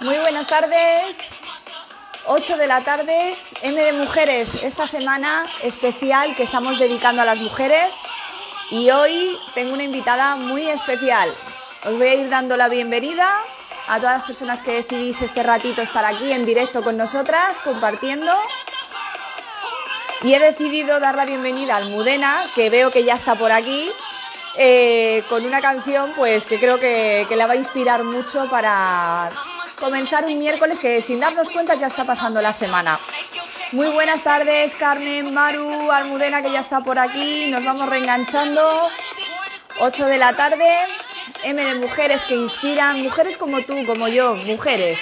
Muy 0.00 0.16
buenas 0.16 0.46
tardes. 0.46 1.14
8 2.26 2.56
de 2.56 2.66
la 2.66 2.80
tarde, 2.80 3.36
M 3.60 3.82
de 3.82 3.92
Mujeres, 3.92 4.48
esta 4.62 4.86
semana 4.86 5.44
especial 5.62 6.34
que 6.34 6.42
estamos 6.42 6.78
dedicando 6.78 7.20
a 7.20 7.26
las 7.26 7.38
mujeres. 7.38 7.92
Y 8.70 8.90
hoy 8.90 9.38
tengo 9.52 9.74
una 9.74 9.82
invitada 9.82 10.36
muy 10.36 10.66
especial. 10.68 11.28
Os 11.84 11.98
voy 11.98 12.06
a 12.06 12.14
ir 12.14 12.30
dando 12.30 12.56
la 12.56 12.70
bienvenida 12.70 13.30
a 13.88 13.98
todas 13.98 14.14
las 14.14 14.24
personas 14.24 14.62
que 14.62 14.72
decidís 14.72 15.20
este 15.20 15.42
ratito 15.42 15.82
estar 15.82 16.06
aquí 16.06 16.32
en 16.32 16.46
directo 16.46 16.82
con 16.82 16.96
nosotras, 16.96 17.58
compartiendo. 17.58 18.32
Y 20.22 20.32
he 20.32 20.38
decidido 20.38 20.98
dar 20.98 21.14
la 21.14 21.26
bienvenida 21.26 21.74
a 21.74 21.78
Almudena, 21.78 22.44
que 22.54 22.70
veo 22.70 22.90
que 22.90 23.04
ya 23.04 23.16
está 23.16 23.34
por 23.34 23.52
aquí, 23.52 23.90
eh, 24.56 25.24
con 25.28 25.44
una 25.44 25.60
canción 25.60 26.14
pues 26.16 26.46
que 26.46 26.58
creo 26.58 26.80
que, 26.80 27.26
que 27.28 27.36
la 27.36 27.46
va 27.46 27.52
a 27.52 27.56
inspirar 27.56 28.02
mucho 28.02 28.48
para 28.48 29.30
comenzar 29.80 30.24
un 30.26 30.38
miércoles 30.38 30.78
que 30.78 31.00
sin 31.02 31.18
darnos 31.18 31.48
cuenta 31.48 31.74
ya 31.74 31.86
está 31.86 32.04
pasando 32.04 32.40
la 32.42 32.52
semana. 32.52 32.98
Muy 33.72 33.88
buenas 33.88 34.22
tardes, 34.22 34.74
Carmen, 34.74 35.32
Maru, 35.32 35.90
Almudena, 35.90 36.42
que 36.42 36.52
ya 36.52 36.60
está 36.60 36.80
por 36.80 36.98
aquí. 36.98 37.50
Nos 37.50 37.64
vamos 37.64 37.88
reenganchando. 37.88 38.88
8 39.80 40.06
de 40.06 40.18
la 40.18 40.34
tarde. 40.34 40.68
M 41.42 41.64
de 41.64 41.74
mujeres 41.76 42.24
que 42.24 42.34
inspiran, 42.34 43.02
mujeres 43.02 43.36
como 43.36 43.62
tú, 43.62 43.86
como 43.86 44.08
yo, 44.08 44.34
mujeres. 44.34 44.98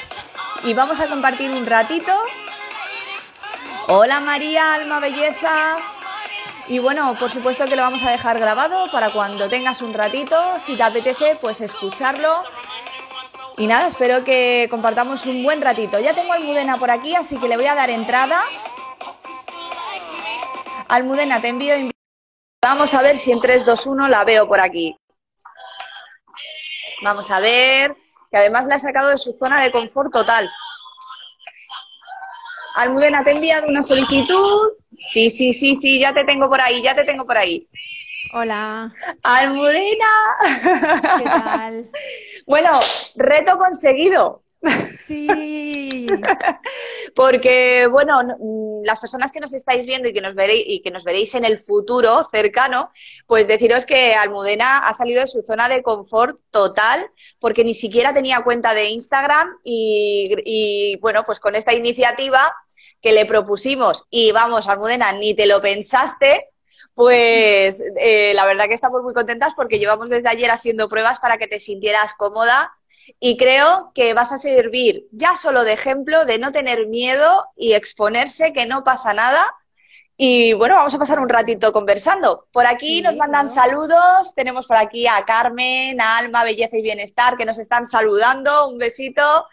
Y 0.63 0.73
vamos 0.75 1.01
a 1.01 1.07
compartir 1.07 1.51
un 1.51 1.67
ratito. 1.67 2.13
Hola 3.89 4.21
María, 4.21 4.75
alma 4.75 5.01
belleza. 5.01 5.77
Y 6.69 6.79
bueno, 6.79 7.17
por 7.19 7.31
supuesto 7.31 7.65
que 7.65 7.75
lo 7.75 7.83
vamos 7.83 8.05
a 8.05 8.11
dejar 8.11 8.39
grabado 8.39 8.91
para 8.93 9.11
cuando 9.11 9.49
tengas 9.49 9.81
un 9.81 9.95
ratito, 9.95 10.37
si 10.59 10.77
te 10.77 10.83
apetece, 10.83 11.39
pues 11.41 11.63
escucharlo 11.63 12.45
y 13.59 13.67
nada, 13.67 13.89
espero 13.89 14.25
que 14.25 14.69
compartamos 14.71 15.27
un 15.27 15.43
buen 15.43 15.61
ratito. 15.61 15.99
Ya 15.99 16.15
tengo 16.15 16.33
a 16.33 16.37
Almudena 16.37 16.77
por 16.77 16.91
aquí, 16.91 17.15
así 17.15 17.37
que 17.39 17.49
le 17.49 17.57
voy 17.57 17.67
a 17.67 17.75
dar 17.75 17.91
entrada. 17.91 18.43
Almudena, 20.89 21.41
te 21.41 21.49
envío 21.49 21.75
Vamos 22.63 22.95
a 22.95 23.03
ver 23.03 23.17
si 23.17 23.31
en 23.31 23.41
3, 23.41 23.65
2, 23.65 23.87
1 23.87 24.09
la 24.09 24.25
veo 24.25 24.49
por 24.49 24.61
aquí. 24.61 24.97
Vamos 27.03 27.31
a 27.31 27.41
ver, 27.41 27.95
que 28.31 28.37
además 28.37 28.67
la 28.67 28.77
he 28.77 28.79
sacado 28.81 29.11
de 29.11 29.19
su 29.19 29.33
zona 29.33 29.63
de 29.63 29.71
confort 29.71 30.13
total. 30.13 30.51
Almudena, 32.75 33.23
¿te 33.23 33.31
he 33.31 33.35
enviado 33.35 33.69
una 33.69 33.83
solicitud? 33.83 34.73
Sí, 35.13 35.31
sí, 35.31 35.53
sí, 35.53 35.77
sí, 35.77 36.01
ya 36.01 36.13
te 36.13 36.25
tengo 36.25 36.49
por 36.49 36.61
ahí, 36.61 36.83
ya 36.83 36.95
te 36.95 37.05
tengo 37.05 37.25
por 37.27 37.39
ahí. 37.39 37.69
Hola. 38.33 38.95
Almudena. 39.23 40.07
¿Qué 41.19 41.25
tal? 41.25 41.91
bueno, 42.47 42.81
reto 43.17 43.57
conseguido. 43.59 44.43
Sí. 45.07 46.09
Porque, 47.15 47.87
bueno, 47.91 48.21
mm, 48.23 48.85
las 48.85 49.01
personas 49.01 49.33
que 49.33 49.41
nos 49.41 49.55
estáis 49.55 49.87
viendo 49.87 50.09
y 50.09 50.13
que 50.13 50.21
nos 50.21 50.35
veréis, 50.35 50.65
y 50.67 50.83
que 50.83 50.91
nos 50.91 51.05
veréis 51.05 51.35
en 51.35 51.45
el 51.45 51.59
futuro 51.59 52.25
cercano, 52.25 52.91
pues 53.27 53.49
deciros 53.49 53.87
que 53.87 54.15
Almudena 54.15 54.79
ha 54.79 54.93
salido 54.93 55.21
de 55.21 55.27
su 55.27 55.41
zona 55.43 55.69
de 55.69 55.83
confort 55.83 56.41
total, 56.51 57.11
porque 57.39 57.65
ni 57.65 57.75
siquiera 57.75 58.13
tenía 58.13 58.43
cuenta 58.43 58.75
de 58.75 58.91
Instagram 58.91 59.59
y, 59.65 60.35
y 60.45 60.97
bueno, 61.01 61.23
pues 61.25 61.41
con 61.41 61.55
esta 61.55 61.73
iniciativa 61.73 62.55
que 63.01 63.13
le 63.13 63.27
propusimos 63.27 64.05
y 64.11 64.33
vamos, 64.33 64.69
Almudena, 64.69 65.13
ni 65.13 65.35
te 65.35 65.47
lo 65.47 65.61
pensaste, 65.61 66.49
pues 66.99 67.81
eh, 67.97 68.33
la 68.35 68.45
verdad 68.45 68.67
que 68.67 68.75
estamos 68.75 69.05
muy 69.05 69.15
contentas 69.15 69.55
porque 69.55 69.79
llevamos 69.79 70.11
desde 70.11 70.29
ayer 70.29 70.51
haciendo 70.51 70.89
pruebas 70.89 71.21
para 71.21 71.39
que 71.39 71.47
te 71.47 71.61
sintieras 71.61 72.13
cómoda 72.15 72.73
y 73.21 73.37
creo 73.37 73.93
que 73.95 74.15
vas 74.15 74.33
a 74.33 74.39
servir 74.39 75.07
ya 75.13 75.37
solo 75.37 75.63
de 75.63 75.75
ejemplo 75.75 76.25
de 76.25 76.41
no 76.41 76.51
tener 76.51 76.89
miedo 76.89 77.47
y 77.57 77.75
exponerse, 77.75 78.53
que 78.53 78.67
no 78.67 78.83
pasa 78.83 79.15
nada. 79.15 79.55
Y 80.17 80.55
bueno, 80.55 80.75
vamos 80.75 80.93
a 80.93 80.99
pasar 80.99 81.21
un 81.21 81.29
ratito 81.29 81.73
conversando. 81.73 82.49
Por 82.51 82.67
aquí 82.67 83.01
nos 83.01 83.15
mandan 83.15 83.49
saludos. 83.49 84.35
Tenemos 84.35 84.67
por 84.67 84.77
aquí 84.77 85.07
a 85.07 85.25
Carmen, 85.25 86.01
a 86.01 86.19
Alma, 86.19 86.43
Belleza 86.43 86.79
y 86.79 86.83
Bienestar, 86.83 87.37
que 87.37 87.45
nos 87.45 87.61
están 87.61 87.85
saludando. 87.85 88.67
Un 88.71 88.79
besito. 88.79 89.47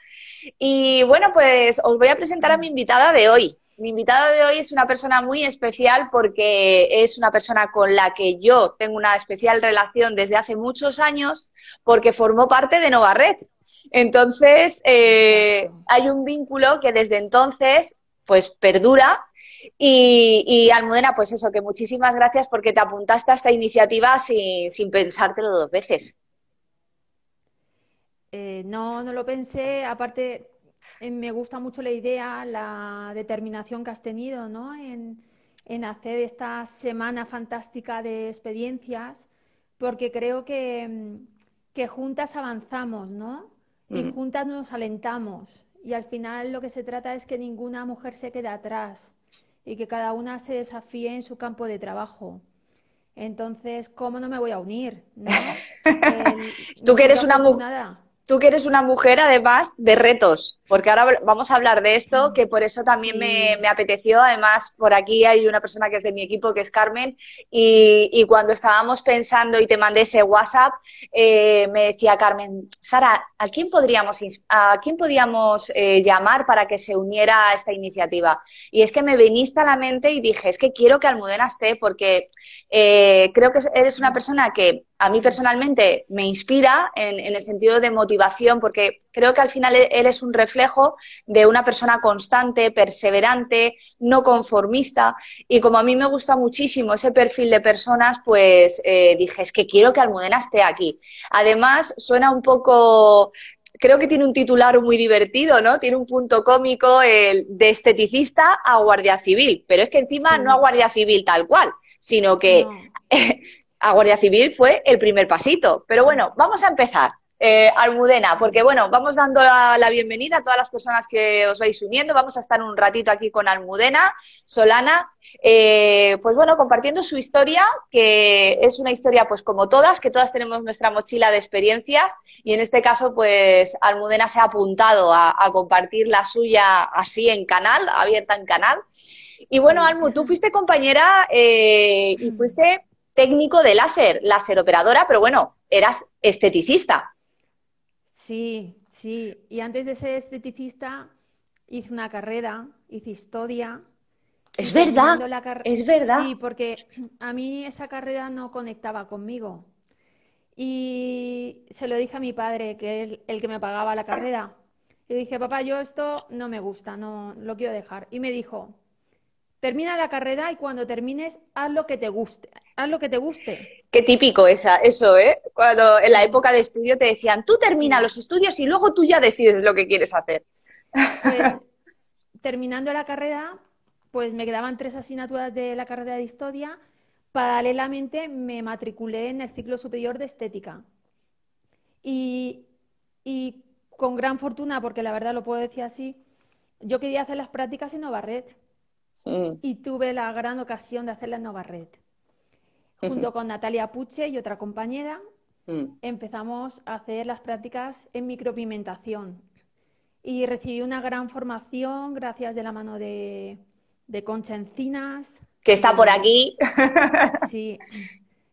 Y 0.58 1.04
bueno, 1.04 1.30
pues 1.32 1.80
os 1.84 2.00
voy 2.00 2.08
a 2.08 2.16
presentar 2.16 2.52
a 2.52 2.58
mi 2.58 2.66
invitada 2.66 3.14
de 3.14 3.30
hoy. 3.30 3.60
Mi 3.78 3.90
invitada 3.90 4.32
de 4.32 4.46
hoy 4.46 4.58
es 4.58 4.72
una 4.72 4.88
persona 4.88 5.22
muy 5.22 5.44
especial 5.44 6.08
porque 6.10 7.04
es 7.04 7.18
una 7.18 7.30
persona 7.30 7.72
con 7.74 7.94
la 7.94 8.14
que 8.14 8.40
yo 8.40 8.76
tengo 8.80 8.96
una 8.96 9.16
especial 9.16 9.62
relación 9.62 10.16
desde 10.16 10.38
hace 10.38 10.56
muchos 10.56 10.98
años 11.00 11.50
porque 11.84 12.14
formó 12.14 12.48
parte 12.48 12.80
de 12.80 12.90
Nova 12.90 13.14
Red. 13.14 13.36
Entonces, 13.92 14.82
eh, 14.86 15.70
hay 15.88 16.10
un 16.10 16.24
vínculo 16.24 16.80
que 16.80 16.94
desde 16.94 17.18
entonces 17.18 17.98
pues 18.24 18.50
perdura 18.50 19.24
y, 19.78 20.70
Almudena, 20.74 21.14
pues 21.16 21.32
eso, 21.32 21.52
que 21.52 21.62
muchísimas 21.62 22.16
gracias 22.16 22.48
porque 22.48 22.74
te 22.74 22.80
apuntaste 22.80 23.32
a 23.32 23.36
esta 23.36 23.52
iniciativa 23.52 24.18
sin, 24.20 24.72
sin 24.72 24.90
pensártelo 24.90 25.52
dos 25.52 25.70
veces. 25.70 26.18
Eh, 28.32 28.64
no, 28.66 29.04
no 29.04 29.14
lo 29.14 29.26
pensé. 29.26 29.86
Aparte, 29.86 30.55
me 31.02 31.32
gusta 31.32 31.60
mucho 31.60 31.82
la 31.82 31.92
idea, 31.92 32.46
la 32.46 33.12
determinación 33.14 33.84
que 33.84 33.92
has 33.92 34.02
tenido 34.02 34.50
¿no? 34.50 34.74
en, 34.76 35.24
hacer 35.84 36.20
esta 36.20 36.66
semana 36.68 37.26
fantástica 37.26 38.02
de 38.02 38.28
experiencias, 38.28 39.28
porque 39.78 40.12
creo 40.12 40.46
que, 40.46 40.88
mm, 40.88 41.88
juntas 41.88 42.36
avanzamos, 42.36 43.10
¿no? 43.10 43.50
Y 43.90 44.12
juntas 44.12 44.48
nos 44.48 44.74
alentamos. 44.74 45.66
Y 45.84 45.94
al 45.94 46.06
final 46.06 46.52
lo 46.52 46.62
que 46.62 46.70
se 46.70 46.84
trata 46.84 47.14
es 47.14 47.26
que 47.26 47.38
ninguna 47.38 47.86
mujer 47.86 48.16
se 48.16 48.32
quede 48.32 48.48
atrás 48.48 49.14
y 49.64 49.76
que 49.76 49.88
cada 49.88 50.14
una 50.14 50.40
se 50.40 50.54
desafíe 50.54 51.14
en 51.14 51.22
su 51.22 51.38
campo 51.38 51.66
de 51.66 51.78
trabajo. 51.78 52.42
Entonces, 53.16 53.90
¿cómo 53.90 54.20
no 54.20 54.28
me 54.28 54.40
voy 54.40 54.52
a 54.52 54.60
unir? 54.60 55.04
Tú 56.86 56.96
que 56.96 57.06
eres 57.06 57.24
una 57.24 57.38
mujer 57.38 57.96
tú 58.26 58.40
que 58.40 58.48
eres 58.48 58.66
una 58.66 58.82
mujer 58.82 59.20
además 59.20 59.74
de 59.78 59.96
retos, 59.96 60.60
porque 60.68 60.90
ahora 60.90 61.20
vamos 61.24 61.52
a 61.52 61.56
hablar 61.56 61.84
de 61.84 61.96
esto, 61.96 62.34
que 62.34 62.48
por 62.48 62.64
eso 62.64 62.84
también 62.84 63.18
me, 63.20 63.68
apeteció. 63.68 64.22
Además, 64.22 64.74
por 64.78 64.94
aquí 64.94 65.26
hay 65.26 65.48
una 65.48 65.62
persona 65.62 65.90
que 65.90 65.98
es 65.98 66.04
de 66.04 66.12
mi 66.12 66.24
equipo, 66.24 66.54
que 66.54 66.62
es 66.62 66.72
Carmen, 66.72 67.16
y, 67.52 68.26
cuando 68.28 68.54
estábamos 68.54 69.04
pensando 69.04 69.60
y 69.60 69.68
te 69.68 69.78
mandé 69.78 70.02
ese 70.02 70.24
WhatsApp, 70.24 70.74
eh, 71.12 71.68
me 71.72 71.84
decía 71.84 72.18
Carmen, 72.18 72.68
Sara, 72.82 73.24
¿a 73.38 73.48
quién 73.50 73.70
podríamos, 73.70 74.20
a 74.50 74.80
quién 74.82 74.98
podíamos 74.98 75.72
eh, 75.76 76.02
llamar 76.02 76.46
para 76.46 76.66
que 76.66 76.80
se 76.80 76.96
uniera 76.96 77.50
a 77.50 77.54
esta 77.54 77.72
iniciativa? 77.72 78.42
Y 78.72 78.82
es 78.82 78.92
que 78.92 79.04
me 79.04 79.16
viniste 79.16 79.60
a 79.60 79.66
la 79.66 79.78
mente 79.78 80.12
y 80.12 80.22
dije, 80.22 80.50
es 80.50 80.58
que 80.58 80.74
quiero 80.74 81.00
que 81.00 81.08
Almudena 81.08 81.46
esté 81.46 81.76
porque 81.76 82.30
eh, 82.70 83.32
creo 83.34 83.52
que 83.52 83.60
eres 83.76 84.00
una 84.00 84.12
persona 84.12 84.52
que 84.54 84.86
a 84.98 85.10
mí 85.10 85.22
personalmente 85.22 86.06
me 86.10 86.24
inspira 86.24 86.92
en, 86.96 87.20
el 87.20 87.42
sentido 87.42 87.80
de 87.80 87.92
motivación, 87.92 88.60
porque 88.60 88.98
creo 89.12 89.34
que 89.34 89.42
al 89.42 89.50
final 89.50 89.76
e-, 89.76 89.90
eres 89.92 90.24
un 90.24 90.34
reflejo 90.34 90.55
de 91.26 91.46
una 91.46 91.64
persona 91.64 92.00
constante, 92.02 92.72
perseverante, 92.72 93.76
no 94.00 94.24
conformista. 94.24 95.16
Y 95.48 95.60
como 95.60 95.78
a 95.78 95.84
mí 95.84 95.96
me 95.96 96.06
gusta 96.06 96.36
muchísimo 96.36 96.94
ese 96.94 97.12
perfil 97.12 97.50
de 97.50 97.62
personas, 97.62 98.18
pues 98.24 98.82
eh, 98.84 99.16
dije, 99.18 99.42
es 99.42 99.52
que 99.52 99.68
quiero 99.68 99.94
que 99.94 100.02
Almudena 100.02 100.38
esté 100.38 100.64
aquí. 100.64 101.00
Además, 101.32 101.94
suena 101.98 102.32
un 102.32 102.42
poco 102.42 103.32
creo 103.78 104.00
que 104.00 104.08
tiene 104.08 104.24
un 104.24 104.32
titular 104.32 104.82
muy 104.82 104.96
divertido, 104.96 105.60
¿no? 105.60 105.80
Tiene 105.80 105.98
un 105.98 106.06
punto 106.06 106.46
cómico 106.46 107.02
el 107.02 107.46
de 107.50 107.70
esteticista 107.70 108.58
a 108.64 108.78
guardia 108.78 109.20
civil, 109.20 109.66
pero 109.68 109.84
es 109.84 109.90
que 109.90 110.00
encima 110.00 110.38
no 110.38 110.54
a 110.54 110.58
guardia 110.58 110.88
civil 110.88 111.26
tal 111.26 111.46
cual, 111.46 111.74
sino 112.00 112.40
que 112.40 112.66
a 113.80 113.92
Guardia 113.92 114.18
Civil 114.18 114.52
fue 114.52 114.82
el 114.86 114.98
primer 114.98 115.28
pasito. 115.28 115.86
Pero 115.88 116.04
bueno, 116.04 116.34
vamos 116.38 116.64
a 116.64 116.68
empezar. 116.68 117.12
Eh, 117.38 117.70
Almudena, 117.76 118.38
porque 118.40 118.64
bueno, 118.64 118.90
vamos 118.90 119.18
dando 119.18 119.44
la, 119.44 119.90
bienvenida 119.90 120.38
a 120.38 120.42
todas 120.42 120.58
las 120.58 120.70
personas 120.70 121.06
que 121.06 121.46
os 121.48 121.60
vais 121.60 121.82
uniendo. 121.82 122.14
Vamos 122.14 122.38
a 122.38 122.40
estar 122.40 122.62
un 122.62 122.78
ratito 122.78 123.12
aquí 123.12 123.30
con 123.30 123.50
Almudena, 123.50 124.14
Solana, 124.46 125.12
eh, 125.44 126.18
pues 126.22 126.38
bueno, 126.38 126.56
compartiendo 126.56 127.04
su 127.04 127.18
historia, 127.18 127.66
que 127.92 128.60
es 128.62 128.80
una 128.80 128.92
historia 128.92 129.28
pues 129.28 129.44
como 129.44 129.68
todas, 129.68 130.00
que 130.00 130.12
todas 130.12 130.32
tenemos 130.32 130.64
nuestra 130.64 130.92
mochila 130.92 131.30
de 131.30 131.38
experiencias 131.38 132.14
y 132.42 132.54
en 132.54 132.62
este 132.62 132.82
caso 132.82 133.14
pues 133.14 133.76
Almudena 133.82 134.30
se 134.30 134.40
ha 134.40 134.46
apuntado 134.46 135.14
a, 135.14 135.36
compartir 135.52 136.08
la 136.08 136.24
suya 136.24 136.84
así 136.84 137.30
en 137.30 137.46
canal, 137.46 137.82
abierta 137.96 138.36
en 138.36 138.46
canal. 138.46 138.80
Y 139.50 139.60
bueno, 139.60 139.86
Almu, 139.86 140.12
tú 140.12 140.26
fuiste 140.26 140.52
compañera 140.52 141.28
eh, 141.30 142.16
y 142.18 142.32
fuiste 142.32 142.86
técnico 143.14 143.62
de 143.62 143.76
láser, 143.76 144.20
láser 144.24 144.58
operadora, 144.58 145.06
pero 145.08 145.20
bueno, 145.20 145.56
eras 145.70 146.14
esteticista. 146.22 147.15
Sí, 148.26 148.76
sí. 148.90 149.38
Y 149.50 149.60
antes 149.60 149.86
de 149.86 149.94
ser 149.94 150.16
esteticista 150.16 151.10
hice 151.68 151.94
una 151.94 152.10
carrera, 152.10 152.68
hice 152.90 153.12
historia. 153.12 153.84
Es 154.58 154.74
verdad, 154.74 155.20
es 155.64 155.86
verdad. 155.86 156.24
Sí, 156.24 156.34
porque 156.34 156.88
a 157.20 157.34
mí 157.34 157.66
esa 157.66 157.88
carrera 157.88 158.30
no 158.32 158.50
conectaba 158.50 159.08
conmigo. 159.08 159.66
Y 160.56 161.66
se 161.70 161.88
lo 161.88 161.98
dije 161.98 162.18
a 162.18 162.20
mi 162.20 162.34
padre, 162.34 162.78
que 162.78 163.04
es 163.04 163.20
el 163.28 163.42
que 163.42 163.48
me 163.48 163.60
pagaba 163.60 163.94
la 163.94 164.06
carrera. 164.06 164.56
Y 165.08 165.14
dije, 165.14 165.38
papá, 165.38 165.62
yo 165.62 165.80
esto 165.80 166.26
no 166.32 166.50
me 166.50 166.60
gusta, 166.60 166.98
no 166.98 167.36
lo 167.38 167.56
quiero 167.56 167.74
dejar. 167.74 168.08
Y 168.10 168.20
me 168.20 168.32
dijo, 168.32 168.74
termina 169.60 169.98
la 169.98 170.10
carrera 170.10 170.52
y 170.52 170.56
cuando 170.56 170.88
termines, 170.88 171.38
haz 171.54 171.70
lo 171.70 171.86
que 171.86 172.00
te 172.00 172.10
guste, 172.10 172.50
haz 172.76 172.90
lo 172.90 173.00
que 173.00 173.10
te 173.10 173.18
guste. 173.18 173.86
Qué 173.92 174.02
típico 174.02 174.48
esa, 174.48 174.78
eso, 174.78 175.18
¿eh? 175.18 175.42
Cuando 175.54 176.00
en 176.00 176.12
la 176.12 176.24
época 176.24 176.52
de 176.52 176.60
estudio 176.60 176.98
te 176.98 177.06
decían, 177.06 177.46
tú 177.46 177.58
termina 177.60 178.02
los 178.02 178.18
estudios 178.18 178.60
y 178.60 178.66
luego 178.66 178.94
tú 178.94 179.06
ya 179.06 179.20
decides 179.20 179.64
lo 179.64 179.74
que 179.74 179.88
quieres 179.88 180.14
hacer. 180.14 180.44
Pues 180.92 181.56
terminando 182.42 182.92
la 182.94 183.06
carrera, 183.06 183.58
pues 184.12 184.34
me 184.34 184.46
quedaban 184.46 184.78
tres 184.78 184.96
asignaturas 184.96 185.54
de 185.54 185.76
la 185.76 185.86
carrera 185.86 186.16
de 186.16 186.24
historia. 186.24 186.78
Paralelamente 187.32 188.28
me 188.28 188.62
matriculé 188.62 189.30
en 189.30 189.42
el 189.42 189.50
ciclo 189.50 189.78
superior 189.78 190.18
de 190.18 190.26
estética. 190.26 190.84
Y, 192.04 192.66
con 193.98 194.16
gran 194.16 194.38
fortuna, 194.38 194.80
porque 194.80 195.02
la 195.02 195.12
verdad 195.12 195.34
lo 195.34 195.44
puedo 195.44 195.60
decir 195.60 195.84
así, 195.84 196.16
yo 196.80 197.00
quería 197.00 197.24
hacer 197.24 197.38
las 197.38 197.50
prácticas 197.50 197.94
en 197.94 198.02
Novarred. 198.02 198.46
Y 199.62 199.76
tuve 199.76 200.14
la 200.14 200.32
gran 200.34 200.60
ocasión 200.60 201.08
de 201.08 201.14
hacerlas 201.14 201.40
en 201.40 201.44
Novarred. 201.46 201.88
Junto 203.00 203.34
con 203.34 203.48
Natalia 203.48 203.92
Puche 203.92 204.28
y 204.28 204.38
otra 204.38 204.58
compañera, 204.58 205.22
mm. 205.68 205.98
empezamos 206.02 206.82
a 206.86 206.96
hacer 206.96 207.26
las 207.26 207.40
prácticas 207.42 208.08
en 208.14 208.28
micropigmentación. 208.28 209.42
Y 210.24 210.46
recibí 210.46 210.82
una 210.82 211.02
gran 211.02 211.30
formación 211.30 212.14
gracias 212.14 212.56
de 212.56 212.64
la 212.64 212.72
mano 212.72 212.98
de, 212.98 213.60
Concha 214.24 214.56
Encinas. 214.56 215.40
Que 215.62 215.74
está 215.74 215.96
por 215.96 216.10
aquí. 216.10 216.58
Sí, 217.50 217.80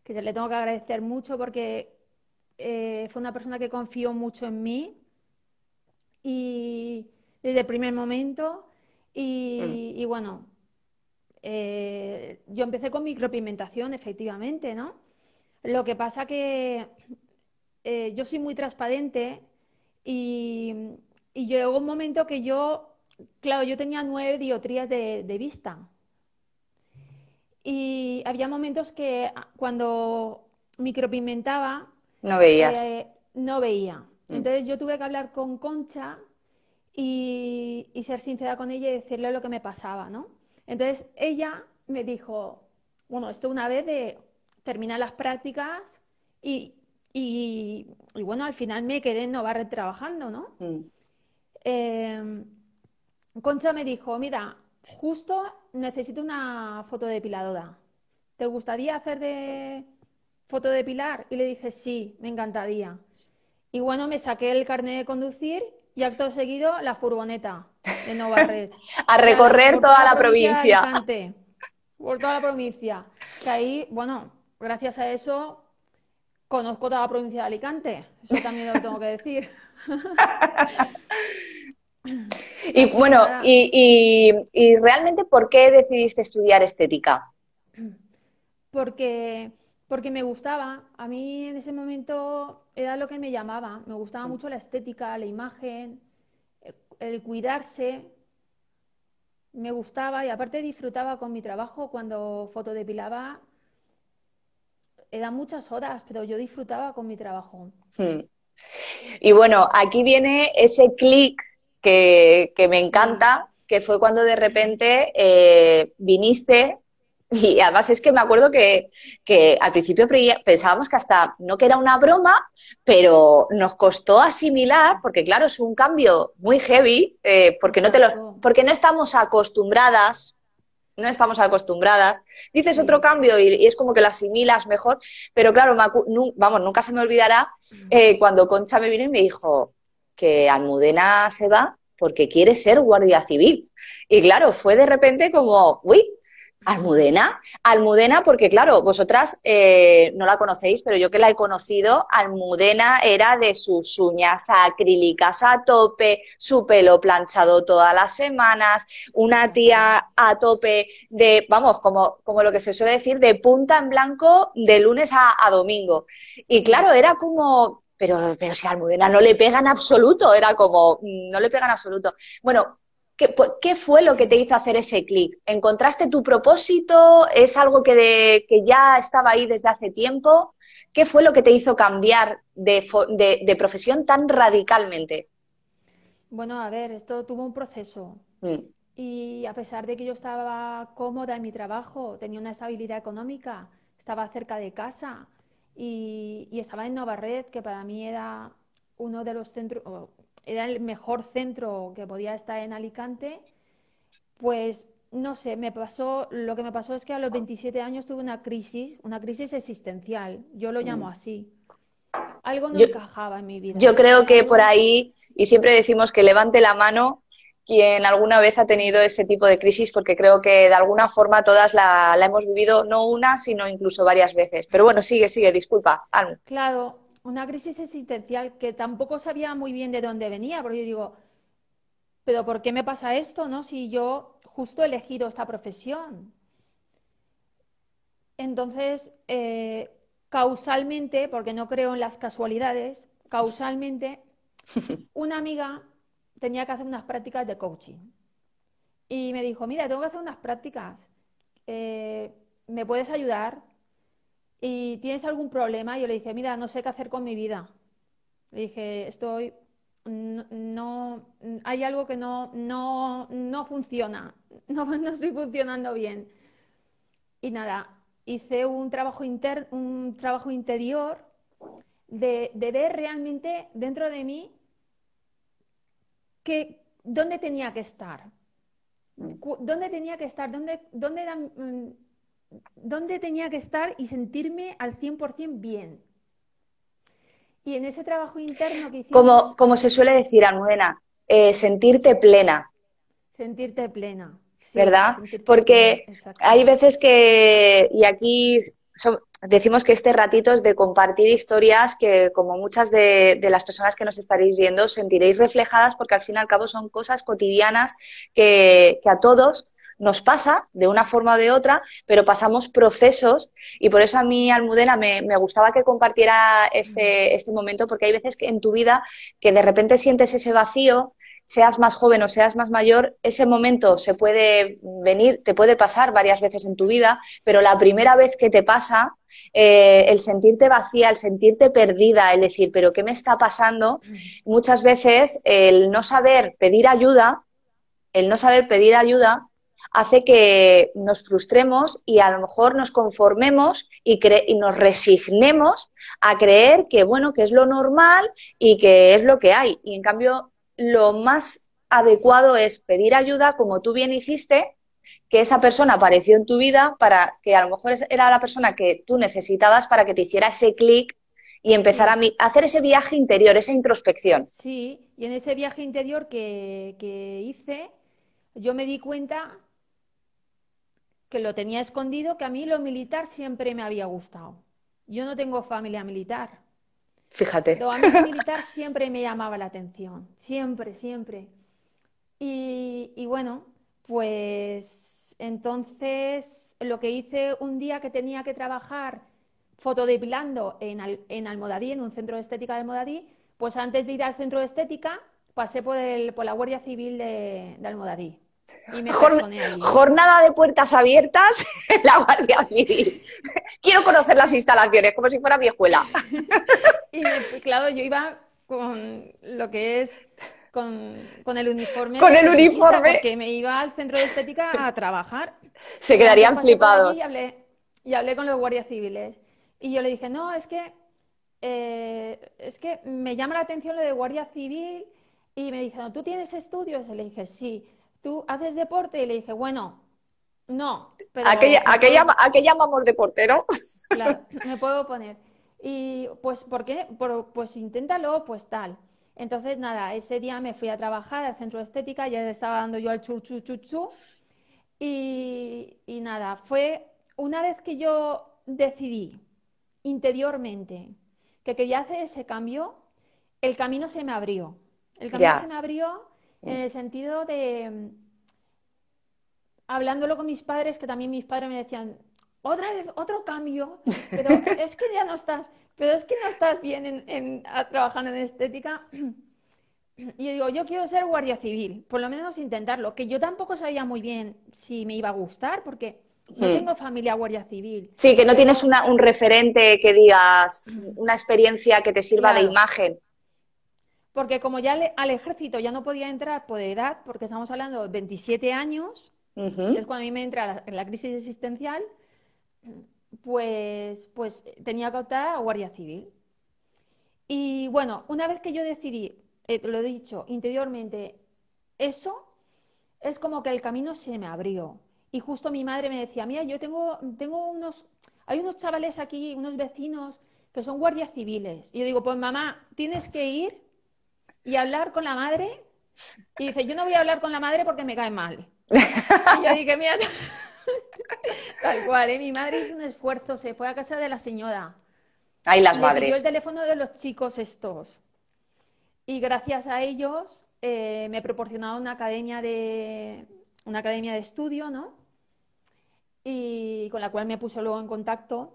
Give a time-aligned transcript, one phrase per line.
[0.03, 1.95] que le tengo que agradecer mucho porque
[2.57, 4.97] eh, fue una persona que confió mucho en mí
[6.21, 7.07] y
[7.41, 8.67] desde el primer momento.
[9.13, 10.07] Y, mm.
[10.07, 10.45] bueno,
[11.43, 14.95] eh, yo empecé con micropigmentación, efectivamente, ¿no?
[15.61, 16.87] Lo que pasa que
[17.83, 19.41] eh, yo soy muy transparente
[20.03, 20.97] y,
[21.33, 22.95] llegó un momento que yo,
[23.39, 25.77] claro, yo tenía nueve diotrías de, de vista.
[27.63, 30.47] Y había momentos que ah, cuando
[30.77, 31.87] micropigmentaba,
[32.21, 32.83] no veías.
[32.83, 33.99] Eh, no veía.
[34.27, 34.33] Mm.
[34.35, 36.17] Entonces yo tuve que hablar con Concha
[36.93, 40.27] y, ser sincera con ella y decirle lo que me pasaba, ¿no?
[40.67, 42.63] Entonces ella me dijo,
[43.09, 44.17] bueno, esto una vez de
[44.63, 46.01] terminar las prácticas
[46.41, 46.75] y,
[48.15, 50.55] bueno, al final me quedé en Novarre trabajando, ¿no?
[50.59, 50.79] Mm.
[51.63, 52.45] Em,
[53.41, 54.57] Concha me dijo, mira,
[54.97, 55.43] justo
[55.73, 57.77] necesito una foto depiladora.
[58.37, 59.85] ¿Te gustaría hacer de
[60.47, 61.25] foto de Pilar?
[61.29, 62.97] Y le dije, sí, me encantaría.
[63.71, 65.63] Y bueno, me saqué el carnet de conducir
[65.95, 67.67] y acto seguido la furgoneta
[68.07, 68.71] de Novarred.
[69.07, 71.03] a recorrer toda, la provincia.
[71.97, 73.05] por toda la provincia.
[73.43, 75.59] Que ahí, bueno, gracias a eso
[76.47, 78.05] conozco toda la provincia de Alicante.
[78.29, 79.49] Eso también lo tengo que decir.
[82.73, 87.31] y bueno, y, y realmente, ¿por qué decidiste estudiar estética?
[88.71, 89.51] Porque
[89.93, 90.81] porque me gustaba.
[90.97, 93.83] A mí en ese momento era lo que me llamaba.
[93.85, 96.01] Me gustaba mucho la estética, la imagen,
[96.99, 98.01] el, cuidarse.
[99.51, 103.39] Me gustaba y aparte disfrutaba con mi trabajo cuando fotodepilaba.
[105.11, 107.69] Eran muchas horas, pero yo disfrutaba con mi trabajo.
[107.95, 108.21] Hmm.
[109.19, 111.39] Y bueno, aquí viene ese clic
[111.81, 116.79] que, me encanta, que fue cuando de repente eh, viniste
[117.33, 118.89] y además es que me acuerdo que,
[119.59, 120.07] al principio
[120.43, 122.33] pensábamos que hasta no que era una broma,
[122.83, 127.99] pero nos costó asimilar, porque claro, es un cambio muy heavy, eh, porque, no te
[127.99, 130.35] lo, porque no estamos acostumbradas,
[130.95, 132.19] no estamos acostumbradas.
[132.53, 134.99] Dices otro cambio y, es como que lo asimilas mejor,
[135.33, 137.51] pero claro, vamos, nunca se me olvidará
[137.89, 139.73] eh, cuando Concha me vino y me dijo
[140.15, 143.71] que Almudena se va porque quiere ser guardia civil.
[144.09, 146.05] Y claro, fue de repente como, uy,
[146.65, 152.05] Almudena, Almudena, porque claro, vosotras eh, no la conocéis, pero yo que la he conocido,
[152.09, 159.51] Almudena era de sus uñas acrílicas a tope, su pelo planchado todas las semanas, una
[159.53, 163.89] tía a tope de, vamos, como, como lo que se suele decir, de punta en
[163.89, 166.05] blanco de lunes a, a domingo.
[166.47, 170.99] Y claro, era como, pero, pero si Almudena no le pega en absoluto, era como,
[171.01, 172.13] mm, no le pega en absoluto.
[172.41, 172.79] Bueno,
[173.15, 175.39] ¿Qué, fue lo que te hizo hacer ese clic?
[175.45, 177.27] ¿Encontraste tu propósito?
[177.33, 180.55] ¿Es algo que, ya estaba ahí desde hace tiempo?
[180.91, 185.29] ¿Qué fue lo que te hizo cambiar de, profesión tan radicalmente?
[186.31, 188.17] Bueno, a ver, esto tuvo un proceso.
[188.41, 188.59] Mm.
[188.95, 193.69] Y a pesar de que yo estaba cómoda en mi trabajo, tenía una estabilidad económica,
[193.97, 195.27] estaba cerca de casa
[195.75, 198.51] y, y estaba en Red, que para mí era
[198.97, 199.83] uno de los centros,
[200.45, 203.39] era el mejor centro que podía estar en Alicante,
[204.37, 208.05] pues no sé, me pasó, lo que me pasó es que a los 27 años
[208.05, 211.09] tuve una crisis, una crisis existencial, yo lo llamo mm.
[211.09, 211.53] así.
[212.43, 213.79] Algo no encajaba en mi vida.
[213.79, 217.23] Yo creo que por ahí, y siempre decimos que levante la mano
[217.65, 221.43] quien alguna vez ha tenido ese tipo de crisis, porque creo que de alguna forma
[221.43, 224.67] todas la, hemos vivido, no una, sino incluso varias veces.
[224.67, 226.03] Pero bueno, sigue, sigue, disculpa.
[226.43, 231.15] Claro, una crisis existencial que tampoco sabía muy bien de dónde venía, porque yo digo,
[232.25, 233.63] pero ¿por qué me pasa esto, no?
[233.63, 236.33] Si yo justo he elegido esta profesión.
[238.37, 239.89] Entonces, eh,
[240.29, 244.21] causalmente, porque no creo en las casualidades, causalmente,
[245.13, 245.83] una amiga
[246.39, 248.11] tenía que hacer unas prácticas de coaching.
[249.07, 251.07] Y me dijo, mira, tengo que hacer unas prácticas.
[251.67, 252.33] Eh,
[252.67, 253.61] ¿Me puedes ayudar?
[254.65, 255.97] ¿Y tienes algún problema?
[255.97, 257.67] Yo le dije, mira, no sé qué hacer con mi vida.
[258.51, 259.53] Le dije, estoy,
[260.05, 261.21] no,
[261.65, 264.33] hay algo que no, no, no funciona,
[264.69, 266.31] no, no estoy funcionando bien.
[267.41, 267.89] Y nada,
[268.23, 271.17] hice un trabajo, inter, un trabajo interior
[272.07, 274.49] de, ver realmente dentro de mí
[276.41, 278.31] que, dónde tenía que estar.
[279.17, 280.49] ¿Dónde tenía que estar?
[280.49, 282.02] ¿Dónde, dónde, mm,
[282.75, 285.99] dónde tenía que estar y sentirme al 100% bien?
[287.65, 289.11] Y en ese trabajo interno que hicimos...
[289.11, 292.71] Como, como se suele decir, Almudena, eh, sentirte plena.
[293.37, 294.37] Sentirte plena.
[294.73, 295.17] ¿Verdad?
[295.45, 296.05] Porque
[296.39, 298.59] hay veces que, y aquí
[299.41, 304.05] decimos que este ratito es de compartir historias que, como muchas de, las personas que
[304.05, 307.93] nos estaréis viendo, sentiréis reflejadas porque al fin y al cabo son cosas cotidianas
[308.33, 313.51] que, que a todos nos pasa de una forma o de otra, pero pasamos procesos
[313.79, 318.05] y por eso a mí, Almudena, me, me gustaba que compartiera este, este momento porque
[318.05, 319.03] hay veces que en tu vida
[319.39, 321.13] que de repente sientes ese vacío,
[321.45, 326.13] seas más joven o seas más mayor, ese momento se puede venir, te puede pasar
[326.13, 329.15] varias veces en tu vida, pero la primera vez que te pasa,
[329.53, 334.01] eh, el sentirte vacía, el sentirte perdida, el decir, pero ¿qué me está pasando?
[334.45, 337.43] Muchas veces el no saber pedir ayuda,
[338.13, 339.47] el no saber pedir ayuda
[339.93, 346.37] hace que nos frustremos y a lo mejor nos conformemos y, y, nos resignemos a
[346.37, 349.79] creer que, bueno, que es lo normal y que es lo que hay.
[349.83, 354.75] Y en cambio, lo más adecuado es pedir ayuda, como tú bien hiciste,
[355.29, 358.75] que esa persona apareció en tu vida para que a lo mejor era la persona
[358.75, 361.15] que tú necesitabas para que te hiciera ese clic
[361.61, 364.49] y empezar a, hacer ese viaje interior, esa introspección.
[364.51, 367.91] Sí, y en ese viaje interior que hice,
[368.55, 369.59] yo me di cuenta
[371.33, 374.53] que lo tenía escondido, que a mí lo militar siempre me había gustado.
[375.07, 376.59] Yo no tengo familia militar.
[377.31, 377.79] Fíjate.
[377.79, 377.91] Lo
[378.23, 381.47] militar siempre me llamaba la atención, siempre, siempre.
[382.37, 383.65] Y, bueno,
[384.05, 389.21] pues entonces lo que hice un día que tenía que trabajar
[389.79, 390.99] fotodepilando en,
[391.29, 394.59] en Almodadí, en un centro de estética de Almodadí, pues antes de ir al centro
[394.59, 395.19] de estética
[395.55, 398.42] pasé por, el, por la Guardia Civil de, de Almodadí.
[399.79, 403.21] Jornada de puertas abiertas en la Guardia Civil.
[403.81, 406.05] Quiero conocer las instalaciones, como si fuera mi escuela.
[407.11, 407.23] y
[407.61, 410.11] claro, yo iba con lo que es
[410.73, 412.19] con, el uniforme.
[412.19, 413.19] Con el uniforme.
[413.21, 415.53] Que me iba al centro de estética a trabajar.
[415.99, 417.15] Se quedarían flipados.
[417.17, 417.63] Y hablé,
[418.03, 419.35] y hablé con los guardias civiles.
[419.79, 420.91] Y yo le dije, no, es que,
[421.61, 425.05] eh, es que me llama la atención lo de guardia civil.
[425.55, 427.07] Y me dijeron, ¿tú tienes estudios?
[427.07, 427.85] Y le dije, sí.
[428.23, 429.21] ¿Tú haces deporte?
[429.21, 430.01] Y le dije, bueno,
[430.67, 431.09] no.
[431.33, 433.65] Pero ¿A qué, llamamos deportero?
[434.09, 435.37] Claro, me puedo poner.
[435.79, 437.07] Y pues, ¿por qué?
[437.53, 438.97] pues inténtalo, pues tal.
[439.35, 442.97] Entonces, nada, ese día me fui a trabajar al centro de estética, ya estaba dando
[442.97, 444.09] yo al chu, chu, chu, chu.
[444.99, 449.39] Y, y nada, fue una vez que yo decidí
[450.03, 451.09] interiormente
[451.63, 452.95] que quería hacer ese cambio,
[453.61, 454.77] el camino se me abrió.
[455.19, 456.32] El camino se me abrió
[456.65, 458.09] en el sentido de,
[459.87, 462.17] hablándolo con mis padres, que también mis padres me decían,
[462.61, 463.99] otra vez, otro cambio,
[464.31, 468.37] pero es que ya no estás, pero es que no estás bien en, trabajando en
[468.37, 469.03] estética.
[470.15, 473.75] Y yo digo, yo quiero ser guardia civil, por lo menos intentarlo, que yo tampoco
[473.75, 476.19] sabía muy bien si me iba a gustar, porque
[476.55, 476.75] no hmm.
[476.75, 478.11] tengo familia guardia civil.
[478.15, 483.17] Sí, que no tienes un referente que digas, una experiencia que te sirva de imagen
[484.33, 488.07] porque como ya al ejército ya no podía entrar por edad, porque estamos hablando de
[488.09, 492.01] 27 años, es cuando a mí me entra la, crisis existencial,
[493.43, 496.31] pues, pues tenía que optar a Guardia Civil.
[497.47, 499.37] Y bueno, una vez que yo decidí,
[499.67, 501.35] eh, lo he dicho interiormente,
[501.99, 502.47] eso
[503.21, 504.99] es como que el camino se me abrió.
[505.31, 508.05] Y justo mi madre me decía, mira, yo tengo, tengo unos,
[508.47, 510.41] hay unos chavales aquí, unos vecinos
[510.73, 511.91] que son guardias civiles.
[511.93, 513.82] Y yo digo, pues mamá, tienes que ir
[514.63, 515.83] y hablar con la madre.
[516.57, 518.67] Y dice, yo no voy a hablar con la madre porque me cae mal.
[518.89, 520.15] Y yo dije, mira,
[521.81, 522.37] tal cual, ¿eh?
[522.37, 524.95] mi madre hizo un esfuerzo, se fue a casa de la señora.
[525.65, 526.25] Ahí las madres.
[526.25, 528.19] dio el teléfono de los chicos estos.
[529.25, 533.45] Y gracias a ellos eh, me proporcionado una academia de
[533.85, 535.13] una academia de estudio, ¿no?
[536.43, 538.73] Y con la cual me puso luego en contacto.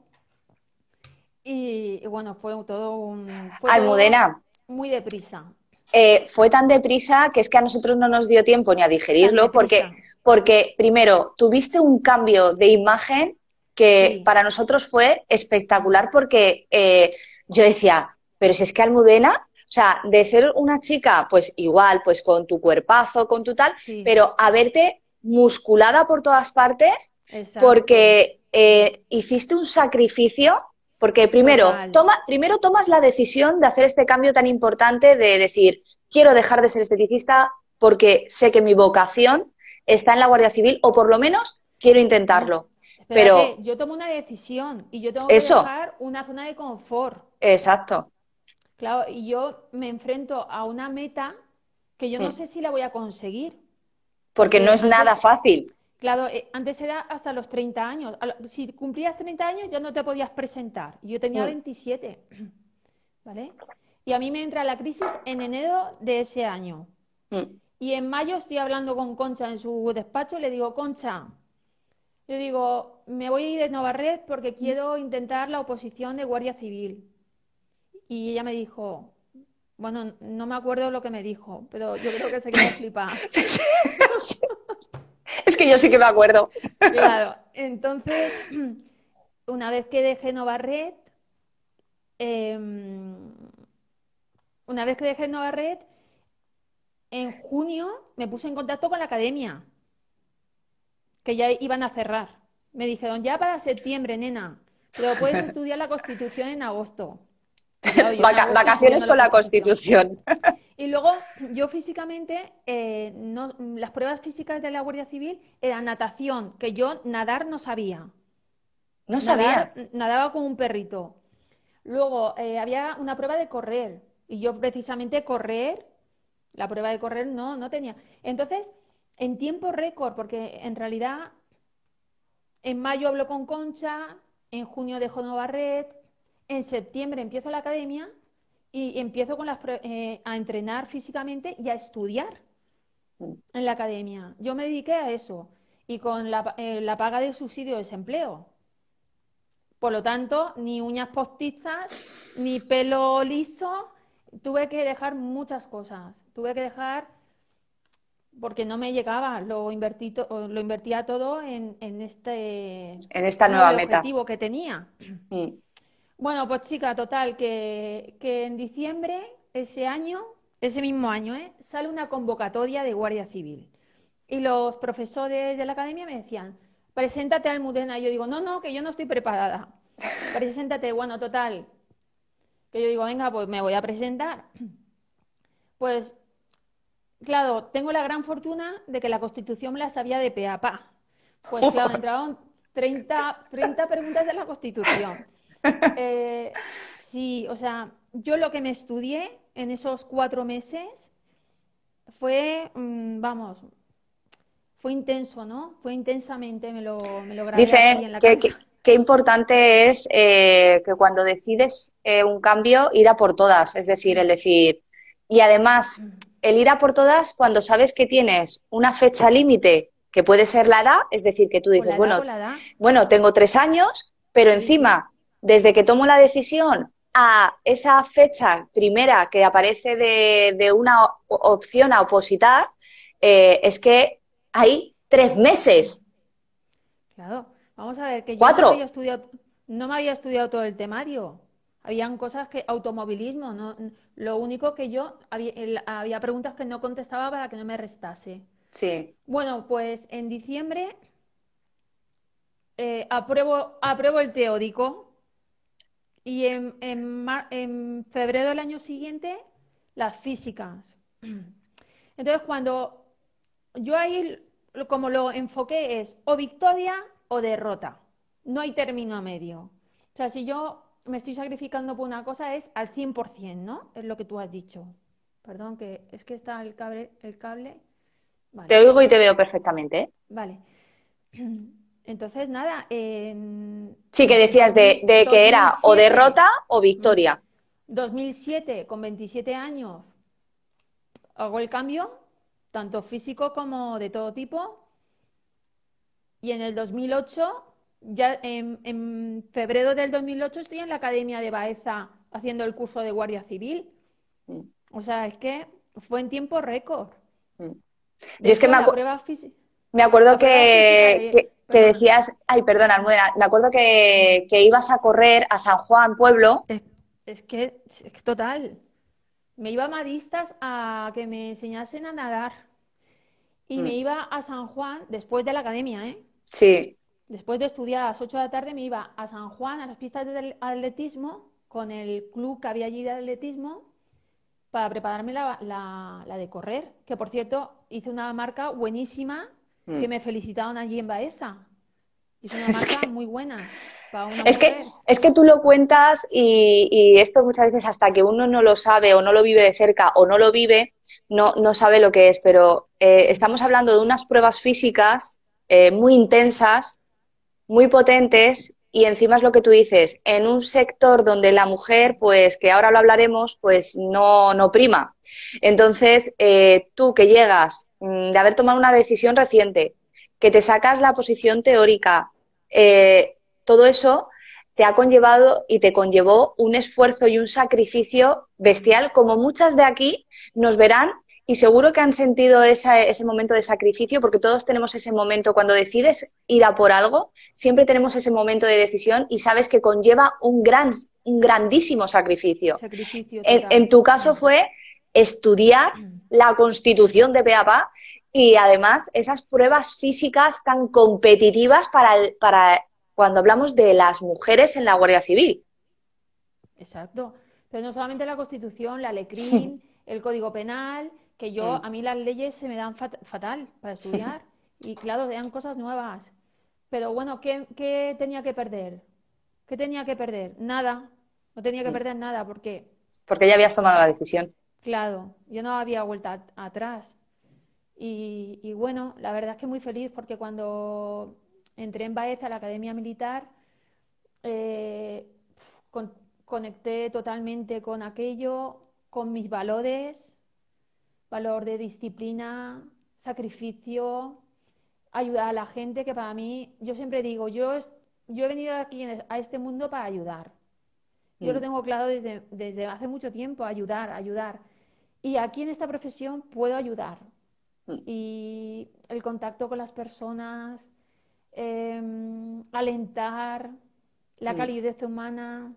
[1.44, 3.50] Y, bueno, fue todo un.
[3.62, 4.40] Almudena.
[4.66, 5.44] muy deprisa.
[5.92, 8.88] Eh, fue tan deprisa que es que a nosotros no nos dio tiempo ni a
[8.88, 9.90] digerirlo porque,
[10.22, 13.38] porque primero tuviste un cambio de imagen
[13.74, 17.10] que para nosotros fue espectacular porque eh,
[17.46, 22.02] yo decía, pero si es que Almudena, o sea, de ser una chica, pues igual,
[22.04, 23.72] pues con tu cuerpazo, con tu tal,
[24.04, 27.12] pero a verte musculada por todas partes,
[27.60, 30.60] porque eh, hiciste un sacrificio,
[30.98, 35.82] porque primero, toma, primero tomas la decisión de hacer este cambio tan importante de decir,
[36.10, 39.52] quiero dejar de ser esteticista porque sé que mi vocación
[39.86, 42.68] está en la Guardia Civil, o por lo menos quiero intentarlo.
[43.06, 47.22] pero yo tomo una decisión y yo tengo que dejar una zona de confort.
[47.40, 48.10] Exacto.
[48.76, 51.34] Claro, y yo me enfrento a una meta
[51.96, 52.32] que yo no mm.
[52.32, 53.58] sé si la voy a conseguir.
[54.34, 55.74] Porque, no es nada fácil.
[55.98, 58.16] Claro, eh, antes era hasta los 30 años.
[58.46, 60.98] Si cumplías 30 años ya no te podías presentar.
[61.02, 62.18] Yo tenía 27.
[62.30, 62.44] Mm.
[63.24, 63.52] ¿Vale?
[64.04, 66.86] Y a mí me entra la crisis en enero de ese año.
[67.30, 67.42] Mm.
[67.80, 71.28] Y en mayo estoy hablando con Concha en su despacho, le digo, Concha,
[72.26, 76.54] yo digo, me voy a ir de Navarret porque quiero intentar la oposición de Guardia
[76.54, 77.04] Civil.
[78.08, 79.12] Y ella me dijo,
[79.76, 83.12] bueno, no me acuerdo lo que me dijo, pero yo creo que se quedó flipada.
[85.46, 86.50] Es que yo sí que me acuerdo.
[86.78, 88.32] Claro, entonces,
[89.46, 90.94] una vez que dejé Novarret,
[92.18, 93.32] em,
[94.66, 95.80] una vez que dejé Novarret,
[97.10, 99.62] en junio me puse en contacto con la academia,
[101.22, 102.36] que ya iban a cerrar.
[102.72, 104.58] Me dijeron, ya para septiembre, nena,
[104.96, 107.18] pero puedes estudiar la Constitución en agosto
[108.20, 110.18] vacaciones con la Constitución.
[110.78, 111.10] Y luego,
[111.54, 113.12] yo físicamente, eh,
[113.74, 118.08] las pruebas físicas de la Guardia Civil eran natación, que yo nadar no sabía.
[119.08, 119.66] No sabía.
[119.92, 121.16] Nadaba como un perrito.
[121.82, 125.84] Luego, eh, había una prueba de correr, y yo precisamente correr,
[126.52, 127.96] la prueba de correr no, no tenía.
[128.22, 128.70] Entonces,
[129.16, 131.32] en tiempo récord, porque en realidad
[132.62, 134.16] en mayo hablo con Concha,
[134.52, 135.92] en junio dejo Barret,
[136.46, 138.08] en septiembre empiezo la academia
[138.72, 142.42] y empiezo con las, eh, a entrenar físicamente y a estudiar
[143.18, 144.34] en la academia.
[144.38, 145.48] Yo me dediqué a eso
[145.86, 148.46] y con la, eh, paga del subsidio de desempleo.
[149.78, 153.90] Por lo tanto, ni uñas postizas, ni pelo liso.
[154.42, 156.14] Tuve que dejar muchas cosas.
[156.34, 157.08] Tuve que dejar
[158.40, 163.98] porque no me llegaba, lo, invertí lo invertía todo en, este en esta nueva meta.
[163.98, 164.88] objetivo que tenía.
[165.30, 165.48] Mm.
[166.18, 169.22] Bueno, pues chica, total, que, en diciembre,
[169.54, 170.20] ese año,
[170.60, 171.52] ese mismo año, ¿eh?
[171.60, 173.70] sale una convocatoria de Guardia Civil.
[174.26, 176.58] Y los profesores de la academia me decían,
[176.92, 177.98] preséntate al Mudena.
[177.98, 179.68] Y yo digo, no, no, que yo no estoy preparada.
[180.34, 181.66] Preséntate, bueno, total.
[182.72, 184.44] Que yo digo, venga, pues me voy a presentar.
[185.78, 186.14] Pues,
[187.24, 190.60] claro, tengo la gran fortuna de que la Constitución me la sabía de pe a
[190.60, 190.90] pa.
[191.48, 192.38] Pues claro, entraron
[192.72, 195.37] 30, 30 preguntas de la Constitución.
[195.96, 196.52] Eh,
[196.98, 201.10] sí, o sea, yo lo que me estudié en esos cuatro meses
[202.18, 203.58] fue, mm, vamos,
[204.78, 205.74] fue intenso, ¿no?
[205.82, 208.38] Fue intensamente, me lo, me lo grabé Dicen en la que,
[208.82, 213.86] qué importante es eh, que cuando decides eh, un cambio, ir a por todas, es
[213.86, 214.82] decir, el decir,
[215.28, 216.02] y además,
[216.40, 220.68] el ir a por todas cuando sabes que tienes una fecha límite, que puede ser
[220.68, 222.22] la edad, es decir, que tú dices, bueno,
[222.78, 229.28] bueno, tengo tres años, pero encima desde que tomo la decisión a esa fecha primera
[229.30, 232.68] que aparece de, una opción a opositar,
[233.20, 234.20] eh, es que
[234.52, 236.02] hay tres meses.
[237.14, 237.46] Claro,
[237.76, 239.30] vamos a ver, que yo No, había estudiado,
[239.66, 241.40] no me había estudiado todo el temario.
[241.82, 243.74] Habían cosas que, automovilismo, no,
[244.14, 248.42] lo único que yo, había, preguntas que no contestaba para que no me restase.
[248.70, 249.16] Sí.
[249.26, 250.96] Bueno, pues en diciembre
[252.76, 255.07] eh, apruebo, apruebo el teórico,
[256.28, 259.38] y en, en, febrero del año siguiente,
[259.94, 260.94] las físicas.
[262.16, 263.06] Entonces, cuando
[263.74, 264.38] yo ahí
[264.88, 266.94] como lo enfoqué es o victoria
[267.28, 268.00] o derrota.
[268.44, 269.60] No hay término medio.
[269.60, 273.90] O sea, si yo me estoy sacrificando por una cosa es al 100%, ¿no?
[273.94, 274.86] Es lo que tú has dicho.
[275.42, 277.10] Perdón, que es que está el cable.
[277.22, 277.80] El cable.
[278.66, 279.98] Te oigo y te veo perfectamente.
[280.00, 280.12] ¿eh?
[280.28, 280.58] Vale.
[282.08, 282.86] Entonces, nada.
[282.88, 287.42] sí, que decías de, que era o derrota o victoria.
[287.86, 290.02] 2007, con 27 años,
[291.34, 292.18] hago el cambio,
[292.70, 294.88] tanto físico como de todo tipo.
[296.40, 297.62] Y en el 2008,
[298.00, 303.10] ya en, febrero del 2008, estoy en la Academia de Baeza haciendo el curso de
[303.10, 303.90] Guardia Civil.
[304.46, 304.60] Mm.
[304.92, 305.66] O sea, es que
[306.08, 307.10] fue en tiempo récord.
[307.58, 307.72] Mm.
[308.40, 308.78] Yo es que me,
[309.92, 315.58] me acuerdo que, que, decías, ay, perdona, Almudena, me acuerdo que, ibas a correr a
[315.58, 316.64] San Juan, pueblo.
[317.26, 318.78] Es, que, es total.
[319.56, 322.52] Me iba a Maristas a que me enseñasen a nadar.
[323.66, 324.00] Y me mm.
[324.00, 326.24] iba a San Juan después de la academia, ¿eh?
[326.46, 326.96] Sí.
[327.28, 329.86] Después de estudiar a las 8 de la tarde me iba a San Juan, a
[329.86, 333.92] las pistas de atletismo, con el club que había allí de atletismo,
[334.70, 336.94] para prepararme la, la, de correr.
[337.04, 339.50] Que por cierto, hice una marca buenísima
[339.88, 340.10] que mm.
[340.10, 341.56] me felicitaron allí en Baeza.
[342.40, 343.66] Hice una marca muy buena.
[344.44, 348.62] es, que, es que tú lo cuentas y, esto muchas veces hasta que uno no
[348.62, 350.94] lo sabe o no lo vive de cerca o no lo vive,
[351.28, 352.38] no, no sabe lo que es.
[352.38, 356.98] Pero eh, estamos hablando de unas pruebas físicas eh, muy intensas,
[357.66, 362.16] muy potentes y encima es lo que tú dices, en un sector donde la mujer,
[362.18, 365.14] pues que ahora lo hablaremos, pues no, no prima.
[365.60, 369.94] Entonces, eh, tú que llegas mm, de haber tomado una decisión reciente,
[370.38, 372.30] que te sacas la posición teórica,
[372.70, 374.28] eh, todo eso
[374.74, 379.82] te ha conllevado y te conllevó un esfuerzo y un sacrificio bestial, como muchas de
[379.82, 381.10] aquí nos verán
[381.50, 385.72] y seguro que han sentido ese momento de sacrificio, porque todos tenemos ese momento cuando
[385.72, 390.34] decides ir a por algo, siempre tenemos ese momento de decisión y sabes que conlleva
[390.42, 390.90] un gran,
[391.24, 392.76] un grandísimo sacrificio.
[392.82, 394.70] en, tu caso fue
[395.14, 396.20] estudiar mm.
[396.28, 397.90] la constitución de PEAPA
[398.30, 402.84] y además esas pruebas físicas tan competitivas para, para
[403.14, 405.64] cuando hablamos de las mujeres en la Guardia Civil.
[406.76, 407.32] Exacto.
[407.70, 411.84] Pero no solamente la constitución, la LECRIM, el Código Penal, que yo, mm.
[411.84, 414.42] a mí las leyes se me dan fatal para estudiar
[414.80, 416.30] y claro, eran cosas nuevas.
[416.90, 419.02] Pero bueno, ¿qué, tenía que perder?
[419.66, 420.54] ¿Qué tenía que perder?
[420.58, 421.08] Nada,
[421.54, 421.92] no tenía que mm.
[421.92, 422.90] perder nada porque...
[423.24, 424.52] Porque ya habías tomado la decisión.
[424.82, 427.14] Claro, yo no había vuelta atrás.
[428.00, 431.36] Y, bueno, la verdad es que muy feliz porque cuando
[431.76, 433.48] entré en Baeza a la Academia Militar,
[434.44, 435.26] eh,
[436.44, 440.37] conecté totalmente con aquello, con mis valores,
[441.30, 442.82] valor de disciplina,
[443.18, 444.38] sacrificio,
[445.12, 447.78] ayudar a la gente, que para mí, yo siempre digo, yo,
[448.28, 450.52] yo he venido aquí a este mundo para ayudar.
[451.40, 451.62] Yo lo mm.
[451.62, 454.60] tengo claro desde, desde hace mucho tiempo, ayudar, ayudar.
[455.22, 457.18] Y aquí en esta profesión puedo ayudar.
[457.86, 457.96] Mm.
[458.06, 460.84] Y el contacto con las personas,
[461.52, 463.70] em, alentar,
[464.38, 464.56] la mm.
[464.56, 465.74] calidez humana.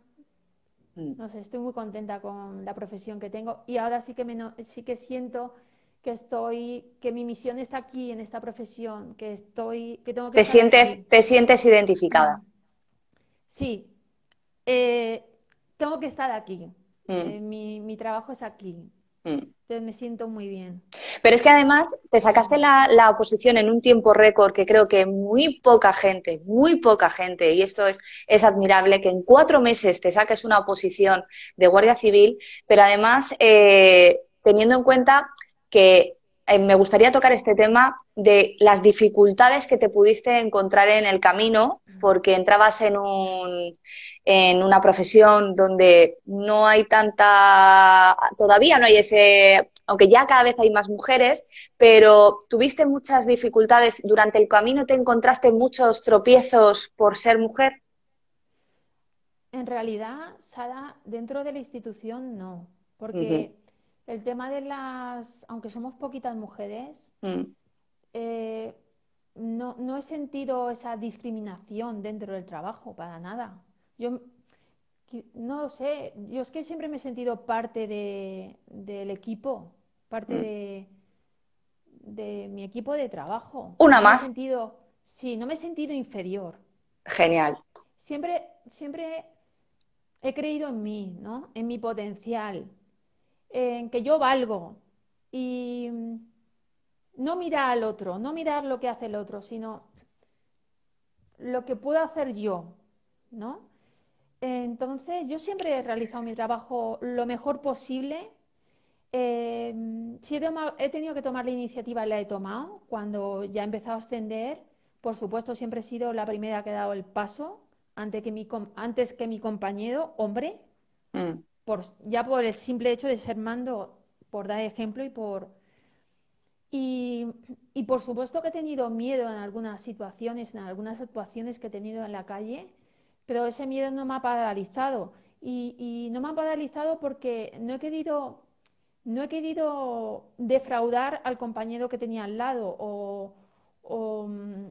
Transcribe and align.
No 0.95 1.29
sé, 1.29 1.39
estoy 1.39 1.59
muy 1.59 1.73
contenta 1.73 2.19
con 2.21 2.65
la 2.65 2.75
profesión 2.75 3.19
que 3.19 3.29
tengo 3.29 3.63
y 3.65 3.77
ahora 3.77 4.01
sí 4.01 4.13
que, 4.13 4.25
me 4.25 4.37
sí 4.63 4.83
que 4.83 4.95
siento 4.97 5.55
que 6.01 6.11
estoy, 6.11 6.85
que 6.99 7.11
mi 7.11 7.23
misión 7.23 7.59
está 7.59 7.77
aquí 7.77 8.11
en 8.11 8.19
esta 8.19 8.41
profesión, 8.41 9.15
que 9.15 9.33
estoy, 9.33 10.01
que 10.03 10.13
tengo 10.13 10.31
que... 10.31 10.39
¿Te, 10.39 10.45
sientes, 10.45 11.07
¿te 11.07 11.21
sientes 11.21 11.63
identificada? 11.63 12.41
Sí, 13.47 13.87
eh, 14.65 15.23
tengo 15.77 15.99
que 15.99 16.07
estar 16.07 16.31
aquí. 16.31 16.67
Mm. 17.07 17.11
Eh, 17.11 17.39
mi, 17.41 17.79
mi, 17.79 17.97
trabajo 17.97 18.31
es 18.31 18.41
aquí. 18.41 18.91
Mm. 19.23 19.53
Entonces 19.71 19.81
me 19.85 19.93
siento 19.93 20.27
muy 20.27 20.47
bien. 20.49 20.81
Pero 21.21 21.35
es 21.35 21.41
que 21.41 21.49
además 21.49 21.95
te 22.09 22.19
sacaste 22.19 22.57
la, 22.57 22.87
la, 22.89 23.09
oposición 23.09 23.57
en 23.57 23.69
un 23.69 23.79
tiempo 23.79 24.13
récord 24.13 24.51
que 24.51 24.65
creo 24.65 24.87
que 24.87 25.05
muy 25.05 25.59
poca 25.61 25.93
gente, 25.93 26.41
muy 26.43 26.77
poca 26.77 27.09
gente, 27.09 27.53
y 27.53 27.61
esto 27.61 27.85
es, 27.87 27.99
es 28.27 28.43
admirable, 28.43 28.99
que 28.99 29.09
en 29.09 29.21
cuatro 29.21 29.61
meses 29.61 30.01
te 30.01 30.11
saques 30.11 30.43
una 30.43 30.59
oposición 30.59 31.23
de 31.55 31.67
Guardia 31.67 31.95
Civil, 31.95 32.37
pero 32.67 32.81
además 32.81 33.35
eh, 33.39 34.21
teniendo 34.43 34.75
en 34.75 34.83
cuenta 34.83 35.29
que 35.69 36.17
eh, 36.47 36.59
me 36.59 36.75
gustaría 36.75 37.11
tocar 37.11 37.31
este 37.31 37.55
tema 37.55 37.95
de 38.15 38.55
las 38.59 38.81
dificultades 38.81 39.67
que 39.67 39.77
te 39.77 39.89
pudiste 39.89 40.39
encontrar 40.39 40.89
en 40.89 41.05
el 41.05 41.19
camino, 41.19 41.81
porque 41.99 42.35
entrabas 42.35 42.81
en 42.81 42.97
un 42.97 43.77
en 44.23 44.61
una 44.61 44.81
profesión 44.81 45.55
donde 45.55 46.19
no 46.25 46.67
hay 46.67 46.83
tanta, 46.83 48.15
todavía 48.37 48.77
no 48.77 48.85
hay 48.85 48.97
ese, 48.97 49.71
aunque 49.87 50.07
ya 50.07 50.27
cada 50.27 50.43
vez 50.43 50.59
hay 50.59 50.69
más 50.69 50.89
mujeres, 50.89 51.47
pero 51.77 52.45
tuviste 52.47 52.85
muchas 52.85 53.25
dificultades. 53.25 54.01
Durante 54.03 54.37
el 54.37 54.47
camino, 54.47 54.85
te 54.85 54.93
encontraste 54.93 55.51
muchos 55.51 56.03
tropiezos 56.03 56.91
por 56.95 57.15
ser 57.15 57.39
mujer. 57.39 57.81
En 59.51 59.65
realidad, 59.65 60.35
Sara, 60.37 60.95
dentro 61.03 61.43
de 61.43 61.53
la 61.53 61.59
institución 61.59 62.37
no, 62.37 62.67
porque 62.97 63.55
el 64.11 64.23
tema 64.23 64.49
de 64.49 64.61
las, 64.61 65.45
aunque 65.47 65.69
somos 65.69 65.93
poquitas 65.93 66.35
mujeres, 66.35 67.09
mm. 67.21 67.43
eh, 68.13 68.75
no, 69.35 69.75
no 69.79 69.97
he 69.97 70.01
sentido 70.01 70.69
esa 70.69 70.97
discriminación 70.97 72.01
dentro 72.01 72.33
del 72.33 72.45
trabajo, 72.45 72.93
para 72.93 73.19
nada. 73.19 73.63
Yo 73.97 74.19
no 75.33 75.69
sé, 75.69 76.13
yo 76.29 76.41
es 76.41 76.51
que 76.51 76.63
siempre 76.63 76.89
me 76.89 76.97
he 76.97 76.99
sentido 76.99 77.45
parte 77.45 77.87
de, 77.87 78.57
del 78.67 79.11
equipo, 79.11 79.71
parte 80.09 80.33
mm. 80.33 80.41
de, 80.41 80.87
de, 81.85 82.47
mi 82.49 82.63
equipo 82.63 82.93
de 82.93 83.07
trabajo. 83.07 83.75
Una 83.77 84.01
más. 84.01 84.23
sentido, 84.23 84.77
sí, 85.05 85.37
no 85.37 85.45
me 85.45 85.53
he 85.53 85.57
sentido 85.57 85.93
inferior. 85.93 86.57
Genial. 87.05 87.57
Siempre, 87.97 88.45
siempre 88.69 89.25
he 90.21 90.33
creído 90.33 90.67
en 90.67 90.83
mí, 90.83 91.17
¿no? 91.21 91.49
En 91.53 91.67
mi 91.67 91.77
potencial, 91.77 92.69
en 93.53 93.89
que 93.89 94.03
yo 94.03 94.19
valgo 94.19 94.77
y 95.31 95.89
no 97.15 97.35
mirar 97.35 97.71
al 97.71 97.83
otro, 97.83 98.19
no 98.19 98.33
mirar 98.33 98.63
lo 98.63 98.79
que 98.79 98.89
hace 98.89 99.07
el 99.07 99.15
otro, 99.15 99.41
sino 99.41 99.83
lo 101.37 101.65
que 101.65 101.75
puedo 101.75 101.99
hacer 101.99 102.33
yo, 102.33 102.75
¿no? 103.31 103.69
Entonces, 104.41 105.27
yo 105.27 105.37
siempre 105.39 105.77
he 105.77 105.83
realizado 105.83 106.23
mi 106.23 106.33
trabajo 106.33 106.97
lo 107.01 107.25
mejor 107.25 107.61
posible. 107.61 108.31
Eh, 109.11 110.17
si 110.23 110.35
he, 110.35 110.89
tenido 110.89 111.13
que 111.13 111.21
tomar 111.21 111.45
la 111.45 111.51
iniciativa, 111.51 112.05
la 112.05 112.19
he 112.19 112.25
tomado. 112.25 112.81
Cuando 112.87 113.43
ya 113.43 113.61
he 113.61 113.65
empezado 113.65 113.97
a 113.97 113.99
ascender, 113.99 114.63
por 115.01 115.15
supuesto, 115.15 115.55
siempre 115.55 115.81
he 115.81 115.83
sido 115.83 116.13
la 116.13 116.25
primera 116.25 116.63
que 116.63 116.71
ha 116.71 116.73
dado 116.73 116.93
el 116.93 117.03
paso 117.05 117.61
antes 117.95 118.23
que 118.23 118.31
mi, 118.31 118.47
antes 118.75 119.13
que 119.13 119.27
mi 119.27 119.39
compañero, 119.39 120.13
hombre, 120.17 120.59
mm. 121.13 121.33
Por, 121.65 121.81
ya 122.05 122.25
por 122.25 122.43
el 122.43 122.53
simple 122.53 122.91
hecho 122.91 123.07
de 123.07 123.17
ser 123.17 123.37
mando, 123.37 123.97
por 124.29 124.47
dar 124.47 124.59
ejemplo 124.61 125.03
y 125.03 125.09
por... 125.09 125.49
Y, 126.73 127.27
por 127.85 128.01
supuesto 128.01 128.41
que 128.41 128.47
he 128.47 128.51
tenido 128.51 128.89
miedo 128.89 129.23
en 129.23 129.35
algunas 129.37 129.81
situaciones, 129.81 130.53
en 130.55 130.61
algunas 130.61 131.01
actuaciones 131.01 131.59
que 131.59 131.67
he 131.67 131.69
tenido 131.69 132.05
en 132.05 132.13
la 132.13 132.25
calle, 132.25 132.67
pero 133.25 133.45
ese 133.45 133.67
miedo 133.67 133.91
no 133.91 134.05
me 134.05 134.15
ha 134.15 134.21
paralizado. 134.21 135.11
Y, 135.41 136.09
no 136.11 136.21
me 136.21 136.29
ha 136.29 136.35
paralizado 136.35 136.99
porque 136.99 137.57
no 137.59 137.73
he 137.73 137.79
querido 137.79 138.39
no 139.03 139.23
he 139.23 139.29
querido 139.29 140.25
defraudar 140.37 141.21
al 141.23 141.37
compañero 141.37 141.89
que 141.89 141.97
tenía 141.97 142.25
al 142.25 142.37
lado 142.37 142.75
o, 142.79 144.27
mm, 144.27 144.67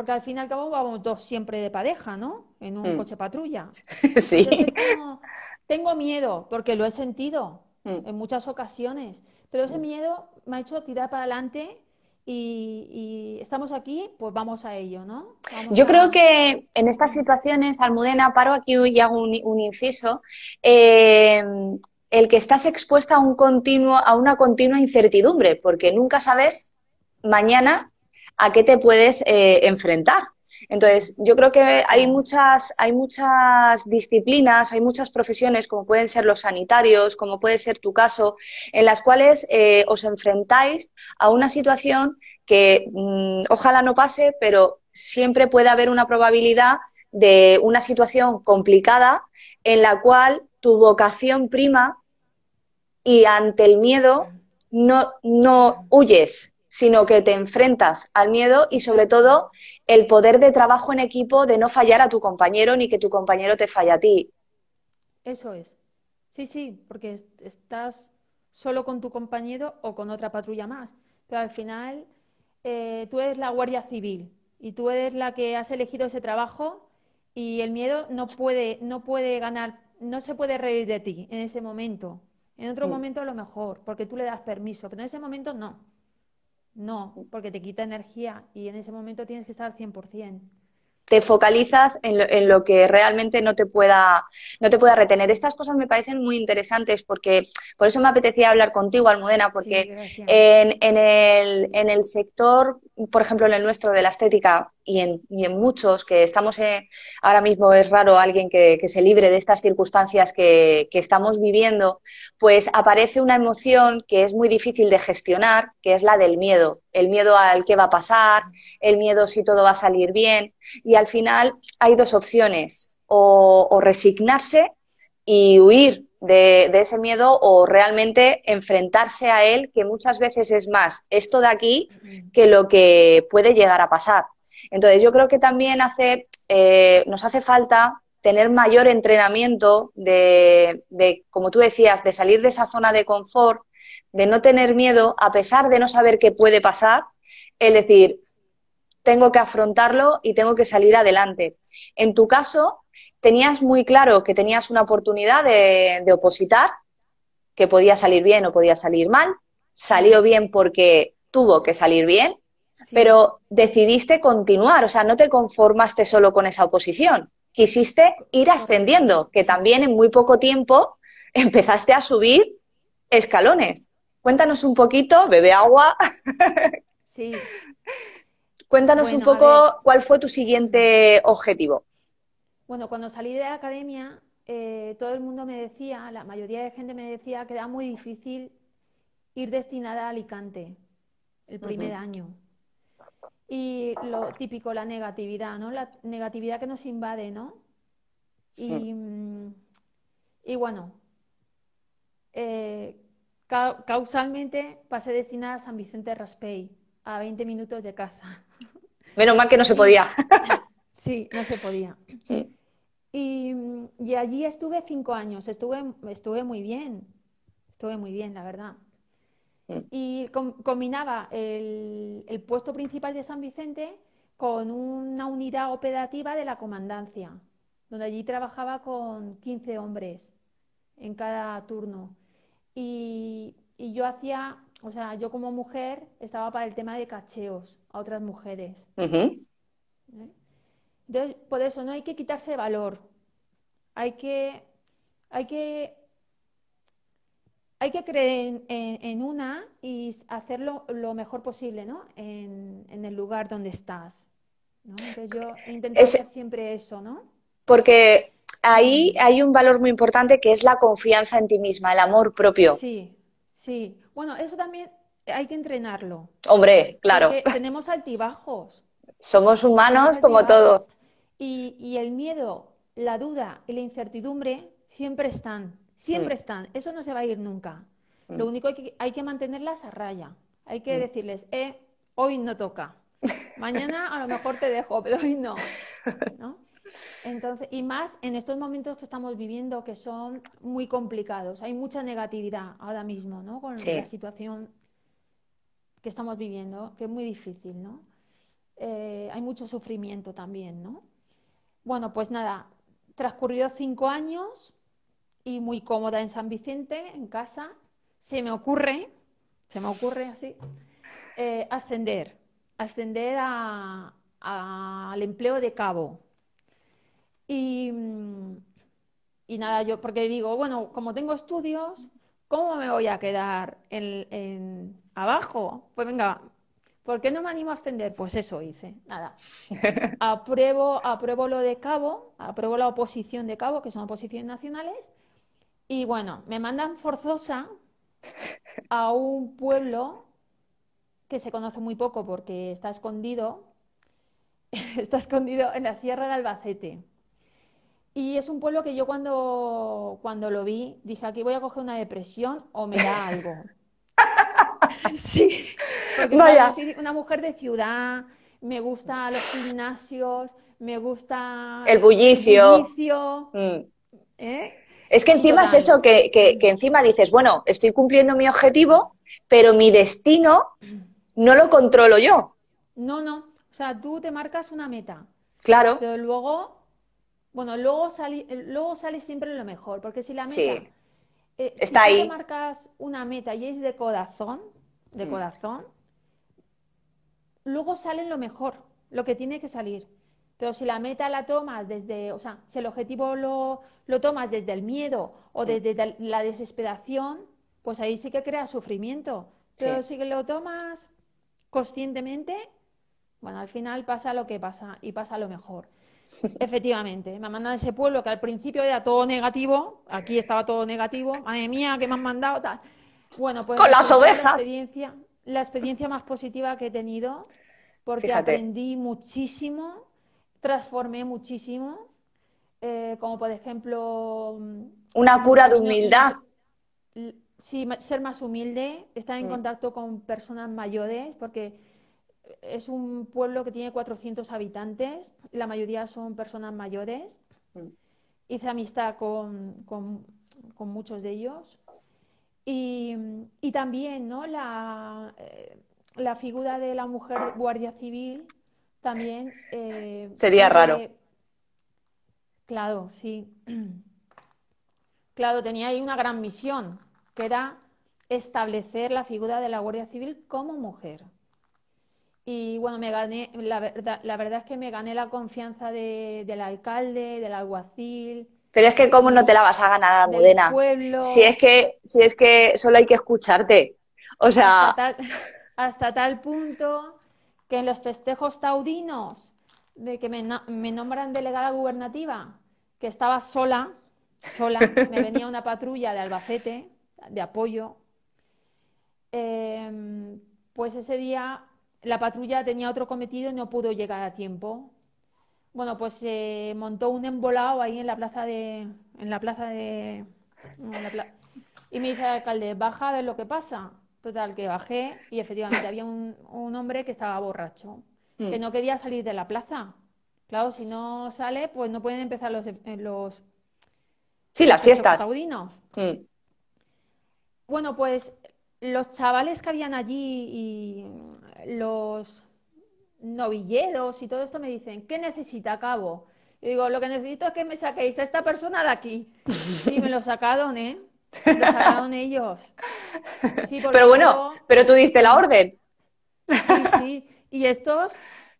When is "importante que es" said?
259.90-260.62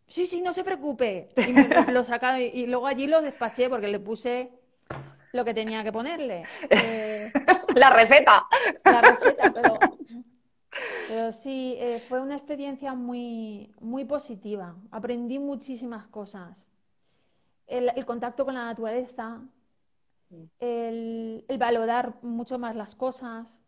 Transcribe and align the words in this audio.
sí, 0.07 0.25
sí, 0.25 0.41
no 0.41 0.53
se 0.53 0.63
preocupe. 0.63 1.29
Y 1.37 1.53
me 1.53 1.91
lo 1.91 2.03
sacaron 2.03 2.41
y, 2.41 2.65
luego 2.65 2.87
allí 2.87 3.07
lo 3.07 3.21
despaché 3.21 3.69
porque 3.69 3.87
le 3.87 3.99
puse 3.99 4.49
lo 5.31 5.45
que 5.45 5.53
tenía 5.53 5.83
que 5.83 5.91
ponerle. 5.91 6.43
Eh, 6.69 7.31
la 7.75 7.91
receta. 7.91 8.47
La 8.83 9.01
receta, 9.01 9.51
pero 9.53 9.79
pero 11.07 11.31
sí, 11.31 11.75
eh, 11.77 11.99
fue 11.99 12.21
una 12.21 12.35
experiencia 12.35 12.93
muy, 12.93 13.73
muy 13.79 14.05
positiva. 14.05 14.75
Aprendí 14.91 15.39
muchísimas 15.39 16.07
cosas. 16.07 16.65
El, 17.67 18.05
contacto 18.05 18.45
con 18.45 18.53
la 18.53 18.65
naturaleza, 18.65 19.41
el, 20.59 21.45
valorar 21.57 22.15
mucho 22.21 22.59
más 22.59 22.75
las 22.75 22.95
cosas, 22.95 23.60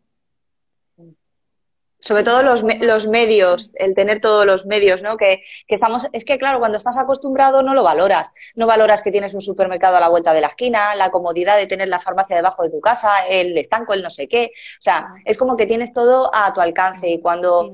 sobre 2.04 2.22
todo 2.22 2.42
los, 2.42 2.62
los, 2.80 3.06
medios, 3.06 3.70
el 3.74 3.94
tener 3.94 4.20
todos 4.20 4.44
los 4.44 4.66
medios, 4.66 5.02
¿no? 5.02 5.16
Que, 5.16 5.42
que, 5.66 5.74
estamos, 5.74 6.06
es 6.12 6.24
que 6.24 6.38
claro, 6.38 6.58
cuando 6.58 6.76
estás 6.76 6.98
acostumbrado 6.98 7.62
no 7.62 7.74
lo 7.74 7.82
valoras. 7.82 8.32
No 8.54 8.66
valoras 8.66 9.00
que 9.00 9.10
tienes 9.10 9.34
un 9.34 9.40
supermercado 9.40 9.96
a 9.96 10.00
la 10.00 10.08
vuelta 10.08 10.34
de 10.34 10.40
la 10.40 10.48
esquina, 10.48 10.94
la 10.94 11.10
comodidad 11.10 11.56
de 11.56 11.66
tener 11.66 11.88
la 11.88 11.98
farmacia 11.98 12.36
debajo 12.36 12.62
de 12.62 12.70
tu 12.70 12.80
casa, 12.80 13.26
el 13.28 13.56
estanco, 13.56 13.94
el 13.94 14.02
no 14.02 14.10
sé 14.10 14.28
qué. 14.28 14.50
O 14.54 14.82
sea, 14.82 15.10
es 15.24 15.38
como 15.38 15.56
que 15.56 15.66
tienes 15.66 15.92
todo 15.92 16.30
a 16.34 16.52
tu 16.52 16.60
alcance 16.60 17.08
y 17.08 17.20
cuando 17.20 17.72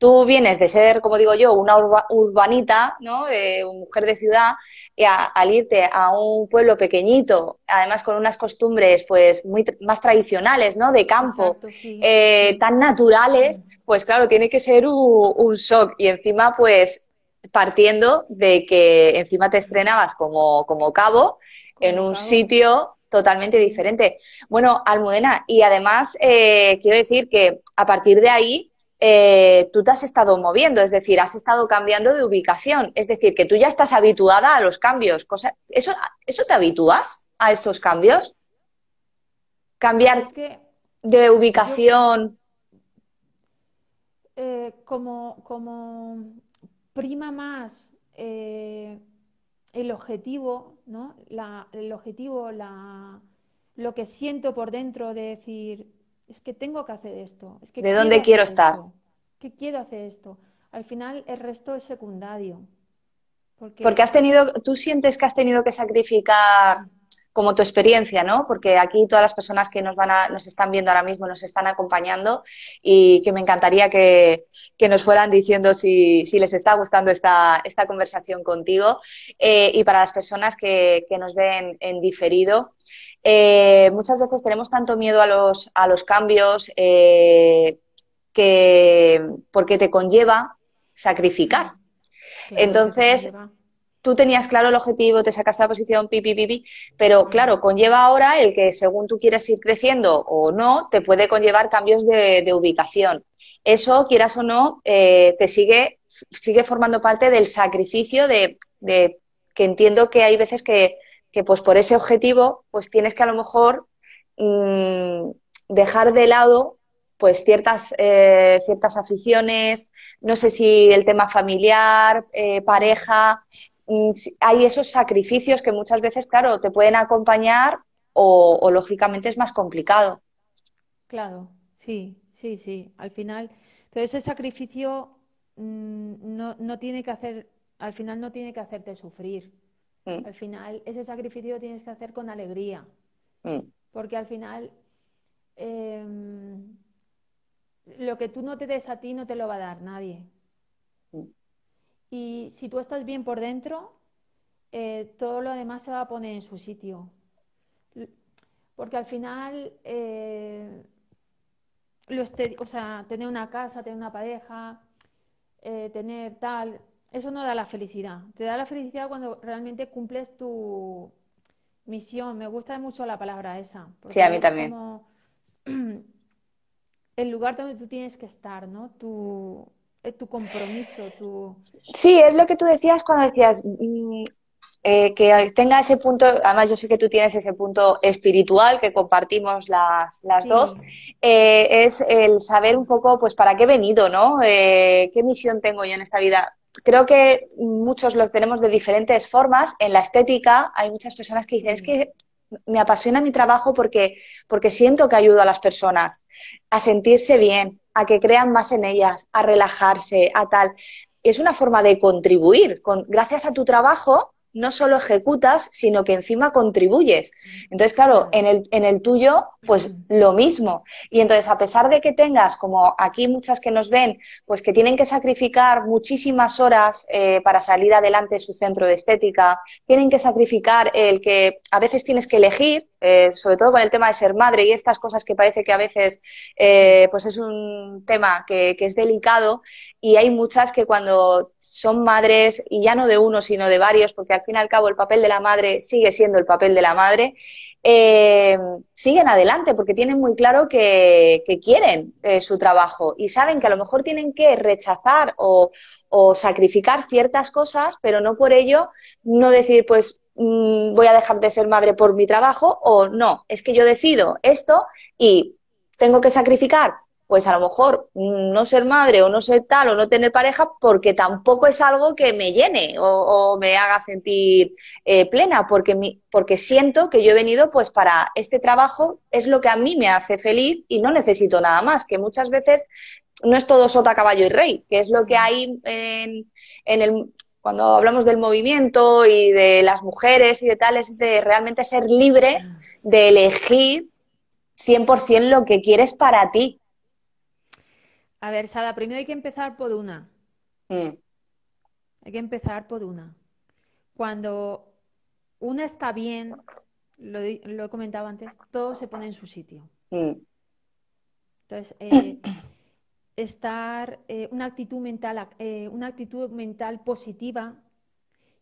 Tú 0.00 0.24
vienes 0.24 0.58
de 0.58 0.70
ser, 0.70 1.02
como 1.02 1.18
digo 1.18 1.34
yo, 1.34 1.52
una 1.52 1.76
urbanita, 2.08 2.96
¿no? 3.00 3.26
De 3.26 3.66
mujer 3.66 4.06
de 4.06 4.16
ciudad, 4.16 4.52
y 4.96 5.04
al 5.04 5.52
irte 5.52 5.86
a 5.92 6.18
un 6.18 6.48
pueblo 6.48 6.78
pequeñito, 6.78 7.58
además 7.66 8.02
con 8.02 8.16
unas 8.16 8.38
costumbres 8.38 9.04
pues 9.06 9.44
muy 9.44 9.62
más 9.82 10.00
tradicionales, 10.00 10.78
¿no? 10.78 10.90
De 10.90 11.06
campo, 11.06 11.58
eh, 11.82 12.56
tan 12.58 12.78
naturales, 12.78 13.60
pues 13.84 14.06
claro, 14.06 14.26
tiene 14.26 14.48
que 14.48 14.58
ser 14.58 14.86
un, 14.86 15.34
un 15.36 15.54
shock. 15.56 15.92
Y 15.98 16.06
encima, 16.06 16.54
pues 16.56 17.10
partiendo 17.52 18.24
de 18.30 18.64
que 18.64 19.18
encima 19.18 19.50
te 19.50 19.58
estrenabas 19.58 20.14
como, 20.14 20.64
como 20.64 20.94
cabo 20.94 21.36
en 21.78 21.98
un 21.98 22.14
sitio 22.14 22.96
totalmente 23.10 23.58
diferente. 23.58 24.16
Bueno, 24.48 24.82
Almudena, 24.86 25.44
y 25.46 25.60
además 25.60 26.16
eh, 26.20 26.78
quiero 26.80 26.96
decir 26.96 27.28
que 27.28 27.60
a 27.76 27.84
partir 27.84 28.20
de 28.22 28.30
ahí 28.30 28.69
eh, 29.00 29.70
tú 29.72 29.82
te 29.82 29.90
has 29.90 30.02
estado 30.02 30.36
moviendo, 30.38 30.82
es 30.82 30.90
decir, 30.90 31.18
has 31.20 31.34
estado 31.34 31.66
cambiando 31.66 32.14
de 32.14 32.22
ubicación, 32.22 32.92
es 32.94 33.08
decir, 33.08 33.34
que 33.34 33.46
tú 33.46 33.56
ya 33.56 33.68
estás 33.68 33.92
habituada 33.92 34.54
a 34.54 34.60
los 34.60 34.78
cambios. 34.78 35.24
Cosa, 35.24 35.56
¿eso, 35.68 35.92
¿Eso 36.26 36.44
te 36.44 36.54
habitúas 36.54 37.26
a 37.38 37.52
estos 37.52 37.80
cambios? 37.80 38.34
Cambiar 39.78 40.24
de 41.02 41.30
ubicación. 41.30 42.38
Eh, 44.36 44.72
como, 44.84 45.42
como 45.44 46.24
prima 46.92 47.32
más 47.32 47.90
el 49.72 49.90
objetivo, 49.92 50.78
¿no? 50.86 51.14
el 51.72 51.92
objetivo, 51.92 52.50
la, 52.50 53.20
lo 53.76 53.94
que 53.94 54.06
siento 54.06 54.54
por 54.54 54.70
dentro 54.70 55.14
de 55.14 55.22
decir, 55.22 55.90
es 56.30 56.40
que 56.40 56.54
tengo 56.54 56.86
que 56.86 56.92
hacer 56.92 57.18
esto. 57.18 57.58
Es 57.60 57.72
que 57.72 57.82
¿De 57.82 57.92
dónde 57.92 58.22
quiero 58.22 58.44
estar? 58.44 58.78
que 59.40 59.52
quiero 59.52 59.78
hacer 59.78 60.02
esto. 60.02 60.38
Al 60.70 60.84
final 60.84 61.24
el 61.26 61.38
resto 61.38 61.74
es 61.74 61.82
secundario. 61.82 62.60
Porque... 63.58 63.82
porque 63.82 64.02
has 64.02 64.12
tenido, 64.12 64.52
tú 64.52 64.76
sientes 64.76 65.18
que 65.18 65.24
has 65.26 65.34
tenido 65.34 65.64
que 65.64 65.72
sacrificar 65.72 66.86
como 67.32 67.54
tu 67.54 67.62
experiencia, 67.62 68.24
¿no? 68.24 68.44
Porque 68.46 68.76
aquí 68.78 69.06
todas 69.08 69.22
las 69.22 69.34
personas 69.34 69.68
que 69.68 69.82
nos 69.82 69.94
van 69.94 70.10
a, 70.10 70.28
nos 70.28 70.46
están 70.46 70.70
viendo 70.70 70.90
ahora 70.90 71.02
mismo 71.02 71.26
nos 71.26 71.42
están 71.42 71.66
acompañando 71.66 72.42
y 72.82 73.22
que 73.22 73.32
me 73.32 73.40
encantaría 73.40 73.88
que, 73.88 74.46
nos 74.88 75.02
fueran 75.02 75.30
diciendo 75.30 75.74
si, 75.74 76.24
les 76.32 76.52
está 76.52 76.74
gustando 76.74 77.10
esta, 77.10 77.60
esta 77.64 77.86
conversación 77.86 78.42
contigo. 78.42 79.00
Eh, 79.38 79.70
y 79.74 79.84
para 79.84 80.00
las 80.00 80.12
personas 80.12 80.56
que, 80.56 81.06
nos 81.18 81.34
ven 81.34 81.76
en 81.80 82.00
diferido, 82.00 82.72
eh, 83.22 83.90
muchas 83.92 84.18
veces 84.18 84.42
tenemos 84.42 84.70
tanto 84.70 84.96
miedo 84.96 85.20
a 85.20 85.26
los, 85.26 85.70
a 85.74 85.86
los 85.86 86.02
cambios 86.04 86.72
eh, 86.76 87.78
que 88.32 89.22
porque 89.50 89.76
te 89.78 89.90
conlleva 89.90 90.56
sacrificar. 90.94 91.74
Entonces, 92.50 93.32
tú 94.02 94.14
tenías 94.14 94.48
claro 94.48 94.68
el 94.68 94.74
objetivo, 94.74 95.22
te 95.22 95.32
sacaste 95.32 95.62
la 95.62 95.68
posición, 95.68 96.08
pipi, 96.08 96.34
pipi, 96.34 96.64
pero 96.96 97.26
claro, 97.26 97.60
conlleva 97.60 98.04
ahora 98.04 98.40
el 98.40 98.54
que 98.54 98.72
según 98.72 99.06
tú 99.06 99.18
quieres 99.18 99.48
ir 99.48 99.58
creciendo 99.60 100.20
o 100.20 100.52
no, 100.52 100.88
te 100.90 101.00
puede 101.00 101.28
conllevar 101.28 101.70
cambios 101.70 102.06
de, 102.06 102.50
ubicación. 102.54 103.24
Eso, 103.64 104.06
quieras 104.08 104.36
o 104.36 104.42
no, 104.42 104.80
eh, 104.84 105.36
te 105.38 105.48
sigue, 105.48 105.98
sigue 106.30 106.64
formando 106.64 107.00
parte 107.00 107.30
del 107.30 107.46
sacrificio 107.46 108.26
de, 108.28 108.58
que 108.80 109.64
entiendo 109.64 110.10
que 110.10 110.22
hay 110.22 110.36
veces 110.36 110.62
que, 110.62 110.96
pues 111.44 111.60
por 111.60 111.76
ese 111.76 111.96
objetivo, 111.96 112.64
pues 112.70 112.90
tienes 112.90 113.14
que 113.14 113.22
a 113.22 113.26
lo 113.26 113.34
mejor 113.34 113.86
mm, 114.36 115.30
dejar 115.68 116.12
de 116.12 116.26
lado 116.26 116.78
pues 117.20 117.44
ciertas, 117.44 117.94
eh, 117.98 118.62
ciertas 118.64 118.96
aficiones, 118.96 119.90
no 120.22 120.36
sé 120.36 120.50
si 120.50 120.90
el 120.90 121.04
tema 121.04 121.28
familiar, 121.28 122.24
eh, 122.32 122.62
pareja, 122.62 123.44
hay 124.40 124.64
esos 124.64 124.90
sacrificios 124.90 125.62
que 125.62 125.72
muchas 125.72 126.00
veces, 126.00 126.26
claro, 126.26 126.60
te 126.60 126.70
pueden 126.70 126.96
acompañar 126.96 127.78
o, 128.12 128.70
lógicamente 128.70 129.28
es 129.28 129.38
más 129.38 129.52
complicado. 129.52 130.20
Claro, 131.06 131.48
sí, 131.78 132.16
sí, 132.34 132.58
sí. 132.58 132.92
Al 132.98 133.10
final, 133.10 133.50
pero 133.90 134.04
ese 134.04 134.20
sacrificio 134.20 135.10
mm, 135.56 136.36
no, 136.36 136.56
no, 136.58 136.78
tiene 136.78 137.02
que 137.02 137.10
hacer, 137.10 137.48
al 137.78 137.92
final 137.92 138.20
no 138.20 138.30
tiene 138.30 138.52
que 138.52 138.60
hacerte 138.60 138.94
sufrir. 138.94 139.52
Mm. 140.04 140.26
Al 140.26 140.34
final, 140.34 140.82
ese 140.86 141.04
sacrificio 141.04 141.54
lo 141.54 141.60
tienes 141.60 141.82
que 141.82 141.90
hacer 141.90 142.12
con 142.12 142.30
alegría. 142.30 142.86
Porque 143.92 144.16
al 144.16 144.26
final, 144.26 144.70
em, 145.56 146.76
lo 147.98 148.18
que 148.18 148.28
tú 148.28 148.42
no 148.42 148.58
te 148.58 148.66
des 148.66 148.88
a 148.88 149.00
ti 149.00 149.14
no 149.14 149.26
te 149.26 149.34
lo 149.34 149.48
va 149.48 149.56
a 149.56 149.58
dar 149.58 149.82
nadie. 149.82 150.22
Y 152.10 152.48
si 152.50 152.68
tú 152.68 152.78
estás 152.80 153.04
bien 153.04 153.24
por 153.24 153.40
dentro, 153.40 153.92
eh, 154.72 155.14
todo 155.18 155.40
lo 155.40 155.52
demás 155.52 155.82
se 155.82 155.90
va 155.90 156.02
a 156.02 156.08
poner 156.08 156.34
en 156.34 156.42
su 156.42 156.58
sitio. 156.58 157.10
Porque 158.74 158.96
al 158.96 159.06
final, 159.06 159.72
eh, 159.84 160.82
o 162.58 162.66
sea, 162.66 163.04
tener 163.08 163.28
una 163.28 163.48
casa, 163.50 163.82
tener 163.82 163.96
una 163.96 164.10
pareja, 164.10 164.80
eh, 165.62 165.90
tener 165.92 166.36
tal, 166.36 166.80
eso 167.12 167.30
no 167.30 167.42
da 167.42 167.54
la 167.54 167.66
felicidad. 167.66 168.22
Te 168.34 168.44
da 168.44 168.56
la 168.56 168.66
felicidad 168.66 169.08
cuando 169.08 169.40
realmente 169.42 169.88
cumples 169.88 170.36
tu 170.36 171.12
misión. 171.84 172.38
Me 172.38 172.46
gusta 172.46 172.78
mucho 172.78 173.04
la 173.06 173.18
palabra 173.18 173.58
esa. 173.58 173.88
Sí, 174.08 174.20
a 174.20 174.30
mí 174.30 174.40
también. 174.40 174.74
el 177.16 177.30
lugar 177.30 177.56
donde 177.56 177.74
tú 177.74 177.86
tienes 177.86 178.16
que 178.16 178.26
estar, 178.26 178.66
¿no? 178.66 178.90
Tu, 178.90 179.66
tu 180.18 180.26
compromiso, 180.26 181.02
tu... 181.18 181.56
Sí, 181.94 182.18
es 182.18 182.34
lo 182.34 182.46
que 182.46 182.56
tú 182.56 182.64
decías 182.64 183.04
cuando 183.04 183.26
decías 183.26 183.62
mm, 183.64 184.24
eh, 184.82 185.12
que 185.14 185.52
tenga 185.54 185.80
ese 185.80 185.98
punto, 185.98 186.24
además 186.24 186.70
yo 186.70 186.76
sé 186.76 186.88
que 186.88 186.96
tú 186.96 187.10
tienes 187.10 187.34
ese 187.34 187.52
punto 187.52 187.98
espiritual 188.00 188.80
que 188.80 188.94
compartimos 188.94 189.68
las, 189.68 190.20
las 190.22 190.46
dos, 190.46 190.74
eh, 191.20 191.84
es 191.84 192.00
el 192.00 192.40
saber 192.40 192.78
un 192.78 192.86
poco, 192.86 193.18
pues, 193.18 193.34
para 193.34 193.56
qué 193.56 193.64
he 193.64 193.66
venido, 193.66 194.08
¿no? 194.08 194.38
Eh, 194.42 195.10
¿Qué 195.12 195.22
misión 195.22 195.60
tengo 195.60 195.84
yo 195.84 195.92
en 195.92 196.00
esta 196.00 196.18
vida? 196.18 196.56
Creo 196.82 197.04
que 197.04 197.48
muchos 197.58 198.14
lo 198.14 198.30
tenemos 198.30 198.60
de 198.62 198.68
diferentes 198.68 199.28
formas. 199.28 199.74
En 199.80 199.92
la 199.92 200.00
estética 200.00 200.72
hay 200.74 200.90
muchas 200.90 201.14
personas 201.14 201.46
que 201.46 201.56
dicen, 201.56 201.74
es 201.74 201.82
que 201.82 202.12
me 202.64 202.80
apasiona 202.80 203.20
mi 203.20 203.32
trabajo 203.32 203.74
porque, 203.74 204.16
porque 204.48 204.70
siento 204.70 205.08
que 205.08 205.16
ayudo 205.16 205.42
a 205.42 205.44
las 205.44 205.60
personas 205.60 206.22
a 206.70 206.80
sentirse 206.80 207.36
bien, 207.36 207.79
a 207.94 208.06
que 208.06 208.20
crean 208.20 208.52
más 208.52 208.72
en 208.72 208.84
ellas, 208.84 209.28
a 209.32 209.42
relajarse, 209.42 210.30
a 210.34 210.48
tal. 210.48 210.72
Es 211.22 211.38
una 211.38 211.54
forma 211.54 211.82
de 211.82 211.98
contribuir. 211.98 212.82
Con, 212.82 213.04
gracias 213.08 213.44
a 213.46 213.52
tu 213.52 213.64
trabajo, 213.64 214.34
no 214.52 214.70
solo 214.70 214.96
ejecutas, 214.96 215.68
sino 215.72 216.04
que 216.04 216.14
encima 216.14 216.52
contribuyes. 216.52 217.30
Entonces, 217.70 217.94
claro, 217.94 218.28
en 218.32 218.46
el, 218.46 218.62
en 218.70 218.84
el 218.84 219.00
tuyo, 219.00 219.44
pues 219.66 219.96
lo 220.08 220.32
mismo. 220.32 220.84
Y 221.08 221.20
entonces, 221.20 221.48
a 221.48 221.58
pesar 221.58 221.88
de 221.88 222.00
que 222.00 222.12
tengas, 222.12 222.56
como 222.56 222.94
aquí 222.98 223.28
muchas 223.28 223.60
que 223.60 223.70
nos 223.70 223.90
ven, 223.90 224.18
pues 224.46 224.62
que 224.62 224.72
tienen 224.72 224.96
que 224.96 225.06
sacrificar 225.06 225.86
muchísimas 225.86 226.58
horas 226.58 227.06
eh, 227.08 227.40
para 227.42 227.60
salir 227.60 227.94
adelante 227.94 228.36
de 228.36 228.40
su 228.40 228.52
centro 228.52 228.86
de 228.86 228.94
estética, 228.94 229.60
tienen 229.86 230.10
que 230.10 230.18
sacrificar 230.18 230.90
el 230.94 231.20
que 231.20 231.60
a 231.70 231.78
veces 231.78 232.04
tienes 232.04 232.26
que 232.26 232.38
elegir, 232.38 232.89
eh, 233.00 233.32
sobre 233.32 233.56
todo 233.56 233.72
con 233.72 233.80
el 233.80 233.88
tema 233.88 234.08
de 234.08 234.14
ser 234.14 234.34
madre 234.34 234.64
y 234.64 234.72
estas 234.72 234.98
cosas 234.98 235.24
que 235.24 235.34
parece 235.34 235.64
que 235.64 235.72
a 235.72 235.78
veces 235.78 236.20
eh, 236.56 237.08
pues 237.10 237.24
es 237.24 237.38
un 237.38 238.04
tema 238.06 238.44
que, 238.46 238.76
es 238.78 238.94
delicado 238.94 239.62
y 240.00 240.16
hay 240.16 240.30
muchas 240.30 240.70
que 240.72 240.84
cuando 240.84 241.52
son 241.58 242.04
madres, 242.04 242.62
y 242.68 242.82
ya 242.82 242.94
no 242.94 243.06
de 243.06 243.18
uno, 243.18 243.40
sino 243.40 243.68
de 243.68 243.78
varios, 243.78 244.12
porque 244.12 244.34
al 244.34 244.42
fin 244.42 244.56
y 244.56 244.58
al 244.58 244.68
cabo 244.68 244.88
el 244.88 244.96
papel 244.96 245.22
de 245.22 245.28
la 245.28 245.40
madre 245.40 245.80
sigue 245.80 246.12
siendo 246.12 246.38
el 246.38 246.44
papel 246.44 246.74
de 246.74 246.82
la 246.82 246.94
madre, 246.94 247.34
eh, 247.82 248.58
siguen 248.92 249.28
adelante 249.28 249.74
porque 249.74 249.94
tienen 249.94 250.20
muy 250.20 250.34
claro 250.34 250.68
que, 250.68 251.42
quieren 251.62 252.14
su 252.40 252.58
trabajo 252.58 253.14
y 253.16 253.28
saben 253.30 253.60
que 253.60 253.66
a 253.66 253.70
lo 253.70 253.76
mejor 253.76 254.02
tienen 254.02 254.32
que 254.32 254.56
rechazar 254.56 255.34
o, 255.36 255.70
sacrificar 256.34 257.06
ciertas 257.08 257.50
cosas, 257.50 257.96
pero 258.02 258.20
no 258.20 258.34
por 258.34 258.52
ello 258.52 258.90
no 259.22 259.50
decir, 259.50 259.86
pues 259.86 260.20
mm, 260.40 260.94
voy 260.94 261.06
a 261.06 261.12
dejar 261.12 261.40
de 261.40 261.50
ser 261.50 261.68
madre 261.68 261.94
por 261.94 262.14
mi 262.14 262.26
trabajo 262.26 262.78
o 262.82 263.08
no, 263.08 263.44
es 263.48 263.62
que 263.62 263.74
yo 263.74 263.84
decido 263.84 264.38
esto 264.42 264.86
y 265.18 265.56
tengo 265.98 266.20
que 266.20 266.30
sacrificar 266.30 266.94
pues 267.30 267.46
a 267.46 267.56
lo 267.56 267.68
mejor 267.68 268.10
no 268.12 268.66
ser 268.66 268.84
madre 268.84 269.22
o 269.22 269.28
no 269.28 269.40
ser 269.40 269.62
tal 269.62 269.90
o 269.90 269.94
no 269.94 270.08
tener 270.08 270.32
pareja 270.32 270.68
porque 270.80 271.14
tampoco 271.14 271.68
es 271.68 271.80
algo 271.80 272.16
que 272.16 272.32
me 272.32 272.52
llene 272.52 272.96
o, 272.98 273.56
me 273.56 273.76
haga 273.76 274.00
sentir 274.00 274.72
eh, 275.04 275.30
plena, 275.30 275.68
porque, 275.68 276.18
porque 276.28 276.58
siento 276.58 277.08
que 277.08 277.22
yo 277.22 277.30
he 277.30 277.34
venido 277.34 277.70
pues 277.70 277.90
para 277.90 278.32
este 278.34 278.58
trabajo, 278.58 279.20
es 279.30 279.46
lo 279.46 279.60
que 279.60 279.68
a 279.68 279.76
mí 279.76 279.94
me 279.94 280.08
hace 280.08 280.38
feliz 280.38 280.84
y 280.88 281.00
no 281.00 281.12
necesito 281.12 281.60
nada 281.60 281.82
más, 281.82 282.04
que 282.04 282.18
muchas 282.18 282.50
veces 282.50 282.84
no 283.44 283.56
es 283.56 283.64
todo 283.64 283.88
sota, 283.88 284.16
caballo 284.16 284.46
y 284.46 284.48
rey, 284.48 284.84
que 284.88 284.98
es 284.98 285.08
lo 285.08 285.24
que 285.24 285.36
hay 285.36 285.78
en, 285.84 286.50
en 286.84 287.02
el, 287.02 287.32
cuando 287.60 287.96
hablamos 287.96 288.24
del 288.24 288.38
movimiento 288.38 289.26
y 289.26 289.52
de 289.52 289.82
las 289.82 290.02
mujeres 290.02 290.62
y 290.62 290.68
de 290.68 290.76
tal, 290.76 290.96
es 290.96 291.18
de 291.18 291.40
realmente 291.40 291.84
ser 291.84 292.04
libre 292.04 292.64
de 293.02 293.28
elegir 293.28 294.08
100% 294.78 295.40
lo 295.48 295.64
que 295.64 295.82
quieres 295.82 296.14
para 296.14 296.50
ti 296.50 296.80
A 298.40 298.50
ver, 298.50 298.66
Sada, 298.68 298.94
primero 298.94 299.18
hay 299.18 299.26
que 299.26 299.32
empezar 299.32 299.76
por 299.76 299.92
una. 299.92 300.28
Mm. 300.88 301.10
Hay 302.22 302.32
que 302.32 302.38
empezar 302.38 302.86
por 302.86 303.04
una. 303.04 303.34
Cuando 304.16 304.90
una 305.58 305.84
está 305.84 306.12
bien, 306.12 306.56
lo, 307.18 307.40
he 307.40 307.88
comentado 307.90 308.26
antes, 308.26 308.50
todo 308.70 308.94
se 308.94 309.08
pone 309.08 309.26
en 309.26 309.34
su 309.34 309.46
sitio. 309.46 309.88
Mm. 310.10 310.32
Entonces, 311.68 311.94
eh, 312.00 312.40
estar 313.36 314.18
eh, 314.28 314.48
una 314.50 314.66
actitud 314.66 314.98
mental, 314.98 315.48
eh, 315.58 315.88
una 315.88 316.08
actitud 316.08 316.50
mental 316.50 317.02
positiva 317.02 317.74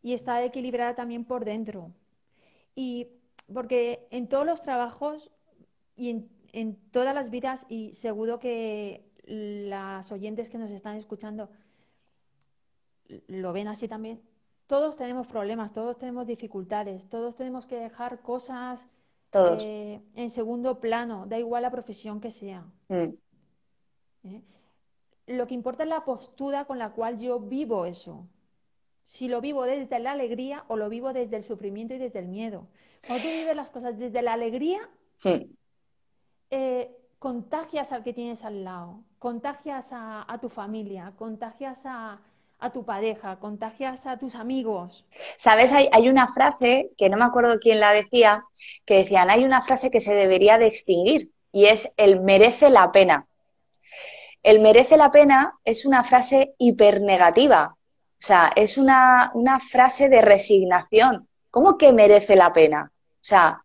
y 0.03 0.13
estar 0.13 0.43
equilibrada 0.43 0.95
también 0.95 1.25
por 1.25 1.45
dentro. 1.45 1.93
Y 2.75 3.09
porque 3.53 4.07
en 4.11 4.29
todos 4.29 4.47
los 4.47 4.63
trabajos 4.63 5.31
y 5.97 6.11
en, 6.11 6.29
en 6.53 6.77
todas 6.91 7.15
las 7.15 7.31
vidas, 7.31 7.67
y 7.69 7.93
seguro 7.93 8.39
que 8.39 9.05
las 9.27 10.11
oyentes 10.13 10.51
que 10.51 10.59
nos 10.59 10.71
están 10.71 10.97
escuchando 10.97 11.51
lo 13.27 13.53
ven 13.53 13.69
así 13.69 13.89
también, 13.89 14.21
todos 14.67 14.97
tenemos 14.97 15.27
problemas, 15.27 15.73
todos 15.73 15.99
tenemos 15.99 16.27
dificultades, 16.27 17.09
todos 17.09 17.37
tenemos 17.37 17.67
que 17.67 17.77
dejar 17.77 18.21
cosas 18.21 18.87
eh, 19.33 20.01
en 20.15 20.31
segundo 20.31 20.79
plano, 20.79 21.27
da 21.27 21.39
igual 21.39 21.63
la 21.63 21.71
profesión 21.71 22.21
que 22.21 22.31
sea. 22.31 22.65
Mm. 22.89 23.15
¿Eh? 24.25 24.43
Lo 25.29 25.47
que 25.47 25.55
importa 25.55 25.85
es 25.85 25.89
la 25.89 26.05
postura 26.05 26.65
con 26.65 26.79
la 26.79 26.91
cual 26.91 27.19
yo 27.19 27.39
vivo 27.39 27.87
eso. 27.87 28.27
Si 29.05 29.29
lo 29.29 29.41
vivo 29.41 29.65
desde 29.65 29.99
la 29.99 30.13
alegría 30.13 30.65
o 30.69 30.77
lo 30.77 30.89
vivo 30.89 31.13
desde 31.13 31.37
el 31.37 31.45
sufrimiento 31.45 31.95
y 31.95 31.99
desde 31.99 32.19
el 32.19 32.29
miedo. 32.29 32.67
Cuando 33.07 33.25
tú 33.25 33.31
vives 33.31 33.57
las 33.57 33.71
cosas 33.71 33.99
desde 33.99 34.23
la 34.23 34.33
alegría, 34.33 34.81
eh, 36.51 36.91
contagias 37.19 37.93
al 37.93 38.03
que 38.03 38.13
tienes 38.13 38.45
al 38.45 38.65
lado, 38.65 39.05
contagias 39.19 39.91
a 39.93 40.39
tu 40.41 40.49
familia, 40.49 41.13
contagias 41.17 41.83
a, 41.85 42.21
a 42.59 42.71
tu 42.71 42.85
pareja, 42.85 43.39
contagias 43.39 44.07
a 44.07 44.19
tus 44.19 44.35
amigos. 44.35 45.05
Sabes, 45.37 45.73
hay, 45.73 45.89
hay, 45.93 46.09
una 46.09 46.27
frase 46.29 46.91
que 46.97 47.09
no 47.09 47.17
me 47.17 47.25
acuerdo 47.25 47.59
quién 47.61 47.81
la 47.81 47.93
decía, 47.93 48.45
que 48.85 48.95
decían, 48.95 49.31
hay 49.31 49.45
una 49.45 49.63
frase 49.63 49.91
que 49.91 50.01
se 50.01 50.15
debería 50.15 50.59
de 50.59 50.67
extinguir 50.67 51.31
y 51.53 51.67
es 51.67 51.93
el 51.97 52.21
merece 52.21 52.71
la 52.71 52.91
pena. 52.91 53.28
El 54.43 54.61
merece 54.61 54.97
la 54.97 55.11
pena 55.11 55.59
es 55.65 55.85
una 55.85 56.05
frase 56.05 56.55
hipernegativa, 56.59 57.77
o 58.19 58.27
sea, 58.27 58.51
es 58.57 58.77
una, 58.79 59.31
una 59.35 59.61
frase 59.61 60.09
de 60.09 60.21
resignación. 60.21 61.29
¿Cómo 61.51 61.79
que 61.79 61.93
merece 61.93 62.35
la 62.35 62.53
pena? 62.53 62.91
O 62.93 63.25
sea, 63.25 63.63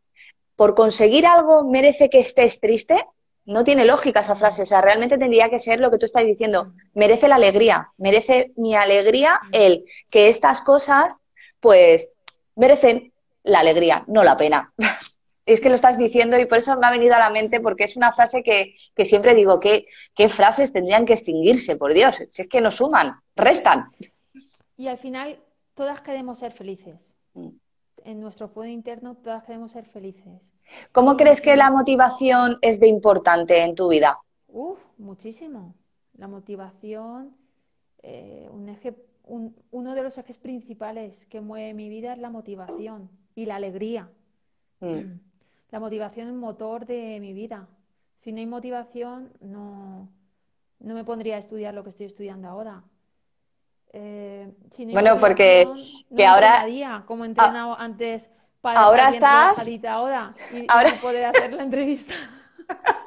por 0.56 0.76
conseguir 0.76 1.26
algo 1.26 1.64
merece 1.64 2.10
que 2.10 2.20
estés 2.20 2.60
triste, 2.60 3.04
no 3.46 3.64
tiene 3.64 3.84
lógica 3.84 4.22
esa 4.22 4.36
frase. 4.36 4.62
O 4.62 4.66
sea, 4.66 4.82
realmente 4.82 5.18
tendría 5.18 5.50
que 5.50 5.60
ser 5.60 5.80
lo 5.80 5.90
que 5.90 5.98
tú 5.98 6.06
estás 6.06 6.24
diciendo. 6.24 6.74
Merece 6.94 7.28
la 7.28 7.36
alegría, 7.36 7.92
merece 7.98 8.54
mi 8.56 8.76
alegría 8.76 9.40
el 9.52 9.86
que 10.12 10.30
estas 10.30 10.62
cosas, 10.62 11.18
pues, 11.60 12.10
merecen 12.56 13.12
la 13.44 13.60
alegría, 13.60 14.04
no 14.08 14.24
la 14.24 14.38
pena. 14.38 14.72
es 15.46 15.60
que 15.60 15.70
lo 15.70 15.76
estás 15.76 15.98
diciendo 15.98 16.40
y 16.40 16.46
por 16.46 16.58
eso 16.58 16.78
me 16.78 16.88
ha 16.88 16.92
venido 16.92 17.16
a 17.16 17.20
la 17.20 17.30
mente 17.30 17.60
porque 17.60 17.84
es 17.84 17.98
una 17.98 18.14
frase 18.14 18.44
que, 18.44 18.74
siempre 19.06 19.36
digo, 19.36 19.60
¿qué, 19.60 19.86
¿qué 20.16 20.30
frases 20.30 20.72
tendrían 20.72 21.06
que 21.06 21.14
extinguirse? 21.14 21.76
Por 21.76 21.94
Dios, 21.94 22.18
si 22.30 22.44
es 22.44 22.48
que 22.48 22.62
no 22.62 22.72
suman, 22.72 23.16
restan. 23.36 23.92
Y 24.78 24.88
al 24.88 24.98
final, 24.98 25.40
todas 25.74 26.02
queremos 26.02 26.40
ser 26.40 26.52
felices. 26.52 27.14
Mm. 27.34 27.50
En 28.06 28.20
nuestro 28.20 28.50
fuego 28.50 28.72
interno, 28.72 29.16
todas 29.16 29.44
queremos 29.44 29.72
ser 29.72 29.86
felices. 29.86 30.52
¿Cómo 30.92 31.16
crees 31.16 31.42
que 31.42 31.56
la 31.56 31.72
motivación 31.72 32.58
es 32.62 32.80
de 32.80 32.88
importante 32.88 33.64
en 33.64 33.76
tu 33.76 33.88
vida? 33.88 34.18
Uf, 34.48 34.80
muchísimo. 34.98 35.76
La 36.18 36.28
motivación, 36.28 37.36
eh, 38.02 38.48
un 38.52 38.70
eje, 38.70 38.96
uno 39.26 39.96
de 39.96 40.04
los 40.04 40.18
ejes 40.18 40.38
principales 40.38 41.26
que 41.28 41.40
mueve 41.40 41.74
mi 41.74 41.88
vida 41.88 42.14
es 42.14 42.20
la 42.20 42.30
motivación 42.30 43.10
y 43.36 43.46
la 43.46 43.56
alegría. 43.56 44.10
Mm. 44.82 45.14
La 45.74 45.80
motivación 45.80 46.28
es 46.28 46.34
el 46.34 46.40
motor 46.40 46.86
de 46.86 47.18
mi 47.20 47.34
vida. 47.34 47.68
Si 48.20 48.32
no 48.32 48.38
hay 48.38 48.46
motivación, 48.46 49.34
no, 49.42 50.08
no 50.78 50.94
me 50.94 51.04
pondría 51.04 51.38
a 51.38 51.40
estudiar 51.40 51.74
lo 51.74 51.82
que 51.82 51.90
estoy 51.90 52.06
estudiando 52.06 52.48
ahora. 52.48 52.84
Eh, 53.92 54.54
bueno, 54.92 55.20
porque 55.20 55.68
que 56.16 56.28
ahora... 56.28 56.64
Día, 56.68 57.04
como 57.08 57.24
he 57.24 57.28
entrenado 57.28 57.76
antes 57.76 58.30
ahora 58.62 59.10
estás 59.10 59.68
ahora 59.88 60.32
y, 60.54 60.64
ahora 60.70 60.94
poder 61.02 61.26
hacer 61.26 61.54
la 61.54 61.64
entrevista. 61.64 62.14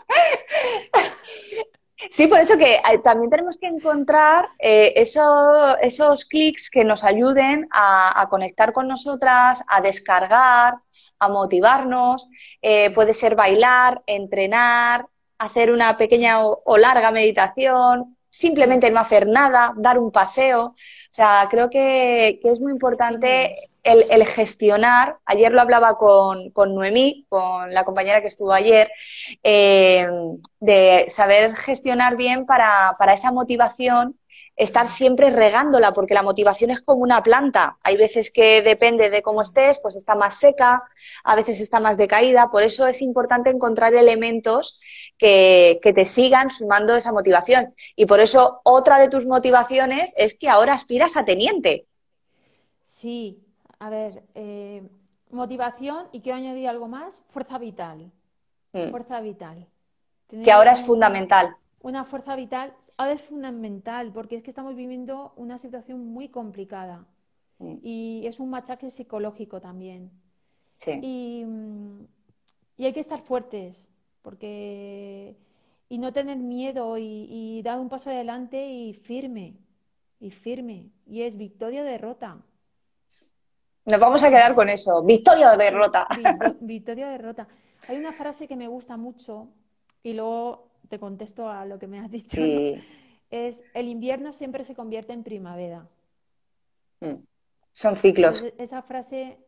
Sí, 2.11 2.27
por 2.29 2.39
eso 2.39 2.57
que 2.57 2.75
eh, 2.75 2.99
también 3.03 3.31
tenemos 3.31 3.59
que 3.59 3.67
encontrar 3.67 4.49
eh, 4.59 4.93
esos 4.97 6.25
clics 6.27 6.71
que 6.71 6.85
nos 6.85 7.03
ayuden 7.05 7.67
a, 7.73 8.27
conectar 8.31 8.73
con 8.73 8.87
nosotras, 8.87 9.65
a 9.67 9.81
descargar, 9.81 10.75
a 11.19 11.29
motivarnos. 11.29 12.29
Eh, 12.63 12.91
puede 12.91 13.15
ser 13.15 13.35
bailar, 13.35 14.03
entrenar, 14.07 15.07
hacer 15.39 15.71
una 15.71 15.97
pequeña 15.97 16.45
o, 16.47 16.79
larga 16.79 17.11
meditación, 17.11 18.17
simplemente 18.31 18.91
no 18.91 19.01
hacer 19.01 19.27
nada, 19.27 19.73
dar 19.77 19.99
un 19.99 20.11
paseo. 20.11 20.67
O 20.67 20.75
sea, 21.11 21.47
creo 21.51 21.71
que, 21.71 22.39
que 22.43 22.51
es 22.51 22.61
muy 22.61 22.73
importante 22.73 23.71
el, 23.87 24.27
gestionar, 24.27 25.19
ayer 25.25 25.53
lo 25.53 25.61
hablaba 25.61 25.97
con, 25.97 26.51
con, 26.51 26.75
Noemí, 26.75 27.27
con 27.29 27.73
la 27.73 27.85
compañera 27.85 28.21
que 28.21 28.29
estuvo 28.29 28.53
ayer, 28.53 28.91
eh, 29.43 30.09
de 30.61 31.07
saber 31.09 31.55
gestionar 31.57 32.17
bien 32.17 32.47
para, 32.47 32.97
para 32.99 33.15
esa 33.15 33.33
motivación 33.33 34.19
estar 34.57 34.89
siempre 34.89 35.31
regándola, 35.31 35.93
porque 35.93 36.15
la 36.15 36.23
motivación 36.23 36.71
es 36.71 36.81
como 36.81 37.03
una 37.03 37.23
planta. 37.23 37.77
Hay 37.85 37.97
veces 37.97 38.31
que 38.31 38.63
depende 38.63 39.11
de 39.11 39.23
cómo 39.23 39.43
estés, 39.43 39.79
pues 39.79 39.97
está 39.97 40.15
más 40.15 40.39
seca, 40.39 40.83
a 41.25 41.37
veces 41.37 41.61
está 41.61 41.79
más 41.79 41.99
decaída. 41.99 42.51
Por 42.51 42.63
eso 42.63 42.87
es 42.87 43.03
importante 43.03 43.51
encontrar 43.51 43.95
elementos 43.95 44.81
que, 45.19 45.79
que, 45.83 45.93
te 45.93 46.07
sigan 46.07 46.51
sumando 46.51 46.97
esa 46.97 47.13
motivación. 47.13 47.75
Y 47.97 48.07
por 48.07 48.21
eso 48.21 48.63
otra 48.65 48.99
de 48.99 49.09
tus 49.09 49.27
motivaciones 49.27 50.15
es 50.17 50.35
que 50.35 50.49
ahora 50.49 50.73
aspiras 50.73 51.19
a 51.19 51.27
teniente. 51.27 51.87
Sí, 52.87 53.46
a 53.79 53.91
ver, 53.91 54.23
eh, 54.35 54.83
motivación 55.31 56.07
y 56.13 56.21
quiero 56.21 56.39
añadir 56.39 56.69
algo 56.69 56.89
más, 56.89 57.23
fuerza 57.31 57.59
vital. 57.59 58.11
Mm. 58.73 58.91
Fuerza 58.91 59.21
vital. 59.21 59.67
que 60.29 60.53
ahora 60.53 60.73
es 60.73 60.81
fundamental. 60.81 61.57
Una 61.81 62.05
fuerza 62.05 62.35
vital 62.37 62.75
ahora 62.97 63.13
es 63.13 63.23
fundamental 63.23 64.13
porque 64.13 64.37
es 64.37 64.43
que 64.43 64.51
estamos 64.51 64.75
viviendo 64.75 65.33
una 65.37 65.59
situación 65.59 66.07
muy 66.07 66.29
complicada 66.29 67.05
mm. 67.59 67.77
y 67.83 68.23
es 68.27 68.41
un 68.41 68.51
machaque 68.51 68.91
psicológico 68.91 69.61
también. 69.61 70.11
Sí. 70.79 70.99
Y, 71.03 71.45
y, 72.77 72.85
hay 72.85 72.93
que 72.93 73.01
estar 73.01 73.21
fuertes 73.23 73.89
porque 74.23 75.37
y 75.89 75.99
no 75.99 76.13
tener 76.13 76.37
miedo 76.37 76.99
y, 76.99 77.27
y 77.31 77.63
dar 77.63 77.79
un 77.79 77.89
paso 77.89 78.11
adelante 78.11 78.69
y 78.69 78.93
firme 78.93 79.55
y 80.21 80.31
firme 80.31 80.91
y 81.07 81.23
es 81.23 81.37
victoria 81.37 81.83
o 81.83 81.85
derrota. 81.85 82.39
Nos 83.87 84.01
vamos 84.01 84.25
a 84.25 84.31
quedar 84.31 84.55
con 84.57 84.69
eso. 84.69 85.03
Victoria 85.03 85.53
o 85.53 85.57
derrota. 85.57 86.09
Victoria 86.61 87.07
o 87.07 87.11
derrota. 87.11 87.47
Hay 87.89 87.97
una 87.97 88.13
frase 88.13 88.49
que 88.49 88.57
me 88.57 88.67
gusta 88.67 88.97
mucho 88.97 89.49
y 90.03 90.13
luego 90.13 90.69
te 90.89 90.99
contesto 90.99 91.49
a 91.49 91.65
lo 91.65 91.79
que 91.79 91.87
me 91.87 92.01
has 92.01 92.11
dicho. 92.11 92.41
Es 93.31 93.63
el 93.75 93.89
invierno 93.89 94.33
siempre 94.33 94.65
se 94.65 94.75
convierte 94.75 95.13
en 95.13 95.23
primavera. 95.23 95.87
Mm. 97.01 97.15
Son 97.73 97.97
ciclos. 97.97 98.45
esa 98.59 98.83
frase 98.83 99.39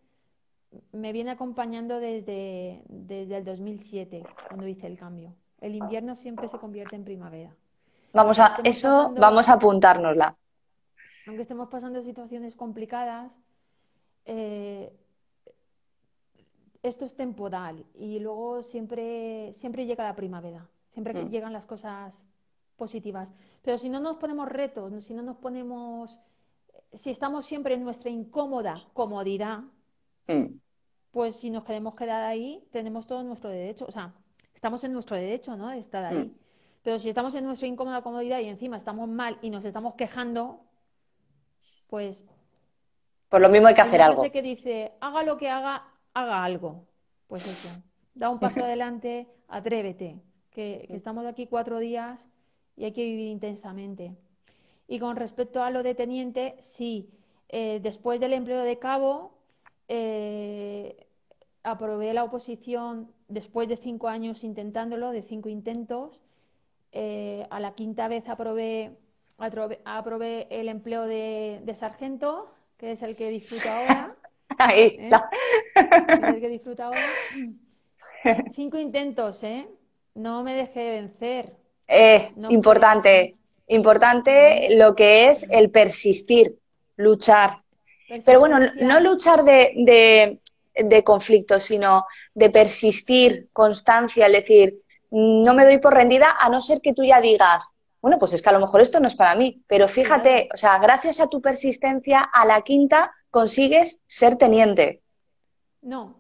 me 0.93 1.12
viene 1.12 1.30
acompañando 1.30 1.99
desde, 1.99 2.82
desde 2.89 3.39
el 3.39 3.45
2007, 3.45 4.22
cuando 4.49 4.68
hice 4.68 4.86
el 4.86 4.99
cambio. 4.99 5.34
El 5.61 5.74
invierno 5.74 6.14
siempre 6.14 6.47
se 6.47 6.59
convierte 6.59 6.95
en 6.95 7.05
primavera. 7.05 7.55
Vamos 8.12 8.39
a, 8.39 8.61
eso 8.64 9.12
vamos 9.16 9.49
a 9.49 9.55
apuntárnosla. 9.55 10.36
Aunque 11.26 11.43
estemos 11.43 11.68
pasando 11.68 12.03
situaciones 12.03 12.55
complicadas, 12.55 13.41
eh, 14.28 14.92
esto 16.82 17.06
es 17.06 17.16
temporal 17.16 17.84
y 17.94 18.18
luego 18.18 18.62
siempre, 18.62 19.52
siempre 19.54 19.86
llega 19.86 20.04
la 20.04 20.14
primavera, 20.14 20.68
siempre 20.90 21.14
mm. 21.14 21.30
llegan 21.30 21.52
las 21.52 21.66
cosas 21.66 22.24
positivas. 22.76 23.32
Pero 23.62 23.78
si 23.78 23.88
no 23.88 24.00
nos 24.00 24.18
ponemos 24.18 24.48
retos, 24.48 25.02
si 25.02 25.14
no 25.14 25.22
nos 25.22 25.38
ponemos, 25.38 26.18
si 26.92 27.10
estamos 27.10 27.46
siempre 27.46 27.74
en 27.74 27.82
nuestra 27.82 28.10
incómoda 28.10 28.76
comodidad, 28.92 29.60
mm. 30.28 30.58
pues 31.10 31.36
si 31.36 31.48
nos 31.48 31.64
queremos 31.64 31.94
quedar 31.94 32.22
ahí, 32.24 32.62
tenemos 32.70 33.06
todo 33.06 33.22
nuestro 33.22 33.48
derecho, 33.48 33.86
o 33.88 33.90
sea, 33.90 34.14
estamos 34.54 34.84
en 34.84 34.92
nuestro 34.92 35.16
derecho, 35.16 35.56
¿no? 35.56 35.68
De 35.68 35.78
estar 35.78 36.04
ahí. 36.04 36.18
Mm. 36.18 36.34
Pero 36.82 36.98
si 36.98 37.08
estamos 37.08 37.34
en 37.34 37.44
nuestra 37.44 37.66
incómoda 37.66 38.02
comodidad 38.02 38.40
y 38.40 38.46
encima 38.46 38.76
estamos 38.76 39.08
mal 39.08 39.38
y 39.40 39.48
nos 39.48 39.64
estamos 39.64 39.94
quejando, 39.94 40.60
pues 41.88 42.24
por 43.28 43.40
lo 43.40 43.48
mismo 43.48 43.68
hay 43.68 43.74
que 43.74 43.80
hacer 43.80 44.00
algo. 44.00 44.22
que 44.30 44.42
dice, 44.42 44.92
haga 45.00 45.22
lo 45.22 45.36
que 45.36 45.48
haga, 45.48 45.84
haga 46.14 46.44
algo. 46.44 46.86
Pues 47.26 47.46
eso, 47.46 47.82
da 48.14 48.30
un 48.30 48.38
paso 48.38 48.60
adelante, 48.64 49.28
atrévete, 49.48 50.16
que, 50.50 50.86
estamos 50.90 51.26
aquí 51.26 51.46
cuatro 51.46 51.78
días 51.78 52.28
y 52.76 52.84
hay 52.84 52.92
que 52.92 53.04
vivir 53.04 53.28
intensamente. 53.28 54.14
Y 54.86 54.98
con 54.98 55.16
respecto 55.16 55.62
a 55.62 55.70
lo 55.70 55.82
de 55.82 55.94
teniente, 55.94 56.56
sí, 56.60 57.10
eh, 57.48 57.80
después 57.82 58.20
del 58.20 58.32
empleo 58.32 58.62
de 58.62 58.78
cabo, 58.78 59.38
eh, 59.88 61.06
aprobé 61.62 62.12
la 62.12 62.24
oposición 62.24 63.10
después 63.28 63.68
de 63.68 63.76
cinco 63.76 64.08
años 64.08 64.44
intentándolo, 64.44 65.10
de 65.10 65.22
cinco 65.22 65.48
intentos. 65.48 66.20
Eh, 66.92 67.46
a 67.50 67.60
la 67.60 67.74
quinta 67.74 68.08
vez 68.08 68.28
aprobé, 68.28 68.96
aprobé, 69.36 70.46
el 70.50 70.68
empleo 70.68 71.06
de, 71.06 71.74
sargento, 71.74 72.50
que 72.78 72.92
es 72.92 73.02
el 73.02 73.16
que 73.16 73.28
disfruto 73.28 73.68
ahora. 73.68 74.14
Ahí, 74.58 74.98
es 75.74 76.34
el 76.34 76.40
que 76.40 76.48
disfruto 76.48 76.84
ahora. 76.84 77.00
Cinco 78.54 78.78
intentos, 78.78 79.42
¿eh? 79.42 79.68
No 80.14 80.42
me 80.42 80.54
dejé 80.54 80.90
vencer. 80.90 81.54
Eh, 81.86 82.32
importante, 82.48 83.36
importante 83.66 84.68
lo 84.76 84.94
que 84.94 85.28
es 85.28 85.44
el 85.50 85.70
persistir, 85.70 86.56
luchar. 86.96 87.62
Pero 88.24 88.40
bueno, 88.40 88.58
no 88.80 89.00
luchar 89.00 89.44
de, 89.44 90.40
de, 90.74 91.04
conflicto, 91.04 91.60
sino 91.60 92.06
de 92.34 92.50
persistir, 92.50 93.48
constancia, 93.52 94.26
es 94.26 94.32
decir, 94.32 94.82
no 95.10 95.54
me 95.54 95.64
doy 95.64 95.78
por 95.78 95.94
rendida 95.94 96.36
a 96.38 96.48
no 96.48 96.60
ser 96.60 96.80
que 96.80 96.94
tú 96.94 97.04
ya 97.04 97.20
digas, 97.20 97.70
bueno, 98.09 98.18
pues 98.18 98.32
es 98.32 98.40
que 98.40 98.48
a 98.48 98.52
lo 98.52 98.61
mejor 98.61 98.80
esto 98.80 99.00
no 99.00 99.06
es 99.06 99.14
para 99.14 99.34
mí, 99.34 99.62
pero 99.66 99.86
fíjate, 99.86 100.48
o 100.54 100.56
sea, 100.56 100.78
gracias 100.78 101.20
a 101.20 101.28
tu 101.28 101.42
persistencia, 101.42 102.20
a 102.20 102.46
la 102.46 102.62
quinta 102.62 103.12
consigues 103.30 104.02
ser 104.06 104.36
teniente. 104.36 105.02
No, 105.82 106.16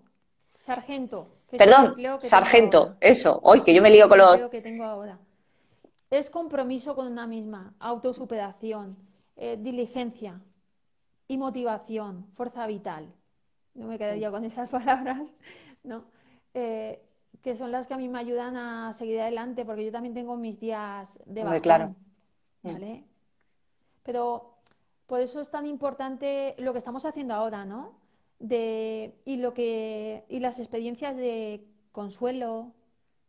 sargento. 0.58 1.28
Perdón, 1.50 1.96
sargento, 2.20 2.98
eso, 3.00 3.40
hoy 3.42 3.62
que 3.62 3.72
yo 3.72 3.80
me 3.80 3.88
lío 3.88 4.06
con 4.06 4.18
los... 4.18 4.50
Que 4.50 4.60
tengo 4.60 4.84
ahora. 4.84 5.18
Es 6.10 6.28
compromiso 6.28 6.94
con 6.94 7.06
una 7.06 7.26
misma, 7.26 7.72
autosuperación, 7.80 8.98
eh, 9.36 9.56
diligencia 9.58 10.42
y 11.26 11.38
motivación, 11.38 12.26
fuerza 12.36 12.66
vital. 12.66 13.10
No 13.72 13.86
me 13.86 13.96
quedaría 13.96 14.30
con 14.30 14.44
esas 14.44 14.68
palabras, 14.68 15.32
¿no? 15.84 16.04
Eh, 16.52 17.02
que 17.48 17.56
son 17.56 17.72
las 17.72 17.86
que 17.86 17.94
a 17.94 17.96
mí 17.96 18.08
me 18.08 18.18
ayudan 18.18 18.58
a 18.58 18.92
seguir 18.92 19.18
adelante, 19.18 19.64
porque 19.64 19.82
yo 19.86 19.90
también 19.90 20.12
tengo 20.12 20.36
mis 20.36 20.60
días 20.60 21.18
de 21.24 21.44
bajón, 21.44 21.60
claro. 21.60 21.94
¿vale? 22.62 23.04
Pero 24.02 24.58
por 25.06 25.20
eso 25.20 25.40
es 25.40 25.50
tan 25.50 25.64
importante 25.64 26.54
lo 26.58 26.74
que 26.74 26.78
estamos 26.78 27.06
haciendo 27.06 27.32
ahora, 27.32 27.64
¿no? 27.64 27.94
de, 28.38 29.18
y, 29.24 29.36
lo 29.36 29.54
que, 29.54 30.26
y 30.28 30.40
las 30.40 30.58
experiencias 30.58 31.16
de 31.16 31.66
Consuelo, 31.90 32.74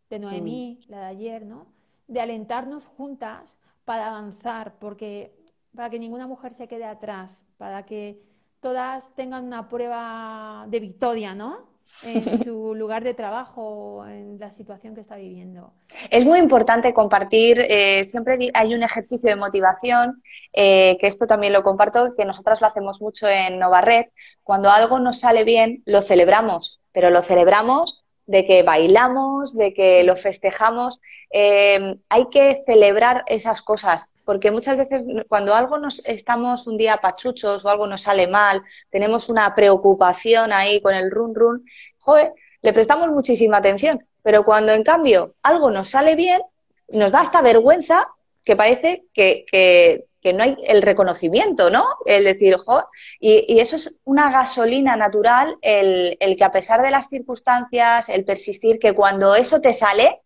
de 0.09 0.19
Noemí, 0.19 0.81
mm. 0.85 0.91
la 0.91 0.99
de 0.99 1.05
ayer, 1.05 1.45
¿no? 1.45 1.67
De 2.09 2.19
alentarnos 2.19 2.85
juntas 2.85 3.57
para 3.85 4.07
avanzar, 4.07 4.73
porque 4.79 5.33
para 5.73 5.89
que 5.89 5.97
ninguna 5.97 6.27
mujer 6.27 6.53
se 6.55 6.67
quede 6.67 6.83
atrás, 6.83 7.41
para 7.57 7.85
que 7.85 8.21
todas 8.59 9.15
tengan 9.15 9.45
una 9.45 9.69
prueba 9.69 10.65
de 10.67 10.81
victoria, 10.81 11.33
¿no? 11.33 11.68
En 12.03 12.43
su 12.43 12.75
lugar 12.75 13.03
de 13.03 13.13
trabajo, 13.13 14.05
en 14.07 14.39
la 14.39 14.51
situación 14.51 14.95
que 14.95 15.01
está 15.01 15.15
viviendo. 15.15 15.73
Es 16.09 16.25
muy 16.25 16.39
importante 16.39 16.93
compartir, 16.93 17.59
eh, 17.59 18.03
siempre 18.05 18.37
hay 18.53 18.73
un 18.73 18.83
ejercicio 18.83 19.29
de 19.29 19.35
motivación, 19.35 20.21
eh, 20.53 20.97
que 20.99 21.07
esto 21.07 21.27
también 21.27 21.53
lo 21.53 21.63
comparto, 21.63 22.13
que 22.15 22.25
nosotras 22.25 22.61
lo 22.61 22.67
hacemos 22.67 23.01
mucho 23.01 23.27
en 23.27 23.59
Novarred. 23.59 24.05
Cuando 24.43 24.69
algo 24.69 24.99
nos 24.99 25.19
sale 25.19 25.43
bien, 25.43 25.83
lo 25.85 26.01
celebramos, 26.01 26.81
pero 26.91 27.09
lo 27.09 27.21
celebramos 27.21 28.03
de 28.29 28.45
que 28.45 28.61
bailamos, 28.61 29.57
de 29.57 29.73
que 29.73 30.03
lo 30.03 30.15
festejamos. 30.15 30.99
Eh, 31.31 31.97
hay 32.09 32.27
que 32.29 32.61
celebrar 32.63 33.23
esas 33.25 33.63
cosas, 33.63 34.13
porque 34.23 34.51
muchas 34.51 34.77
veces 34.77 35.03
cuando 35.27 35.55
algo 35.55 35.79
nos 35.79 36.05
estamos 36.05 36.67
un 36.67 36.77
día 36.77 36.97
pachuchos 36.97 37.65
o 37.65 37.69
algo 37.69 37.87
nos 37.87 38.03
sale 38.03 38.27
mal, 38.27 38.61
tenemos 38.91 39.29
una 39.29 39.55
preocupación 39.55 40.53
ahí 40.53 40.79
con 40.79 40.93
el 40.93 41.09
run 41.09 41.33
run, 41.33 41.65
joder, 41.97 42.33
le 42.61 42.71
prestamos 42.71 43.09
muchísima 43.09 43.57
atención. 43.57 44.05
Pero 44.21 44.45
cuando 44.45 44.73
en 44.73 44.83
cambio 44.83 45.33
algo 45.41 45.71
nos 45.71 45.89
sale 45.89 46.15
bien, 46.15 46.43
nos 46.89 47.11
da 47.11 47.21
hasta 47.21 47.41
vergüenza 47.41 48.09
que 48.45 48.55
parece 48.55 49.05
que, 49.11 49.43
que 49.49 50.05
que 50.21 50.33
no 50.33 50.43
hay 50.43 50.57
el 50.65 50.81
reconocimiento, 50.81 51.69
¿no? 51.69 51.85
El 52.05 52.25
decir, 52.25 52.55
jo, 52.57 52.83
y, 53.19 53.59
eso 53.59 53.77
es 53.77 53.95
una 54.03 54.31
gasolina 54.31 54.95
natural, 54.95 55.57
el, 55.61 56.17
que 56.37 56.43
a 56.43 56.51
pesar 56.51 56.81
de 56.81 56.91
las 56.91 57.07
circunstancias, 57.07 58.09
el 58.09 58.25
persistir, 58.25 58.79
que 58.79 58.93
cuando 58.93 59.35
eso 59.35 59.61
te 59.61 59.73
sale, 59.73 60.21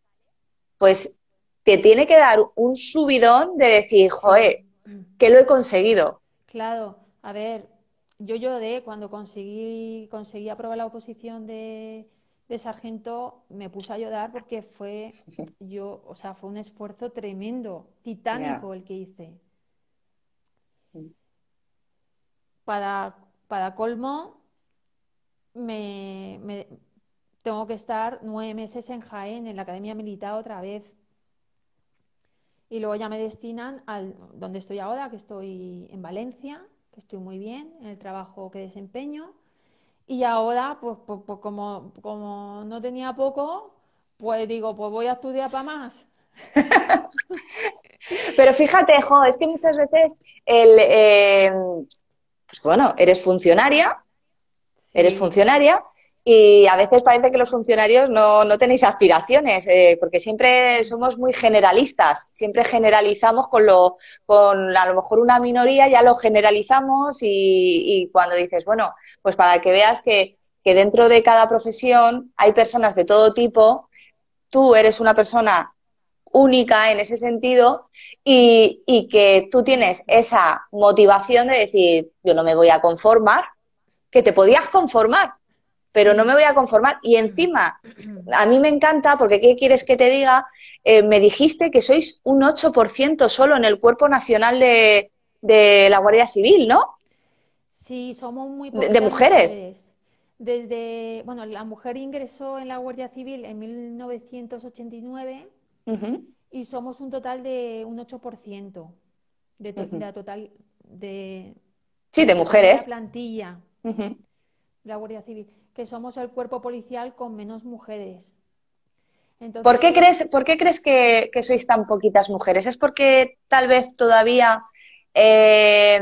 pues 0.78 1.20
te 1.64 1.78
tiene 1.78 2.08
que 2.08 2.18
dar 2.18 2.40
un 2.56 2.76
subidón 2.76 3.58
de 3.58 3.68
decir, 3.68 4.10
joe, 4.10 4.66
que 5.18 5.30
lo 5.30 5.40
he 5.40 5.46
conseguido. 5.46 6.22
Claro, 6.46 6.98
a 7.22 7.32
ver, 7.32 7.68
yo 8.20 8.36
lloré 8.36 8.84
cuando 8.84 9.10
conseguí, 9.10 10.08
conseguí 10.10 10.50
aprobar 10.50 10.78
la 10.78 10.86
oposición 10.86 11.46
de, 11.46 12.08
de 12.50 12.58
sargento, 12.58 13.44
me 13.50 13.70
puse 13.70 13.94
a 13.94 13.98
llorar 13.98 14.32
porque 14.32 14.62
fue 14.62 15.12
yo, 15.60 16.04
o 16.06 16.16
sea, 16.16 16.34
fue 16.34 16.50
un 16.50 16.58
esfuerzo 16.58 17.12
tremendo, 17.12 17.88
titánico 18.02 18.74
el 18.74 18.84
que 18.84 18.94
hice. 18.94 19.34
Para, 22.66 23.16
para 23.48 23.76
colmo, 23.76 24.38
me, 25.54 26.68
tengo 27.42 27.68
que 27.68 27.74
estar 27.74 28.20
nueve 28.24 28.54
meses 28.54 28.90
en 28.90 29.02
Jaén, 29.02 29.48
en 29.48 29.56
la 29.56 29.64
Academia 29.64 29.96
Militar 29.96 30.34
otra 30.34 30.62
vez. 30.62 30.84
Y 32.70 32.80
luego 32.80 32.96
ya 32.96 33.10
me 33.10 33.20
destinan 33.20 33.84
al 33.86 34.16
donde 34.34 34.60
estoy 34.60 34.80
ahora, 34.80 35.10
que 35.10 35.18
estoy 35.18 35.88
en 35.92 36.02
Valencia, 36.02 36.66
que 36.94 37.02
estoy 37.02 37.20
muy 37.20 37.38
bien 37.38 37.74
en 37.82 37.88
el 37.88 38.00
trabajo 38.00 38.50
que 38.50 38.60
desempeño. 38.60 39.34
Y 40.08 40.24
ahora, 40.24 40.78
pues, 40.82 40.98
pues, 41.06 41.22
pues 41.26 41.40
como, 41.40 41.94
como 42.02 42.64
no 42.66 42.82
tenía 42.82 43.14
poco, 43.14 43.76
pues 44.18 44.48
digo, 44.48 44.76
pues 44.76 44.92
voy 44.92 45.08
a 45.08 45.14
estudiar 45.14 45.52
para 45.52 45.64
más. 45.64 46.06
Pero 48.36 48.54
fíjate, 48.54 49.02
jo, 49.02 49.24
es 49.24 49.38
que 49.38 49.48
muchas 49.48 49.78
veces 49.78 50.16
el, 50.46 50.78
eh, 50.80 51.52
pues 52.54 52.62
bueno, 52.62 52.94
eres 53.00 53.20
funcionaria, 53.20 54.04
eres 54.94 55.18
funcionaria 55.18 55.84
y 56.24 56.68
a 56.68 56.76
veces 56.76 57.02
parece 57.02 57.32
que 57.32 57.40
los 57.40 57.50
funcionarios 57.50 58.12
no, 58.12 58.46
no 58.46 58.60
tenéis 58.60 58.84
aspiraciones, 58.84 59.66
eh, 59.66 59.98
porque 60.00 60.20
siempre 60.20 60.84
somos 60.84 61.18
muy 61.18 61.34
generalistas, 61.34 62.28
siempre 62.32 62.64
generalizamos 62.64 63.48
con 63.48 63.66
lo, 63.66 63.98
con 64.28 64.78
a 64.78 64.86
lo 64.86 64.94
mejor 64.94 65.20
una 65.20 65.40
minoría, 65.40 65.88
ya 65.88 66.04
lo 66.04 66.14
generalizamos 66.14 67.18
y, 67.22 68.08
cuando 68.14 68.36
dices, 68.36 68.66
bueno, 68.66 68.94
pues 69.24 69.36
para 69.36 69.60
que 69.60 69.72
veas 69.72 70.04
que, 70.04 70.38
que 70.64 70.76
dentro 70.76 71.10
de 71.10 71.24
cada 71.24 71.50
profesión 71.50 72.34
hay 72.38 72.52
personas 72.54 72.94
de 72.94 73.06
todo 73.06 73.34
tipo, 73.34 73.90
tú 74.52 74.76
eres 74.76 75.00
una 75.00 75.16
persona 75.16 75.74
única 76.34 76.92
en 76.92 77.00
ese 77.00 77.16
sentido 77.16 77.90
y, 78.24 78.84
y, 78.86 79.08
que 79.08 79.48
tú 79.52 79.64
tienes 79.64 80.04
esa 80.08 80.64
motivación 80.72 81.48
de 81.48 81.60
decir, 81.60 82.12
yo 82.24 82.34
no 82.34 82.44
me 82.44 82.56
voy 82.56 82.70
a 82.70 82.82
conformar, 82.82 83.46
que 84.10 84.24
te 84.24 84.34
podías 84.34 84.68
conformar, 84.70 85.34
pero 85.92 86.14
no 86.14 86.26
me 86.26 86.34
voy 86.34 86.44
a 86.44 86.54
conformar. 86.54 86.98
Y 87.02 87.16
encima, 87.16 87.80
a 88.34 88.46
mí 88.46 88.60
me 88.60 88.70
encanta, 88.70 89.18
porque 89.18 89.40
¿qué 89.40 89.56
quieres 89.56 89.84
que 89.84 89.96
te 89.96 90.10
diga? 90.10 90.46
Eh, 90.84 91.04
me 91.04 91.20
dijiste 91.20 91.72
que 91.72 91.82
sois 91.82 92.20
un 92.24 92.42
8% 92.42 93.30
solo 93.30 93.56
en 93.56 93.64
el 93.64 93.80
Cuerpo 93.80 94.10
Nacional 94.10 94.60
de, 94.60 95.12
de, 95.42 95.88
la 95.90 96.00
Guardia 96.00 96.28
Civil, 96.28 96.68
¿no? 96.68 96.96
Sí, 97.80 98.14
somos 98.16 98.50
muy 98.50 98.72
de, 98.72 98.90
de 98.90 99.02
mujeres. 99.02 99.60
Desde, 100.40 101.22
bueno, 101.26 101.46
la 101.46 101.64
mujer 101.64 101.96
ingresó 101.96 102.58
en 102.58 102.68
la 102.68 102.78
Guardia 102.78 103.08
Civil 103.08 103.46
en 103.46 103.60
1989 103.60 105.48
y 106.52 106.66
somos 106.66 107.00
un 107.02 107.10
total 107.10 107.44
de 107.44 107.84
un 107.86 107.98
8% 107.98 108.92
de, 109.58 109.74
de 109.74 110.14
total 110.14 110.52
de... 110.84 111.56
Sí, 112.12 112.26
de 112.26 112.36
mujeres. 112.36 112.82
La 112.82 112.98
plantilla 112.98 113.60
de 113.82 114.18
la 114.84 114.96
Guardia 114.98 115.22
Civil, 115.22 115.50
que 115.74 115.86
somos 115.86 116.18
el 116.18 116.30
cuerpo 116.30 116.62
policial 116.62 117.16
con 117.16 117.36
menos 117.36 117.64
mujeres. 117.64 118.34
¿Por 119.64 119.80
qué 119.80 119.94
crees, 119.94 120.28
por 120.30 120.46
qué 120.46 120.58
crees 120.58 120.80
que, 120.80 121.30
sois 121.42 121.66
tan 121.68 121.86
poquitas 121.86 122.30
mujeres? 122.30 122.66
¿Es 122.66 122.78
porque 122.78 123.40
tal 123.48 123.68
vez 123.68 123.92
todavía 123.94 124.64
eh, 125.14 126.02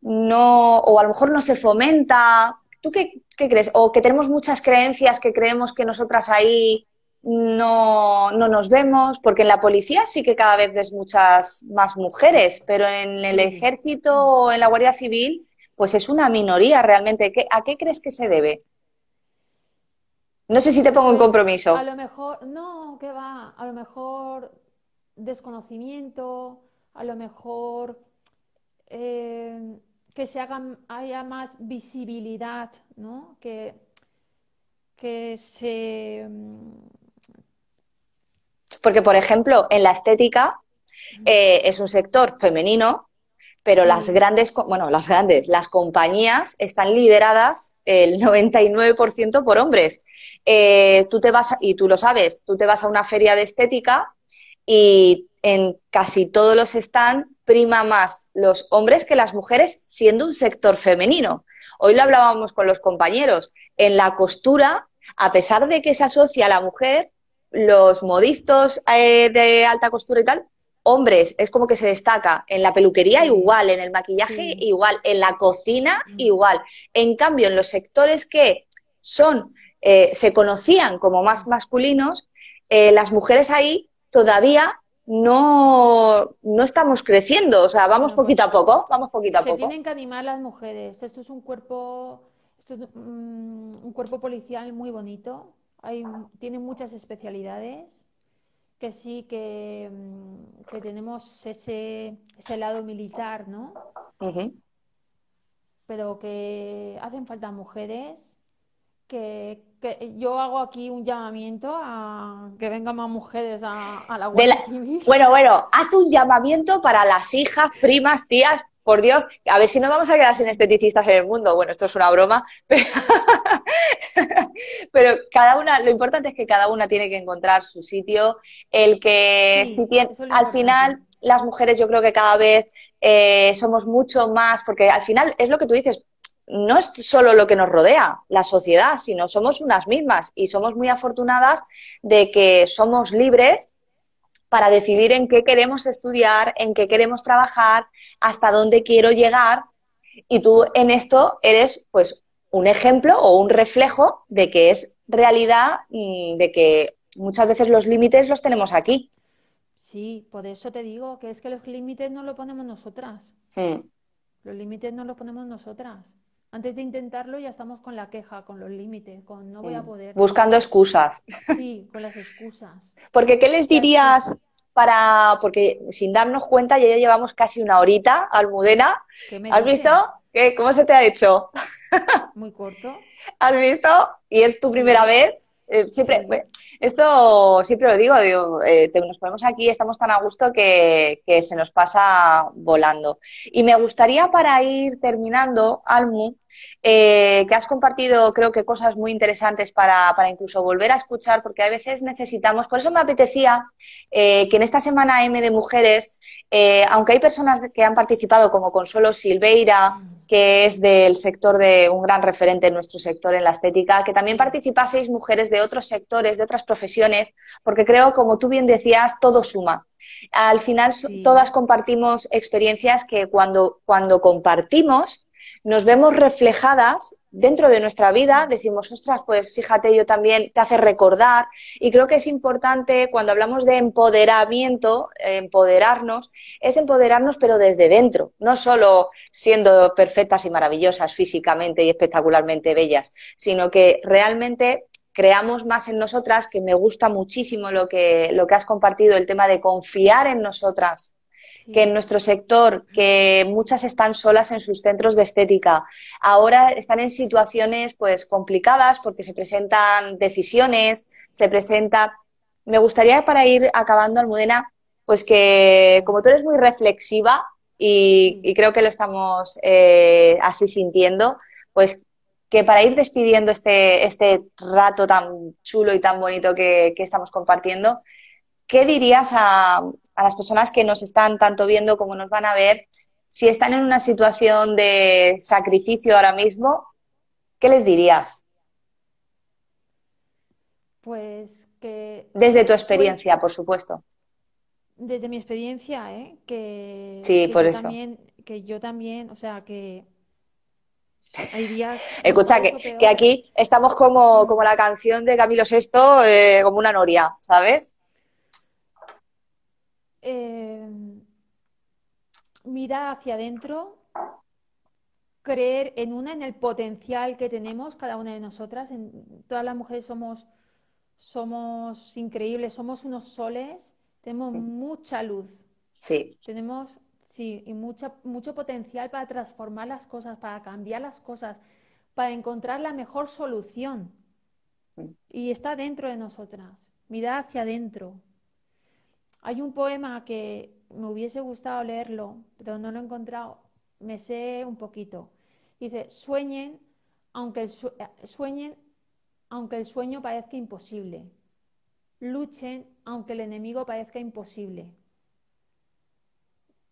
no, 0.00 0.78
o 0.78 0.98
a 0.98 1.02
lo 1.02 1.10
mejor 1.10 1.30
no 1.30 1.40
se 1.40 1.54
fomenta? 1.54 2.58
¿Tú 2.80 2.90
qué, 2.90 3.22
qué, 3.36 3.48
crees? 3.48 3.70
¿O 3.74 3.92
que 3.92 4.00
tenemos 4.00 4.28
muchas 4.28 4.62
creencias 4.62 5.20
que 5.20 5.32
creemos 5.32 5.72
que 5.72 5.84
nosotras 5.84 6.28
ahí 6.28 6.88
no, 7.22 8.30
no 8.30 8.48
nos 8.48 8.68
vemos, 8.68 9.18
porque 9.20 9.42
en 9.42 9.48
la 9.48 9.60
policía 9.60 10.06
sí 10.06 10.22
que 10.22 10.36
cada 10.36 10.56
vez 10.56 10.72
ves 10.72 10.92
muchas 10.92 11.62
más 11.64 11.96
mujeres, 11.96 12.62
pero 12.66 12.86
en 12.86 13.24
el 13.24 13.38
ejército 13.40 14.26
o 14.26 14.52
en 14.52 14.60
la 14.60 14.68
Guardia 14.68 14.92
Civil, 14.92 15.46
pues 15.74 15.94
es 15.94 16.08
una 16.08 16.28
minoría 16.28 16.82
realmente. 16.82 17.32
¿A 17.50 17.62
qué 17.62 17.76
crees 17.76 18.00
que 18.00 18.10
se 18.10 18.28
debe? 18.28 18.58
No 20.48 20.60
sé 20.60 20.72
si 20.72 20.82
te 20.82 20.92
pongo 20.92 21.10
en 21.10 21.16
pues, 21.16 21.26
compromiso. 21.26 21.76
A 21.76 21.84
lo 21.84 21.94
mejor, 21.94 22.46
no, 22.46 22.98
que 22.98 23.12
va, 23.12 23.50
a 23.50 23.66
lo 23.66 23.72
mejor 23.72 24.52
desconocimiento, 25.14 26.64
a 26.94 27.04
lo 27.04 27.14
mejor 27.14 28.00
eh, 28.88 29.78
que 30.14 30.26
se 30.26 30.40
haga, 30.40 30.76
haya 30.88 31.22
más 31.22 31.56
visibilidad, 31.60 32.70
¿no? 32.96 33.36
Que, 33.40 33.74
que 34.96 35.36
se... 35.36 36.28
Porque, 38.82 39.02
por 39.02 39.16
ejemplo, 39.16 39.66
en 39.70 39.82
la 39.82 39.92
estética 39.92 40.60
eh, 41.24 41.62
es 41.64 41.80
un 41.80 41.88
sector 41.88 42.36
femenino, 42.38 43.08
pero 43.62 43.84
las 43.84 44.08
grandes, 44.08 44.52
bueno, 44.54 44.90
las 44.90 45.08
grandes, 45.08 45.48
las 45.48 45.68
compañías 45.68 46.56
están 46.58 46.94
lideradas 46.94 47.74
el 47.84 48.18
99% 48.18 49.44
por 49.44 49.58
hombres. 49.58 50.02
Eh, 50.46 51.06
tú 51.10 51.20
te 51.20 51.30
vas, 51.30 51.56
y 51.60 51.74
tú 51.74 51.88
lo 51.88 51.96
sabes, 51.96 52.42
tú 52.44 52.56
te 52.56 52.66
vas 52.66 52.84
a 52.84 52.88
una 52.88 53.04
feria 53.04 53.34
de 53.34 53.42
estética 53.42 54.14
y 54.64 55.28
en 55.42 55.78
casi 55.90 56.26
todos 56.26 56.56
los 56.56 56.70
stands 56.70 57.28
prima 57.44 57.82
más 57.82 58.30
los 58.32 58.68
hombres 58.70 59.04
que 59.04 59.16
las 59.16 59.34
mujeres, 59.34 59.84
siendo 59.88 60.24
un 60.24 60.32
sector 60.32 60.76
femenino. 60.76 61.44
Hoy 61.78 61.94
lo 61.94 62.02
hablábamos 62.02 62.52
con 62.52 62.66
los 62.66 62.78
compañeros. 62.78 63.52
En 63.76 63.96
la 63.96 64.14
costura, 64.14 64.88
a 65.16 65.32
pesar 65.32 65.66
de 65.66 65.82
que 65.82 65.94
se 65.94 66.04
asocia 66.04 66.46
a 66.46 66.50
la 66.50 66.60
mujer, 66.60 67.10
los 67.50 68.02
modistos 68.02 68.82
eh, 68.86 69.30
de 69.30 69.66
alta 69.66 69.90
costura 69.90 70.20
y 70.20 70.24
tal, 70.24 70.46
hombres, 70.82 71.34
es 71.38 71.50
como 71.50 71.66
que 71.66 71.76
se 71.76 71.86
destaca. 71.86 72.44
En 72.48 72.62
la 72.62 72.72
peluquería 72.72 73.24
igual, 73.24 73.70
en 73.70 73.80
el 73.80 73.90
maquillaje 73.90 74.54
igual, 74.58 74.98
en 75.02 75.20
la 75.20 75.36
cocina 75.36 76.02
igual. 76.16 76.60
En 76.94 77.16
cambio, 77.16 77.48
en 77.48 77.56
los 77.56 77.68
sectores 77.68 78.26
que 78.26 78.66
son, 79.00 79.54
eh, 79.80 80.10
se 80.14 80.32
conocían 80.32 80.98
como 80.98 81.22
más 81.22 81.46
masculinos, 81.46 82.28
eh, 82.68 82.92
las 82.92 83.12
mujeres 83.12 83.50
ahí 83.50 83.88
todavía 84.10 84.80
no, 85.06 86.36
no 86.42 86.62
estamos 86.62 87.02
creciendo, 87.02 87.64
o 87.64 87.68
sea, 87.68 87.88
vamos 87.88 88.12
poquito 88.12 88.44
a 88.44 88.50
poco, 88.50 88.86
vamos 88.88 89.10
poquito 89.10 89.38
a 89.38 89.42
se 89.42 89.48
poco. 89.48 89.58
tienen 89.58 89.82
que 89.82 89.90
animar 89.90 90.24
las 90.24 90.40
mujeres. 90.40 91.02
Esto 91.02 91.20
es 91.20 91.30
un 91.30 91.40
cuerpo, 91.40 92.22
esto 92.58 92.74
es 92.74 92.80
mm, 92.94 93.84
un 93.84 93.92
cuerpo 93.92 94.20
policial 94.20 94.72
muy 94.72 94.90
bonito. 94.90 95.52
Hay, 95.82 96.04
tiene 96.38 96.58
muchas 96.58 96.92
especialidades 96.92 98.04
que 98.78 98.92
sí 98.92 99.24
que, 99.28 99.90
mm, 99.92 100.64
que 100.70 100.80
tenemos 100.80 101.44
ese, 101.46 102.16
ese 102.38 102.56
lado 102.56 102.82
militar, 102.82 103.48
¿no? 103.48 103.74
Pero 105.86 106.18
que 106.18 106.98
hacen 107.02 107.26
falta 107.26 107.50
mujeres 107.50 108.34
que, 109.10 109.60
yo 110.16 110.38
hago 110.38 110.58
aquí 110.60 110.88
un 110.88 111.04
llamamiento 111.04 111.72
a 111.74 112.50
que 112.58 112.68
vengan 112.68 112.96
más 112.96 113.08
mujeres 113.08 113.62
a, 113.64 114.04
la 114.18 114.26
Guardia 114.28 114.64
Bueno, 115.06 115.30
bueno, 115.30 115.68
haz 115.72 115.92
un 115.92 116.10
llamamiento 116.10 116.80
para 116.80 117.04
las 117.04 117.34
hijas, 117.34 117.70
primas, 117.80 118.28
tías, 118.28 118.62
por 118.82 119.02
Dios, 119.02 119.24
a 119.46 119.58
ver 119.58 119.68
si 119.68 119.80
no 119.80 119.88
vamos 119.88 120.08
a 120.10 120.14
quedar 120.14 120.34
sin 120.34 120.48
esteticistas 120.48 121.06
en 121.08 121.18
el 121.18 121.26
mundo. 121.26 121.54
Bueno, 121.54 121.72
esto 121.72 121.86
es 121.86 121.94
una 121.96 122.10
broma, 122.10 122.44
pero, 122.66 122.84
cada 125.32 125.58
una, 125.58 125.80
lo 125.80 125.90
importante 125.90 126.28
es 126.28 126.34
que 126.34 126.46
cada 126.46 126.68
una 126.68 126.88
tiene 126.88 127.08
que 127.08 127.16
encontrar 127.16 127.62
su 127.62 127.82
sitio, 127.82 128.38
el 128.70 129.00
que 129.00 129.64
si 129.68 129.88
tiene, 129.88 130.10
al 130.30 130.48
final 130.52 131.00
las 131.20 131.42
mujeres 131.44 131.78
yo 131.78 131.86
creo 131.86 132.02
que 132.02 132.12
cada 132.12 132.36
vez 132.36 132.66
eh, 133.00 133.52
somos 133.54 133.86
mucho 133.86 134.28
más, 134.28 134.62
porque 134.64 134.90
al 134.90 135.02
final 135.02 135.34
es 135.38 135.48
lo 135.48 135.58
que 135.58 135.66
tú 135.66 135.74
dices, 135.74 136.02
no 136.46 136.78
es 136.78 136.92
solo 136.96 137.34
lo 137.34 137.46
que 137.46 137.56
nos 137.56 137.68
rodea, 137.68 138.20
la 138.28 138.42
sociedad, 138.42 138.98
sino 138.98 139.28
somos 139.28 139.60
unas 139.60 139.86
mismas 139.86 140.32
y 140.34 140.48
somos 140.48 140.74
muy 140.74 140.88
afortunadas 140.88 141.62
de 142.02 142.30
que 142.30 142.66
somos 142.66 143.12
libres 143.12 143.72
para 144.48 144.68
decidir 144.68 145.12
en 145.12 145.28
qué 145.28 145.44
queremos 145.44 145.86
estudiar, 145.86 146.52
en 146.56 146.74
qué 146.74 146.88
queremos 146.88 147.22
trabajar, 147.22 147.86
hasta 148.18 148.50
dónde 148.50 148.82
quiero 148.82 149.12
llegar. 149.12 149.62
Y 150.28 150.40
tú 150.40 150.64
en 150.74 150.90
esto 150.90 151.38
eres 151.42 151.86
pues 151.92 152.24
un 152.50 152.66
ejemplo 152.66 153.18
o 153.20 153.40
un 153.40 153.48
reflejo 153.48 154.24
de 154.28 154.50
que 154.50 154.70
es 154.70 154.96
realidad, 155.08 155.80
mm, 155.88 156.36
de 156.36 156.52
que 156.52 156.96
muchas 157.16 157.48
veces 157.48 157.68
los 157.68 157.86
límites 157.86 158.28
los 158.28 158.42
tenemos 158.42 158.72
aquí. 158.72 159.10
Sí, 159.80 160.26
por 160.30 160.46
eso 160.46 160.70
te 160.70 160.82
digo 160.82 161.18
que 161.18 161.30
es 161.30 161.40
que 161.40 161.50
los 161.50 161.66
límites 161.66 162.10
no 162.10 162.22
los 162.22 162.36
ponemos 162.36 162.64
nosotras. 162.64 163.22
Hmm. 163.56 163.80
Los 164.44 164.54
límites 164.54 164.92
no 164.92 165.04
los 165.04 165.16
ponemos 165.16 165.46
nosotras. 165.46 166.04
Antes 166.52 166.74
de 166.74 166.82
intentarlo 166.82 167.38
ya 167.38 167.50
estamos 167.50 167.80
con 167.80 167.94
la 167.94 168.10
queja, 168.10 168.44
con 168.44 168.58
los 168.58 168.70
límites, 168.70 169.22
con 169.24 169.52
no 169.52 169.62
voy 169.62 169.74
a 169.74 169.82
poder. 169.82 170.14
Buscando 170.14 170.56
excusas. 170.56 171.22
Sí, 171.56 171.88
con 171.92 172.02
las 172.02 172.16
excusas. 172.16 172.72
Porque, 173.12 173.38
¿qué 173.38 173.48
les 173.48 173.68
dirías 173.68 174.36
para...? 174.72 175.38
Porque 175.40 175.80
sin 175.90 176.12
darnos 176.12 176.46
cuenta 176.46 176.78
ya 176.78 176.96
llevamos 176.96 177.34
casi 177.34 177.62
una 177.62 177.78
horita, 177.78 178.24
Almudena. 178.24 179.04
¿Has 179.52 179.64
visto? 179.64 179.90
¿Qué? 180.32 180.54
¿Cómo 180.54 180.72
se 180.72 180.84
te 180.84 180.92
ha 180.92 181.04
hecho? 181.04 181.50
Muy 182.34 182.52
corto. 182.52 182.94
¿Has 183.38 183.56
visto? 183.56 183.88
Y 184.28 184.42
es 184.42 184.60
tu 184.60 184.70
primera 184.70 185.04
vez. 185.04 185.34
Eh, 185.72 185.88
siempre, 185.88 186.26
esto 186.80 187.62
siempre 187.62 187.88
lo 187.88 187.96
digo, 187.96 188.20
digo 188.20 188.60
eh, 188.66 188.90
nos 189.06 189.18
ponemos 189.18 189.44
aquí, 189.44 189.68
estamos 189.68 189.96
tan 189.98 190.10
a 190.10 190.20
gusto 190.20 190.52
que, 190.52 191.22
se 191.40 191.54
nos 191.54 191.70
pasa 191.70 192.48
volando. 192.54 193.20
Y 193.44 193.62
me 193.62 193.76
gustaría 193.76 194.28
para 194.32 194.60
ir 194.64 194.98
terminando, 195.00 195.80
Almu, 195.86 196.34
eh, 196.82 197.46
que 197.48 197.54
has 197.54 197.68
compartido 197.68 198.32
creo 198.32 198.50
que 198.50 198.64
cosas 198.64 198.96
muy 198.96 199.12
interesantes 199.12 199.70
para, 199.70 200.12
incluso 200.28 200.64
volver 200.64 200.90
a 200.90 200.96
escuchar, 200.96 201.40
porque 201.40 201.62
a 201.62 201.70
veces 201.70 202.02
necesitamos, 202.02 202.66
por 202.66 202.80
eso 202.80 202.90
me 202.90 203.00
apetecía 203.00 203.64
que 204.10 204.48
en 204.50 204.62
esta 204.62 204.80
semana 204.80 205.24
M 205.24 205.40
de 205.40 205.52
Mujeres, 205.52 206.18
aunque 206.88 207.12
hay 207.12 207.20
personas 207.20 207.62
que 207.72 207.84
han 207.84 207.94
participado 207.94 208.50
como 208.50 208.72
Consuelo 208.72 209.12
Silveira, 209.12 210.00
que 210.30 210.64
es 210.64 210.80
del 210.80 211.16
sector 211.16 211.58
de 211.58 211.88
un 211.88 212.02
gran 212.02 212.22
referente 212.22 212.68
en 212.68 212.74
nuestro 212.74 213.00
sector 213.00 213.34
en 213.34 213.42
la 213.42 213.50
estética, 213.50 214.04
que 214.04 214.12
también 214.12 214.36
participaseis 214.36 215.10
mujeres 215.10 215.50
de 215.50 215.59
otros 215.62 215.86
sectores, 215.86 216.36
de 216.36 216.44
otras 216.44 216.62
profesiones, 216.62 217.34
porque 217.62 217.84
creo, 217.84 218.12
como 218.12 218.38
tú 218.38 218.48
bien 218.48 218.66
decías, 218.66 219.14
todo 219.20 219.44
suma. 219.44 219.86
Al 220.32 220.60
final 220.60 220.92
todas 221.22 221.50
compartimos 221.50 222.28
experiencias 222.32 223.04
que 223.04 223.26
cuando, 223.26 223.80
cuando 223.84 224.20
compartimos 224.20 225.26
nos 225.62 225.84
vemos 225.84 226.16
reflejadas 226.16 227.16
dentro 227.30 227.68
de 227.68 227.80
nuestra 227.80 228.12
vida, 228.12 228.46
decimos, 228.48 228.90
ostras, 228.90 229.20
pues 229.26 229.54
fíjate, 229.54 229.94
yo 229.94 230.06
también 230.06 230.50
te 230.52 230.60
hace 230.60 230.76
recordar. 230.76 231.46
Y 231.78 231.90
creo 231.90 232.06
que 232.06 232.16
es 232.16 232.26
importante 232.26 233.08
cuando 233.10 233.32
hablamos 233.32 233.64
de 233.64 233.76
empoderamiento, 233.76 235.10
empoderarnos, 235.18 236.30
es 236.60 236.76
empoderarnos 236.76 237.36
pero 237.36 237.58
desde 237.58 237.88
dentro, 237.88 238.32
no 238.38 238.56
solo 238.56 239.10
siendo 239.32 239.94
perfectas 239.94 240.44
y 240.44 240.50
maravillosas 240.50 241.14
físicamente 241.14 241.84
y 241.84 241.90
espectacularmente 241.90 242.74
bellas, 242.74 243.12
sino 243.36 243.70
que 243.70 244.00
realmente 244.02 244.86
creamos 245.12 245.66
más 245.66 245.88
en 245.88 245.98
nosotras, 245.98 246.46
que 246.46 246.60
me 246.60 246.74
gusta 246.74 247.08
muchísimo 247.08 247.70
lo 247.70 247.88
que, 247.88 248.30
lo 248.32 248.46
que 248.46 248.54
has 248.54 248.64
compartido, 248.64 249.16
el 249.16 249.26
tema 249.26 249.48
de 249.48 249.60
confiar 249.60 250.26
en 250.26 250.42
nosotras, 250.42 251.14
que 251.72 251.82
en 251.82 251.92
nuestro 251.92 252.18
sector, 252.18 252.86
que 252.94 253.44
muchas 253.48 253.84
están 253.84 254.14
solas 254.14 254.50
en 254.50 254.60
sus 254.60 254.80
centros 254.80 255.14
de 255.14 255.22
estética, 255.22 255.84
ahora 256.20 256.70
están 256.70 257.00
en 257.00 257.10
situaciones 257.10 257.94
pues 257.94 258.24
complicadas 258.24 258.98
porque 259.00 259.22
se 259.22 259.34
presentan 259.34 260.18
decisiones, 260.18 261.04
se 261.30 261.48
presenta. 261.48 262.16
Me 262.64 262.78
gustaría 262.78 263.24
para 263.24 263.46
ir 263.46 263.70
acabando, 263.72 264.20
Almudena, 264.20 264.72
pues 265.04 265.24
que 265.24 266.02
como 266.06 266.22
tú 266.22 266.30
eres 266.30 266.44
muy 266.44 266.56
reflexiva 266.56 267.44
y, 267.78 268.52
creo 268.54 268.72
que 268.72 268.82
lo 268.82 268.88
estamos 268.88 269.58
eh, 269.62 270.38
así 270.42 270.68
sintiendo, 270.68 271.36
pues 271.72 272.04
que 272.50 272.64
para 272.64 272.82
ir 272.82 272.96
despidiendo 272.96 273.52
este, 273.52 274.04
este 274.04 274.42
rato 274.58 275.06
tan 275.06 275.54
chulo 275.62 275.94
y 275.94 276.00
tan 276.00 276.20
bonito 276.20 276.54
que, 276.54 276.92
estamos 276.96 277.30
compartiendo, 277.30 278.02
¿qué 278.66 278.84
dirías 278.84 279.30
a, 279.32 279.78
a, 279.78 280.22
las 280.22 280.34
personas 280.34 280.72
que 280.72 280.82
nos 280.82 281.02
están 281.02 281.38
tanto 281.38 281.66
viendo 281.66 281.96
como 281.96 282.16
nos 282.16 282.28
van 282.28 282.44
a 282.44 282.54
ver? 282.54 282.88
Si 283.28 283.46
están 283.46 283.72
en 283.72 283.84
una 283.84 284.00
situación 284.00 284.74
de 284.74 285.36
sacrificio 285.38 286.16
ahora 286.16 286.32
mismo, 286.32 286.84
¿qué 287.60 287.68
les 287.68 287.84
dirías? 287.84 288.44
Pues 291.02 291.68
que... 291.80 292.28
Desde 292.34 292.64
tu 292.64 292.72
experiencia, 292.72 293.38
por 293.38 293.52
supuesto. 293.52 294.02
Desde 294.96 295.28
mi 295.28 295.36
experiencia, 295.36 296.12
¿eh? 296.12 296.36
Que, 296.46 297.20
sí, 297.22 297.48
por 297.52 297.64
eso. 297.64 297.82
También, 297.82 298.18
que 298.44 298.62
yo 298.62 298.80
también, 298.80 299.30
o 299.30 299.36
sea, 299.36 299.64
que 299.64 300.04
Escucha, 302.24 302.60
que, 302.60 303.06
aquí 303.06 303.50
estamos 303.54 303.94
como, 303.94 304.46
como, 304.46 304.62
la 304.62 304.76
canción 304.76 305.24
de 305.24 305.36
Camilo 305.36 305.62
VI, 305.68 306.24
eh, 306.24 306.60
como 306.62 306.78
una 306.78 306.92
noria, 306.92 307.36
¿sabes? 307.40 307.96
Eh, 310.22 310.88
mira 312.64 313.12
hacia 313.12 313.34
adentro, 313.34 313.98
creer 315.42 315.92
en 315.96 316.12
una, 316.12 316.32
en 316.32 316.42
el 316.42 316.54
potencial 316.54 317.36
que 317.36 317.48
tenemos 317.48 317.96
cada 317.96 318.16
una 318.16 318.34
de 318.34 318.40
nosotras. 318.40 318.90
En, 318.90 319.44
todas 319.48 319.64
las 319.64 319.76
mujeres 319.76 320.04
somos, 320.04 320.46
somos 321.18 322.16
increíbles, 322.16 322.74
somos 322.74 323.04
unos 323.04 323.28
soles 323.28 323.94
Tenemos 324.20 324.52
mucha 324.52 325.22
luz. 325.22 325.46
Sí. 325.98 326.38
Tenemos, 326.44 326.98
sí, 327.30 327.62
y 327.66 327.72
mucha, 327.72 328.14
mucho 328.24 328.54
potencial 328.54 329.10
para 329.10 329.26
transformar 329.26 329.88
las 329.88 330.06
cosas, 330.06 330.38
para 330.38 330.62
cambiar 330.62 331.00
las 331.02 331.20
cosas, 331.20 331.56
para 332.14 332.30
encontrar 332.32 332.80
la 332.80 332.92
mejor 332.92 333.28
solución. 333.28 334.12
Y 335.30 335.50
está 335.50 335.76
dentro 335.76 336.08
de 336.08 336.16
nosotras. 336.16 336.70
Mira 337.08 337.38
hacia 337.38 337.62
adentro. 337.62 338.20
Hay 339.40 339.60
un 339.62 339.72
poema 339.72 340.24
que 340.24 340.74
me 340.90 341.06
hubiese 341.06 341.40
gustado 341.40 341.82
leerlo, 341.84 342.36
pero 342.58 342.78
no 342.78 342.92
lo 342.92 343.00
he 343.00 343.04
encontrado. 343.04 343.58
Me 344.00 344.18
sé 344.18 344.64
un 344.66 344.76
poquito. 344.76 345.30
Dice, 345.78 346.10
sueñen 346.10 346.78
aunque 347.32 347.62
el, 347.62 347.70
eh, 347.98 348.26
sueñen 348.26 348.76
aunque 349.48 349.76
el 349.78 349.86
sueño 349.86 350.22
parezca 350.22 350.56
imposible. 350.56 351.30
Luchen 352.20 352.86
aunque 353.04 353.32
el 353.32 353.40
enemigo 353.40 353.86
parezca 353.86 354.18
imposible. 354.18 354.90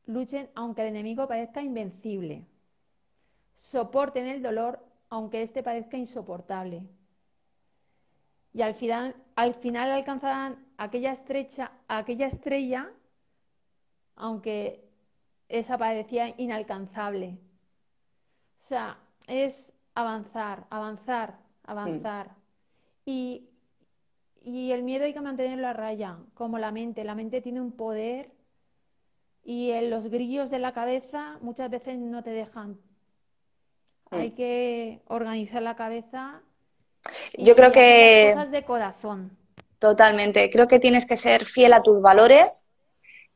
Luchen 0.09 0.49
aunque 0.55 0.83
el 0.83 0.89
enemigo 0.89 1.29
parezca 1.29 1.61
invencible. 1.61 2.45
Soporten 3.55 4.27
el 4.27 4.43
dolor 4.43 4.85
aunque 5.11 5.43
éste 5.43 5.63
parezca 5.63 5.97
insoportable. 5.97 6.83
Y 8.55 8.63
al 8.63 8.75
final, 8.75 9.15
al 9.37 9.55
final 9.55 9.91
alcanzarán 9.91 10.65
aquella, 10.79 11.13
estrecha, 11.13 11.71
aquella 11.89 12.27
estrella 12.27 12.91
aunque 14.17 14.83
esa 15.49 15.77
parecía 15.77 16.35
inalcanzable. 16.39 17.39
O 18.65 18.67
sea, 18.67 18.99
es 19.27 19.75
avanzar, 19.95 20.67
avanzar, 20.71 21.39
avanzar. 21.65 22.35
Y, 23.05 23.45
el 24.43 24.83
miedo 24.83 25.05
hay 25.05 25.13
que 25.13 25.21
mantenerlo 25.21 25.69
a 25.69 25.75
raya, 25.75 26.19
como 26.33 26.59
la 26.59 26.73
mente. 26.73 27.05
La 27.05 27.15
mente 27.15 27.43
tiene 27.43 27.61
un 27.61 27.73
poder 27.73 28.31
y 29.49 29.71
en 29.71 29.89
los 29.89 30.11
grillos 30.11 30.51
de 30.51 30.59
la 30.59 30.75
cabeza 30.75 31.39
muchas 31.41 31.71
veces 31.71 31.97
no 31.97 32.23
te 32.23 32.29
dejan. 32.29 32.79
Hay 34.11 34.33
que 34.33 35.01
organizar 35.07 35.63
la 35.63 35.75
cabeza. 35.75 36.43
Yo 37.33 37.57
creo 37.57 37.73
que... 37.73 38.33
Cosas 38.35 38.51
de 38.51 38.65
corazón. 38.65 39.39
Totalmente. 39.79 40.51
Creo 40.51 40.69
que 40.69 40.79
tienes 40.79 41.07
que 41.07 41.17
ser 41.17 41.47
fiel 41.47 41.73
a 41.73 41.81
tus 41.81 42.03
valores, 42.03 42.71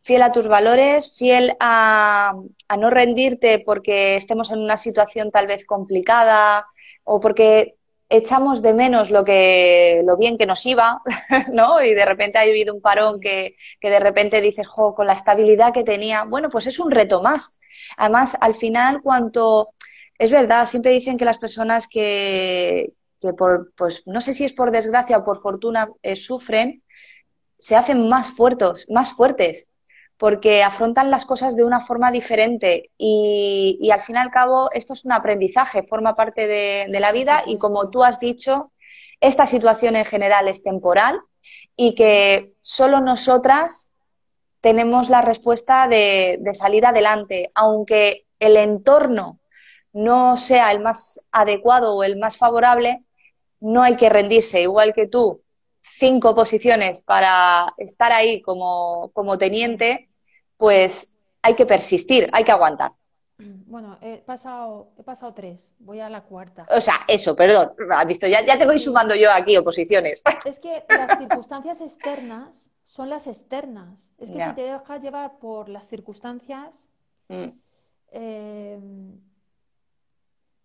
fiel 0.02 0.20
a 0.20 0.32
tus 0.32 0.48
valores, 0.48 1.16
fiel 1.16 1.56
a, 1.60 2.34
a, 2.68 2.76
no 2.76 2.90
rendirte 2.90 3.60
porque 3.60 4.16
estemos 4.16 4.52
en 4.52 4.58
una 4.58 4.76
situación 4.76 5.30
tal 5.30 5.46
vez 5.46 5.64
complicada 5.64 6.66
o 7.04 7.20
porque 7.20 7.76
echamos 8.12 8.60
de 8.60 8.74
menos 8.74 9.10
lo 9.10 9.24
que 9.24 10.02
lo 10.04 10.16
bien 10.18 10.36
que 10.36 10.46
nos 10.46 10.64
iba, 10.66 11.02
¿no? 11.52 11.82
Y 11.82 11.94
de 11.94 12.04
repente 12.04 12.38
ha 12.38 12.42
habido 12.42 12.74
un 12.74 12.82
parón 12.82 13.20
que, 13.20 13.56
que 13.80 13.90
de 13.90 14.00
repente 14.00 14.40
dices, 14.40 14.68
jo, 14.68 14.94
con 14.94 15.06
la 15.06 15.14
estabilidad 15.14 15.72
que 15.72 15.82
tenía, 15.82 16.24
bueno, 16.24 16.50
pues 16.50 16.66
es 16.66 16.78
un 16.78 16.90
reto 16.90 17.22
más. 17.22 17.58
Además, 17.96 18.36
al 18.40 18.54
final, 18.54 19.00
cuanto 19.02 19.70
es 20.18 20.30
verdad, 20.30 20.66
siempre 20.66 20.92
dicen 20.92 21.16
que 21.16 21.24
las 21.24 21.38
personas 21.38 21.88
que, 21.88 22.92
que 23.20 23.32
por, 23.32 23.72
pues 23.76 24.02
no 24.06 24.20
sé 24.20 24.34
si 24.34 24.44
es 24.44 24.52
por 24.52 24.70
desgracia 24.70 25.18
o 25.18 25.24
por 25.24 25.40
fortuna, 25.40 25.88
eh, 26.02 26.16
sufren, 26.16 26.82
se 27.58 27.76
hacen 27.76 28.08
más 28.08 28.30
fuertes, 28.30 28.86
más 28.90 29.12
fuertes 29.12 29.68
porque 30.22 30.62
afrontan 30.62 31.10
las 31.10 31.26
cosas 31.26 31.56
de 31.56 31.64
una 31.64 31.80
forma 31.80 32.12
diferente 32.12 32.92
y, 32.96 33.90
al 33.92 34.02
fin 34.02 34.14
y 34.14 34.18
al 34.20 34.30
cabo 34.30 34.70
esto 34.70 34.92
es 34.92 35.04
un 35.04 35.10
aprendizaje, 35.10 35.82
forma 35.82 36.14
parte 36.14 36.46
de, 36.46 37.00
la 37.00 37.10
vida 37.10 37.42
y 37.44 37.58
como 37.58 37.90
tú 37.90 38.04
has 38.04 38.20
dicho, 38.20 38.70
esta 39.20 39.46
situación 39.46 39.96
en 39.96 40.04
general 40.04 40.46
es 40.46 40.62
temporal 40.62 41.18
y 41.74 41.96
que 41.96 42.52
solo 42.60 43.00
nosotras 43.00 43.92
tenemos 44.60 45.10
la 45.10 45.22
respuesta 45.22 45.88
de, 45.88 46.38
de 46.40 46.54
salir 46.54 46.86
adelante, 46.86 47.50
aunque 47.56 48.24
el 48.38 48.56
entorno 48.56 49.40
no 49.92 50.36
sea 50.36 50.70
el 50.70 50.78
más 50.78 51.26
adecuado 51.32 51.96
o 51.96 52.04
el 52.04 52.16
más 52.16 52.36
favorable, 52.36 53.02
no 53.58 53.82
hay 53.82 53.96
que 53.96 54.08
rendirse, 54.08 54.60
igual 54.60 54.92
que 54.92 55.08
tú, 55.08 55.42
cinco 55.80 56.36
posiciones 56.36 57.00
para 57.00 57.74
estar 57.76 58.12
ahí 58.12 58.40
como, 58.40 59.10
como 59.14 59.36
teniente, 59.36 60.10
pues 60.62 61.16
hay 61.42 61.54
que 61.56 61.66
persistir, 61.66 62.30
hay 62.32 62.44
que 62.44 62.52
aguantar. 62.52 62.92
Bueno, 63.36 63.98
he 64.00 64.18
pasado, 64.18 64.92
he 64.96 65.02
pasado 65.02 65.34
tres, 65.34 65.72
voy 65.80 65.98
a 65.98 66.08
la 66.08 66.22
cuarta. 66.22 66.64
O 66.70 66.80
sea, 66.80 67.00
eso, 67.08 67.34
perdón, 67.34 67.72
has 67.90 68.06
visto, 68.06 68.28
ya, 68.28 68.46
ya 68.46 68.56
te 68.56 68.64
voy 68.64 68.78
sumando 68.78 69.16
yo 69.16 69.32
aquí 69.32 69.56
oposiciones. 69.56 70.22
Es 70.46 70.60
que 70.60 70.84
las 70.88 71.18
circunstancias 71.18 71.80
externas 71.80 72.68
son 72.84 73.10
las 73.10 73.26
externas. 73.26 74.08
Es 74.18 74.30
que 74.30 74.40
si 74.40 74.52
te 74.52 74.62
dejas 74.62 75.02
llevar 75.02 75.40
por 75.40 75.68
las 75.68 75.88
circunstancias, 75.88 76.84
mm. 77.26 77.48
eh, 78.12 78.78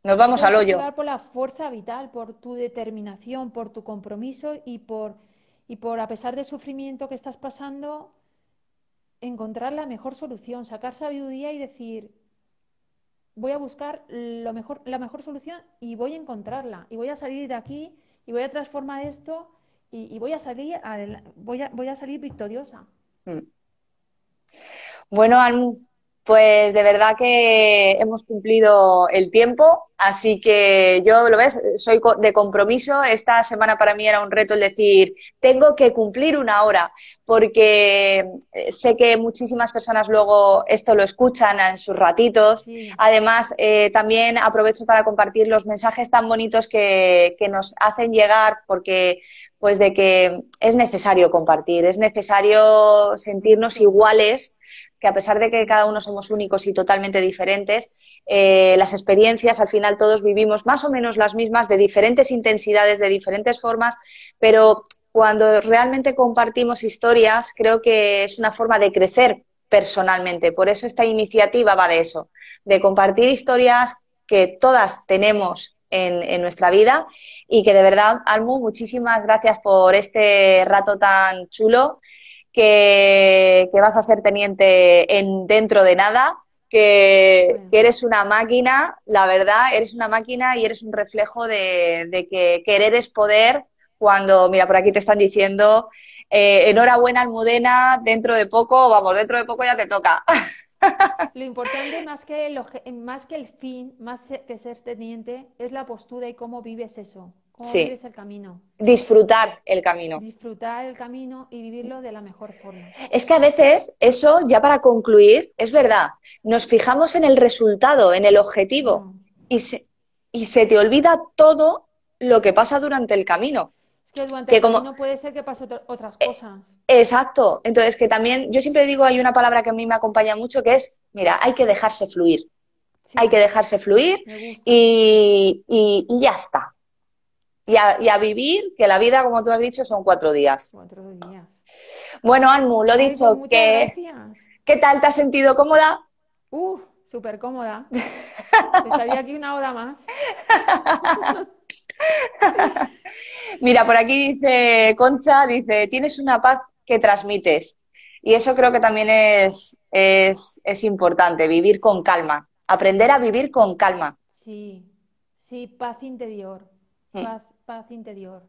nos 0.04 0.16
vamos 0.16 0.44
al 0.44 0.58
hoyo. 0.58 0.78
Llevar 0.78 0.94
por 0.94 1.06
la 1.06 1.18
fuerza 1.18 1.72
vital, 1.72 2.12
por 2.12 2.36
tu 2.36 2.54
determinación, 2.54 3.50
por 3.50 3.72
tu 3.72 3.84
compromiso 3.84 4.62
y 4.64 4.78
por, 4.78 5.16
y 5.68 5.78
por 5.78 6.00
a 6.00 6.08
pesar 6.08 6.36
del 6.36 6.46
sufrimiento 6.46 7.10
que 7.10 7.16
estás 7.16 7.38
pasando, 7.38 8.14
encontrar 9.22 9.74
la 9.74 9.86
mejor 9.86 10.16
solución, 10.16 10.66
sacar 10.66 10.94
sabiduría 10.96 11.52
y 11.52 11.58
decir, 11.58 12.12
voy 13.36 13.52
a 13.52 13.58
buscar 13.58 14.04
lo 14.10 14.54
mejor, 14.54 14.82
la 14.86 15.00
mejor 15.00 15.22
solución 15.22 15.62
y 15.80 15.96
voy 15.96 16.14
a 16.14 16.18
encontrarla. 16.18 16.88
Y 16.90 16.98
voy 16.98 17.10
a 17.10 17.16
salir 17.16 17.48
de 17.48 17.54
aquí 17.54 17.96
y 18.26 18.32
voy 18.32 18.42
a 18.42 18.52
transformar 18.52 19.06
esto 19.06 19.50
y, 19.92 20.20
voy, 20.20 20.34
a 20.34 20.40
salir, 20.40 20.76
voy, 21.36 21.62
a, 21.62 21.70
voy 21.70 21.88
a 21.88 21.96
salir 21.96 22.20
victoriosa. 22.20 22.86
Mm. 23.26 23.40
Bueno, 25.10 25.40
pues 26.28 26.74
de 26.74 26.84
verdad 26.84 27.16
que 27.18 27.92
hemos 27.92 28.24
cumplido 28.24 29.08
el 29.08 29.32
tiempo, 29.32 29.86
así 29.98 30.42
que 30.42 31.02
yo, 31.06 31.30
lo 31.30 31.38
ves, 31.38 31.62
soy 31.78 32.02
de 32.20 32.34
compromiso. 32.34 33.02
Esta 33.02 33.44
semana 33.44 33.78
para 33.78 33.96
mí 33.96 34.06
era 34.06 34.22
un 34.22 34.30
reto 34.30 34.54
el 34.54 34.60
decir, 34.60 35.16
tengo 35.40 35.74
que 35.74 35.94
cumplir 35.94 36.38
una 36.38 36.64
hora, 36.64 36.92
porque 37.24 38.26
eh, 38.52 38.72
sé 38.74 38.98
que 38.98 39.16
muchísimas 39.16 39.72
personas 39.72 40.10
luego 40.10 40.66
esto 40.68 40.96
lo 40.96 41.04
escuchan 41.04 41.62
en 41.62 41.78
sus 41.78 41.96
ratitos. 41.96 42.66
Además, 42.98 43.54
eh, 43.58 43.90
también 43.92 44.38
aprovecho 44.38 44.86
para 44.86 45.06
compartir 45.06 45.48
los 45.48 45.66
mensajes 45.66 46.10
tan 46.10 46.28
bonitos 46.28 46.68
que, 46.68 47.38
que 47.40 47.48
nos 47.48 47.74
hacen 47.80 48.12
llegar, 48.12 48.58
porque 48.68 49.22
pues 49.60 49.80
de 49.80 49.94
que 49.94 50.42
es 50.60 50.76
necesario 50.76 51.32
compartir, 51.32 51.86
es 51.86 51.98
necesario 51.98 53.16
sentirnos 53.16 53.80
iguales 53.80 54.60
que 55.00 55.08
a 55.08 55.14
pesar 55.14 55.40
de 55.40 55.52
que 55.52 55.66
cada 55.66 55.86
uno 55.86 56.02
somos 56.02 56.32
únicos 56.32 56.68
y 56.68 56.74
totalmente 56.74 57.22
diferentes, 57.22 57.92
eh, 58.26 58.76
las 58.78 58.94
experiencias 58.94 59.60
al 59.60 59.68
final 59.68 59.98
todos 59.98 60.24
vivimos 60.24 60.66
más 60.66 60.84
o 60.84 60.90
menos 60.90 61.18
las 61.18 61.36
mismas, 61.36 61.68
de 61.68 61.78
diferentes 61.78 62.32
intensidades, 62.32 63.00
de 63.00 63.10
diferentes 63.10 63.62
formas, 63.62 63.96
pero 64.40 64.84
cuando 65.12 65.62
realmente 65.62 66.16
compartimos 66.16 66.84
historias, 66.84 67.52
creo 67.56 67.82
que 67.82 68.24
es 68.24 68.38
una 68.38 68.52
forma 68.52 68.80
de 68.80 68.92
crecer 68.92 69.44
personalmente. 69.70 70.52
Por 70.52 70.70
eso 70.70 70.86
esta 70.86 71.06
iniciativa 71.06 71.76
va 71.76 71.88
de 71.88 72.00
eso, 72.00 72.30
de 72.64 72.80
compartir 72.80 73.30
historias 73.30 73.96
que 74.28 74.58
todas 74.60 75.06
tenemos 75.08 75.78
en, 75.90 76.22
en, 76.22 76.42
nuestra 76.42 76.70
vida 76.70 77.08
y 77.48 77.64
que 77.64 77.74
de 77.74 77.82
verdad, 77.82 78.18
Almu, 78.26 78.60
muchísimas 78.60 79.24
gracias 79.24 79.60
por 79.64 79.96
este 79.96 80.64
rato 80.66 80.98
tan 80.98 81.48
chulo 81.48 82.02
que, 82.58 83.70
vas 83.74 83.98
a 83.98 84.02
ser 84.02 84.22
teniente 84.22 85.20
en 85.20 85.46
dentro 85.46 85.84
de 85.84 85.96
nada, 85.96 86.38
que, 86.70 87.62
eres 87.72 88.02
una 88.02 88.26
máquina, 88.26 88.98
la 89.06 89.28
verdad, 89.28 89.76
eres 89.76 89.94
una 89.94 90.08
máquina 90.08 90.58
y 90.58 90.66
eres 90.66 90.82
un 90.82 90.92
reflejo 90.92 91.48
de, 91.48 92.26
que 92.30 92.64
querer 92.66 92.96
es 92.96 93.10
poder 93.10 93.66
cuando, 94.00 94.50
mira, 94.50 94.66
por 94.66 94.76
aquí 94.76 94.92
te 94.92 95.00
están 95.00 95.20
diciendo, 95.20 95.90
eh, 96.32 96.70
enhorabuena 96.70 97.22
Almudena, 97.22 98.02
dentro 98.04 98.36
de 98.36 98.48
poco, 98.48 98.90
vamos, 98.90 99.16
dentro 99.16 99.38
de 99.38 99.46
poco 99.46 99.64
ya 99.64 99.78
te 99.78 99.86
toca. 99.86 100.24
Lo 101.34 101.44
importante 101.44 102.04
más 102.06 102.26
que, 102.26 102.60
más 102.92 103.26
que 103.28 103.36
el 103.36 103.48
fin, 103.48 103.96
más 104.00 104.22
que 104.48 104.58
ser 104.58 104.80
teniente, 104.80 105.48
es 105.60 105.72
la 105.72 105.86
postura 105.86 106.28
y 106.28 106.34
cómo 106.34 106.62
vives 106.64 106.98
eso 106.98 107.34
sí. 107.64 107.94
el 108.04 108.12
camino. 108.12 108.62
Disfrutar 108.78 109.62
el 109.66 109.82
camino. 109.82 110.20
Disfrutar 110.20 110.86
el 110.86 110.96
camino 110.96 111.48
y 111.50 111.62
vivirlo 111.62 112.02
de 112.02 112.12
la 112.12 112.22
mejor 112.22 112.54
forma. 112.54 112.88
Es 113.12 113.26
que 113.26 113.34
a 113.34 113.40
veces 113.40 113.94
eso, 114.00 114.42
ya 114.48 114.62
para 114.62 114.80
concluir, 114.80 115.54
es 115.58 115.72
verdad, 115.72 116.10
nos 116.44 116.68
fijamos 116.68 117.16
en 117.16 117.24
el 117.24 117.38
resultado, 117.38 118.14
en 118.14 118.26
el 118.26 118.38
objetivo, 118.38 119.14
y, 119.50 119.60
se, 119.60 119.88
y 120.32 120.46
se 120.46 120.66
te 120.66 120.78
olvida 120.78 121.22
todo 121.36 121.88
lo 122.20 122.42
que 122.42 122.54
pasa 122.54 122.80
durante 122.80 123.14
el 123.14 123.26
camino. 123.26 123.74
Es 124.06 124.12
que 124.12 124.28
durante 124.28 124.56
el 124.56 124.62
camino 124.62 124.96
puede 124.96 125.18
ser 125.18 125.34
que 125.34 125.44
pase 125.44 125.68
otras 125.88 126.16
eh, 126.20 126.28
cosas. 126.28 126.60
exacto. 126.88 127.62
Entonces, 127.64 127.96
que 127.96 128.08
también, 128.08 128.52
yo 128.52 128.62
siempre 128.62 128.86
digo, 128.86 129.04
hay 129.04 129.20
una 129.20 129.34
palabra 129.34 129.64
que 129.64 129.72
a 129.72 129.74
mí 129.74 129.86
me 129.86 129.96
acompaña 129.96 130.36
mucho, 130.36 130.64
que 130.64 130.76
es, 130.76 131.02
mira, 131.14 131.40
hay 131.42 131.54
que 131.54 131.66
dejarse 131.66 132.08
fluir. 132.08 132.48
Hay 133.16 133.30
que 133.30 133.38
dejarse 133.38 133.80
fluir 133.80 134.22
y, 134.66 135.64
y 135.66 136.20
ya 136.20 136.32
está 136.32 136.76
y 137.68 137.76
a, 137.76 138.18
vivir, 138.18 138.74
que 138.78 138.88
la 138.88 138.98
vida, 138.98 139.24
como 139.24 139.44
tú 139.44 139.52
has 139.52 139.60
dicho, 139.60 139.84
son 139.84 140.06
cuatro 140.06 140.32
días. 140.32 140.70
Cuatro 140.72 141.04
días. 141.12 141.46
Bueno, 142.24 142.50
Almu, 142.50 142.84
lo 142.84 142.96
dicho, 142.96 143.38
pues 143.38 143.50
que... 143.50 143.94
¿Qué 144.64 144.78
tal? 144.78 145.02
¿Te 145.02 145.08
has 145.08 145.16
sentido 145.16 145.54
cómoda? 145.54 146.00
Uh, 146.50 146.80
súper 147.12 147.40
cómoda. 147.40 147.88
Estaría 148.86 149.20
aquí 149.20 149.36
una 149.36 149.56
hora 149.56 149.74
más. 149.74 150.00
Mira, 153.62 153.86
por 153.86 153.98
aquí 153.98 154.34
dice 154.34 154.96
Concha, 154.98 155.46
dice, 155.46 155.88
tienes 155.88 156.20
una 156.20 156.40
paz 156.40 156.62
que 156.86 157.00
transmites. 157.00 157.78
Y 158.22 158.34
eso 158.34 158.56
creo 158.56 158.72
que 158.72 158.80
también 158.80 159.10
es, 159.10 159.78
es, 159.92 160.84
importante, 160.84 161.48
vivir 161.48 161.80
con 161.80 162.02
calma, 162.02 162.50
aprender 162.66 163.12
a 163.12 163.20
vivir 163.20 163.52
con 163.52 163.76
calma. 163.76 164.18
Sí, 164.32 164.86
sí, 165.46 165.68
paz 165.68 166.02
interior, 166.04 166.70
mm. 167.14 167.26
Paz, 167.68 167.92
interior. 167.92 168.42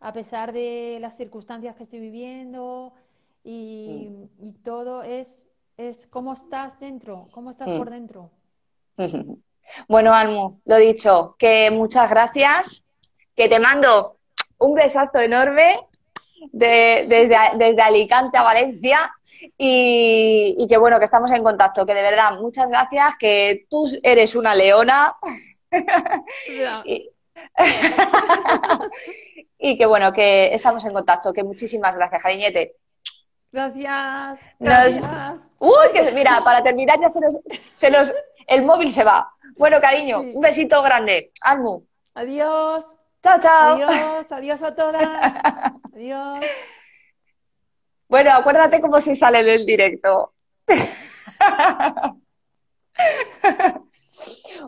A 0.00 0.12
pesar 0.12 0.52
de 0.52 0.98
las 1.00 1.16
circunstancias 1.16 1.74
que 1.76 1.82
estoy 1.82 1.98
viviendo 1.98 2.94
y, 3.44 4.08
mm. 4.08 4.48
y 4.48 4.52
todo, 4.64 5.02
es, 5.02 5.42
es 5.76 6.06
cómo 6.06 6.32
estás 6.32 6.78
dentro, 6.78 7.26
cómo 7.32 7.50
estás 7.50 7.68
mm. 7.68 7.76
por 7.76 7.90
dentro. 7.90 8.30
Bueno, 9.86 10.12
Almu, 10.12 10.60
lo 10.64 10.76
dicho, 10.76 11.36
que 11.38 11.70
muchas 11.70 12.10
gracias, 12.10 12.82
que 13.36 13.48
te 13.48 13.60
mando 13.60 14.16
un 14.58 14.74
besazo 14.74 15.20
enorme 15.20 15.78
desde, 16.50 17.06
desde, 17.56 17.80
Alicante 17.80 18.38
a 18.38 18.42
Valencia 18.42 19.14
y, 19.56 20.66
que 20.68 20.76
bueno, 20.78 20.98
que 20.98 21.04
estamos 21.04 21.30
en 21.30 21.44
contacto, 21.44 21.86
que 21.86 21.94
de 21.94 22.02
verdad, 22.02 22.40
muchas 22.40 22.68
gracias, 22.68 23.14
que 23.20 23.66
tú 23.70 23.88
eres 24.02 24.34
una 24.34 24.52
leona. 24.52 25.14
y, 26.84 27.11
que 29.58 29.86
bueno, 29.86 30.12
que 30.12 30.54
estamos 30.54 30.84
en 30.84 30.92
contacto, 30.92 31.32
que 31.32 31.44
muchísimas 31.44 31.96
gracias, 31.96 32.22
cariñete. 32.22 32.76
Gracias. 33.50 34.40
gracias. 34.58 35.48
Uy, 35.58 35.92
que 35.92 36.10
mira, 36.12 36.42
para 36.42 36.62
terminar 36.62 36.98
ya 37.00 37.08
se 37.08 37.20
nos, 37.20 37.40
se 37.74 37.90
nos, 37.90 38.12
el 38.46 38.64
móvil 38.64 38.90
se 38.90 39.04
va. 39.04 39.30
Bueno, 39.56 39.80
cariño, 39.80 40.20
un 40.20 40.40
besito 40.40 40.82
grande. 40.82 41.32
Almu. 41.42 41.84
Adiós. 42.14 42.84
Chao, 43.22 43.38
chao. 43.38 43.74
Adiós, 43.74 44.32
adiós 44.32 44.62
a 44.62 44.74
todas. 44.74 45.02
Adiós. 45.94 46.44
Bueno, 48.08 48.32
acuérdate 48.32 48.80
cómo 48.80 49.00
se 49.00 49.14
sale 49.14 49.42
del 49.42 49.64
directo. 49.64 50.34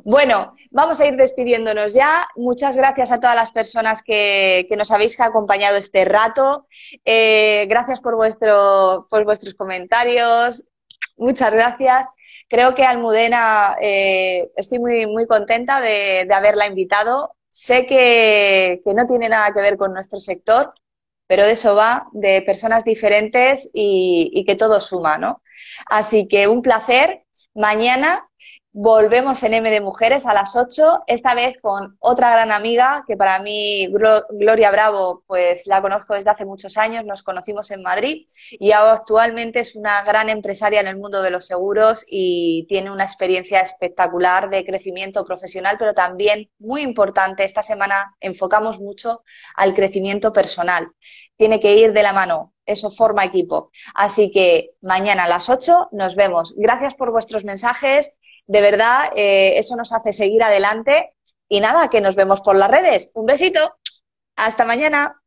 Bueno, 0.03 0.53
vamos 0.70 1.01
a 1.01 1.07
ir 1.07 1.16
despidiéndonos 1.16 1.95
ya. 1.95 2.28
Muchas 2.36 2.76
gracias 2.76 3.12
a 3.12 3.20
todas 3.20 3.36
las 3.36 3.53
personas 3.53 4.03
que, 4.03 4.66
nos 4.76 4.90
habéis 4.90 5.18
acompañado 5.20 5.76
este 5.76 6.05
rato. 6.05 6.66
Eh, 7.05 7.66
gracias 7.68 8.01
por, 8.01 8.16
vuestro, 8.16 9.07
por 9.09 9.24
vuestros 9.24 9.55
comentarios. 9.55 10.64
Muchas 11.16 11.53
gracias. 11.53 12.07
Creo 12.49 12.74
que 12.74 12.84
Almudena, 12.84 13.76
eh, 13.80 14.51
estoy 14.57 14.78
muy, 14.78 15.07
muy 15.07 15.26
contenta 15.26 15.80
de, 15.80 16.28
haberla 16.34 16.66
invitado. 16.66 17.36
Sé 17.49 17.86
que, 17.86 18.82
no 18.84 19.07
tiene 19.07 19.28
nada 19.28 19.53
que 19.53 19.61
ver 19.61 19.76
con 19.76 19.92
nuestro 19.92 20.18
sector, 20.18 20.72
pero 21.26 21.47
de 21.47 21.53
eso 21.53 21.76
va, 21.76 22.09
de 22.12 22.42
personas 22.42 22.84
diferentes 22.84 23.70
y, 23.72 24.30
y 24.34 24.45
que 24.45 24.57
todo 24.57 24.80
suma, 24.80 25.18
¿no? 25.18 25.42
Así 25.86 26.26
que 26.26 26.49
un 26.49 26.62
placer. 26.62 27.20
Mañana 27.57 28.28
Volvemos 28.77 29.41
en 29.45 29.55
M 29.55 29.70
de 29.70 29.81
Mujeres 29.81 30.27
a 30.27 30.35
las 30.35 30.57
8, 30.57 31.05
esta 31.07 31.33
vez 31.37 31.59
con 31.62 31.97
otra 32.01 32.33
gran 32.33 32.51
amiga 32.51 33.05
que 33.07 33.16
para 33.16 33.39
mí, 33.39 33.87
Gloria 33.87 34.72
Bravo, 34.72 35.22
pues 35.29 35.68
la 35.68 35.81
conozco 35.81 36.14
desde 36.14 36.31
hace 36.31 36.45
muchos 36.45 36.77
años, 36.77 37.05
nos 37.05 37.22
conocimos 37.22 37.70
en 37.70 37.83
Madrid 37.83 38.27
y 38.51 38.72
actualmente 38.72 39.61
es 39.61 39.77
una 39.77 40.03
gran 40.03 40.29
empresaria 40.29 40.81
en 40.81 40.89
el 40.89 40.97
mundo 40.97 41.22
de 41.22 41.31
los 41.31 41.47
seguros 41.47 42.05
y 42.09 42.66
tiene 42.68 42.91
una 42.91 43.05
experiencia 43.05 43.61
espectacular 43.61 44.51
de 44.51 44.64
crecimiento 44.64 45.25
profesional, 45.25 45.77
pero 45.79 45.95
también 45.95 46.51
muy 46.59 46.83
importante, 46.83 47.45
esta 47.45 47.62
semana 47.62 48.16
enfocamos 48.18 48.81
mucho 48.81 49.22
al 49.55 49.72
crecimiento 49.75 50.33
personal. 50.33 50.89
Tiene 51.37 51.61
que 51.61 51.77
ir 51.77 51.93
de 51.93 52.03
la 52.03 52.12
mano, 52.12 52.55
eso 52.66 52.91
forma 52.91 53.25
equipo. 53.25 53.70
Así 53.95 54.33
que 54.33 54.72
mañana 54.81 55.25
a 55.25 55.29
las 55.29 55.49
8 55.49 55.91
nos 55.93 56.16
vemos. 56.16 56.55
Gracias 56.57 56.97
por 56.97 57.12
vuestros 57.12 57.45
mensajes 57.45 58.18
de 58.47 58.61
verdad, 58.61 59.12
eh, 59.16 59.59
eso 59.59 59.76
nos 59.76 59.92
hace 59.92 60.12
seguir 60.12 60.42
adelante. 60.42 61.14
Y 61.49 61.61
nada, 61.61 61.88
que 61.88 62.01
nos 62.01 62.16
vemos 62.16 62.40
por 62.40 62.57
las 62.57 62.70
redes. 62.70 63.11
Un 63.14 63.26
besito. 63.26 63.76
Hasta 64.36 64.64
mañana. 64.64 65.22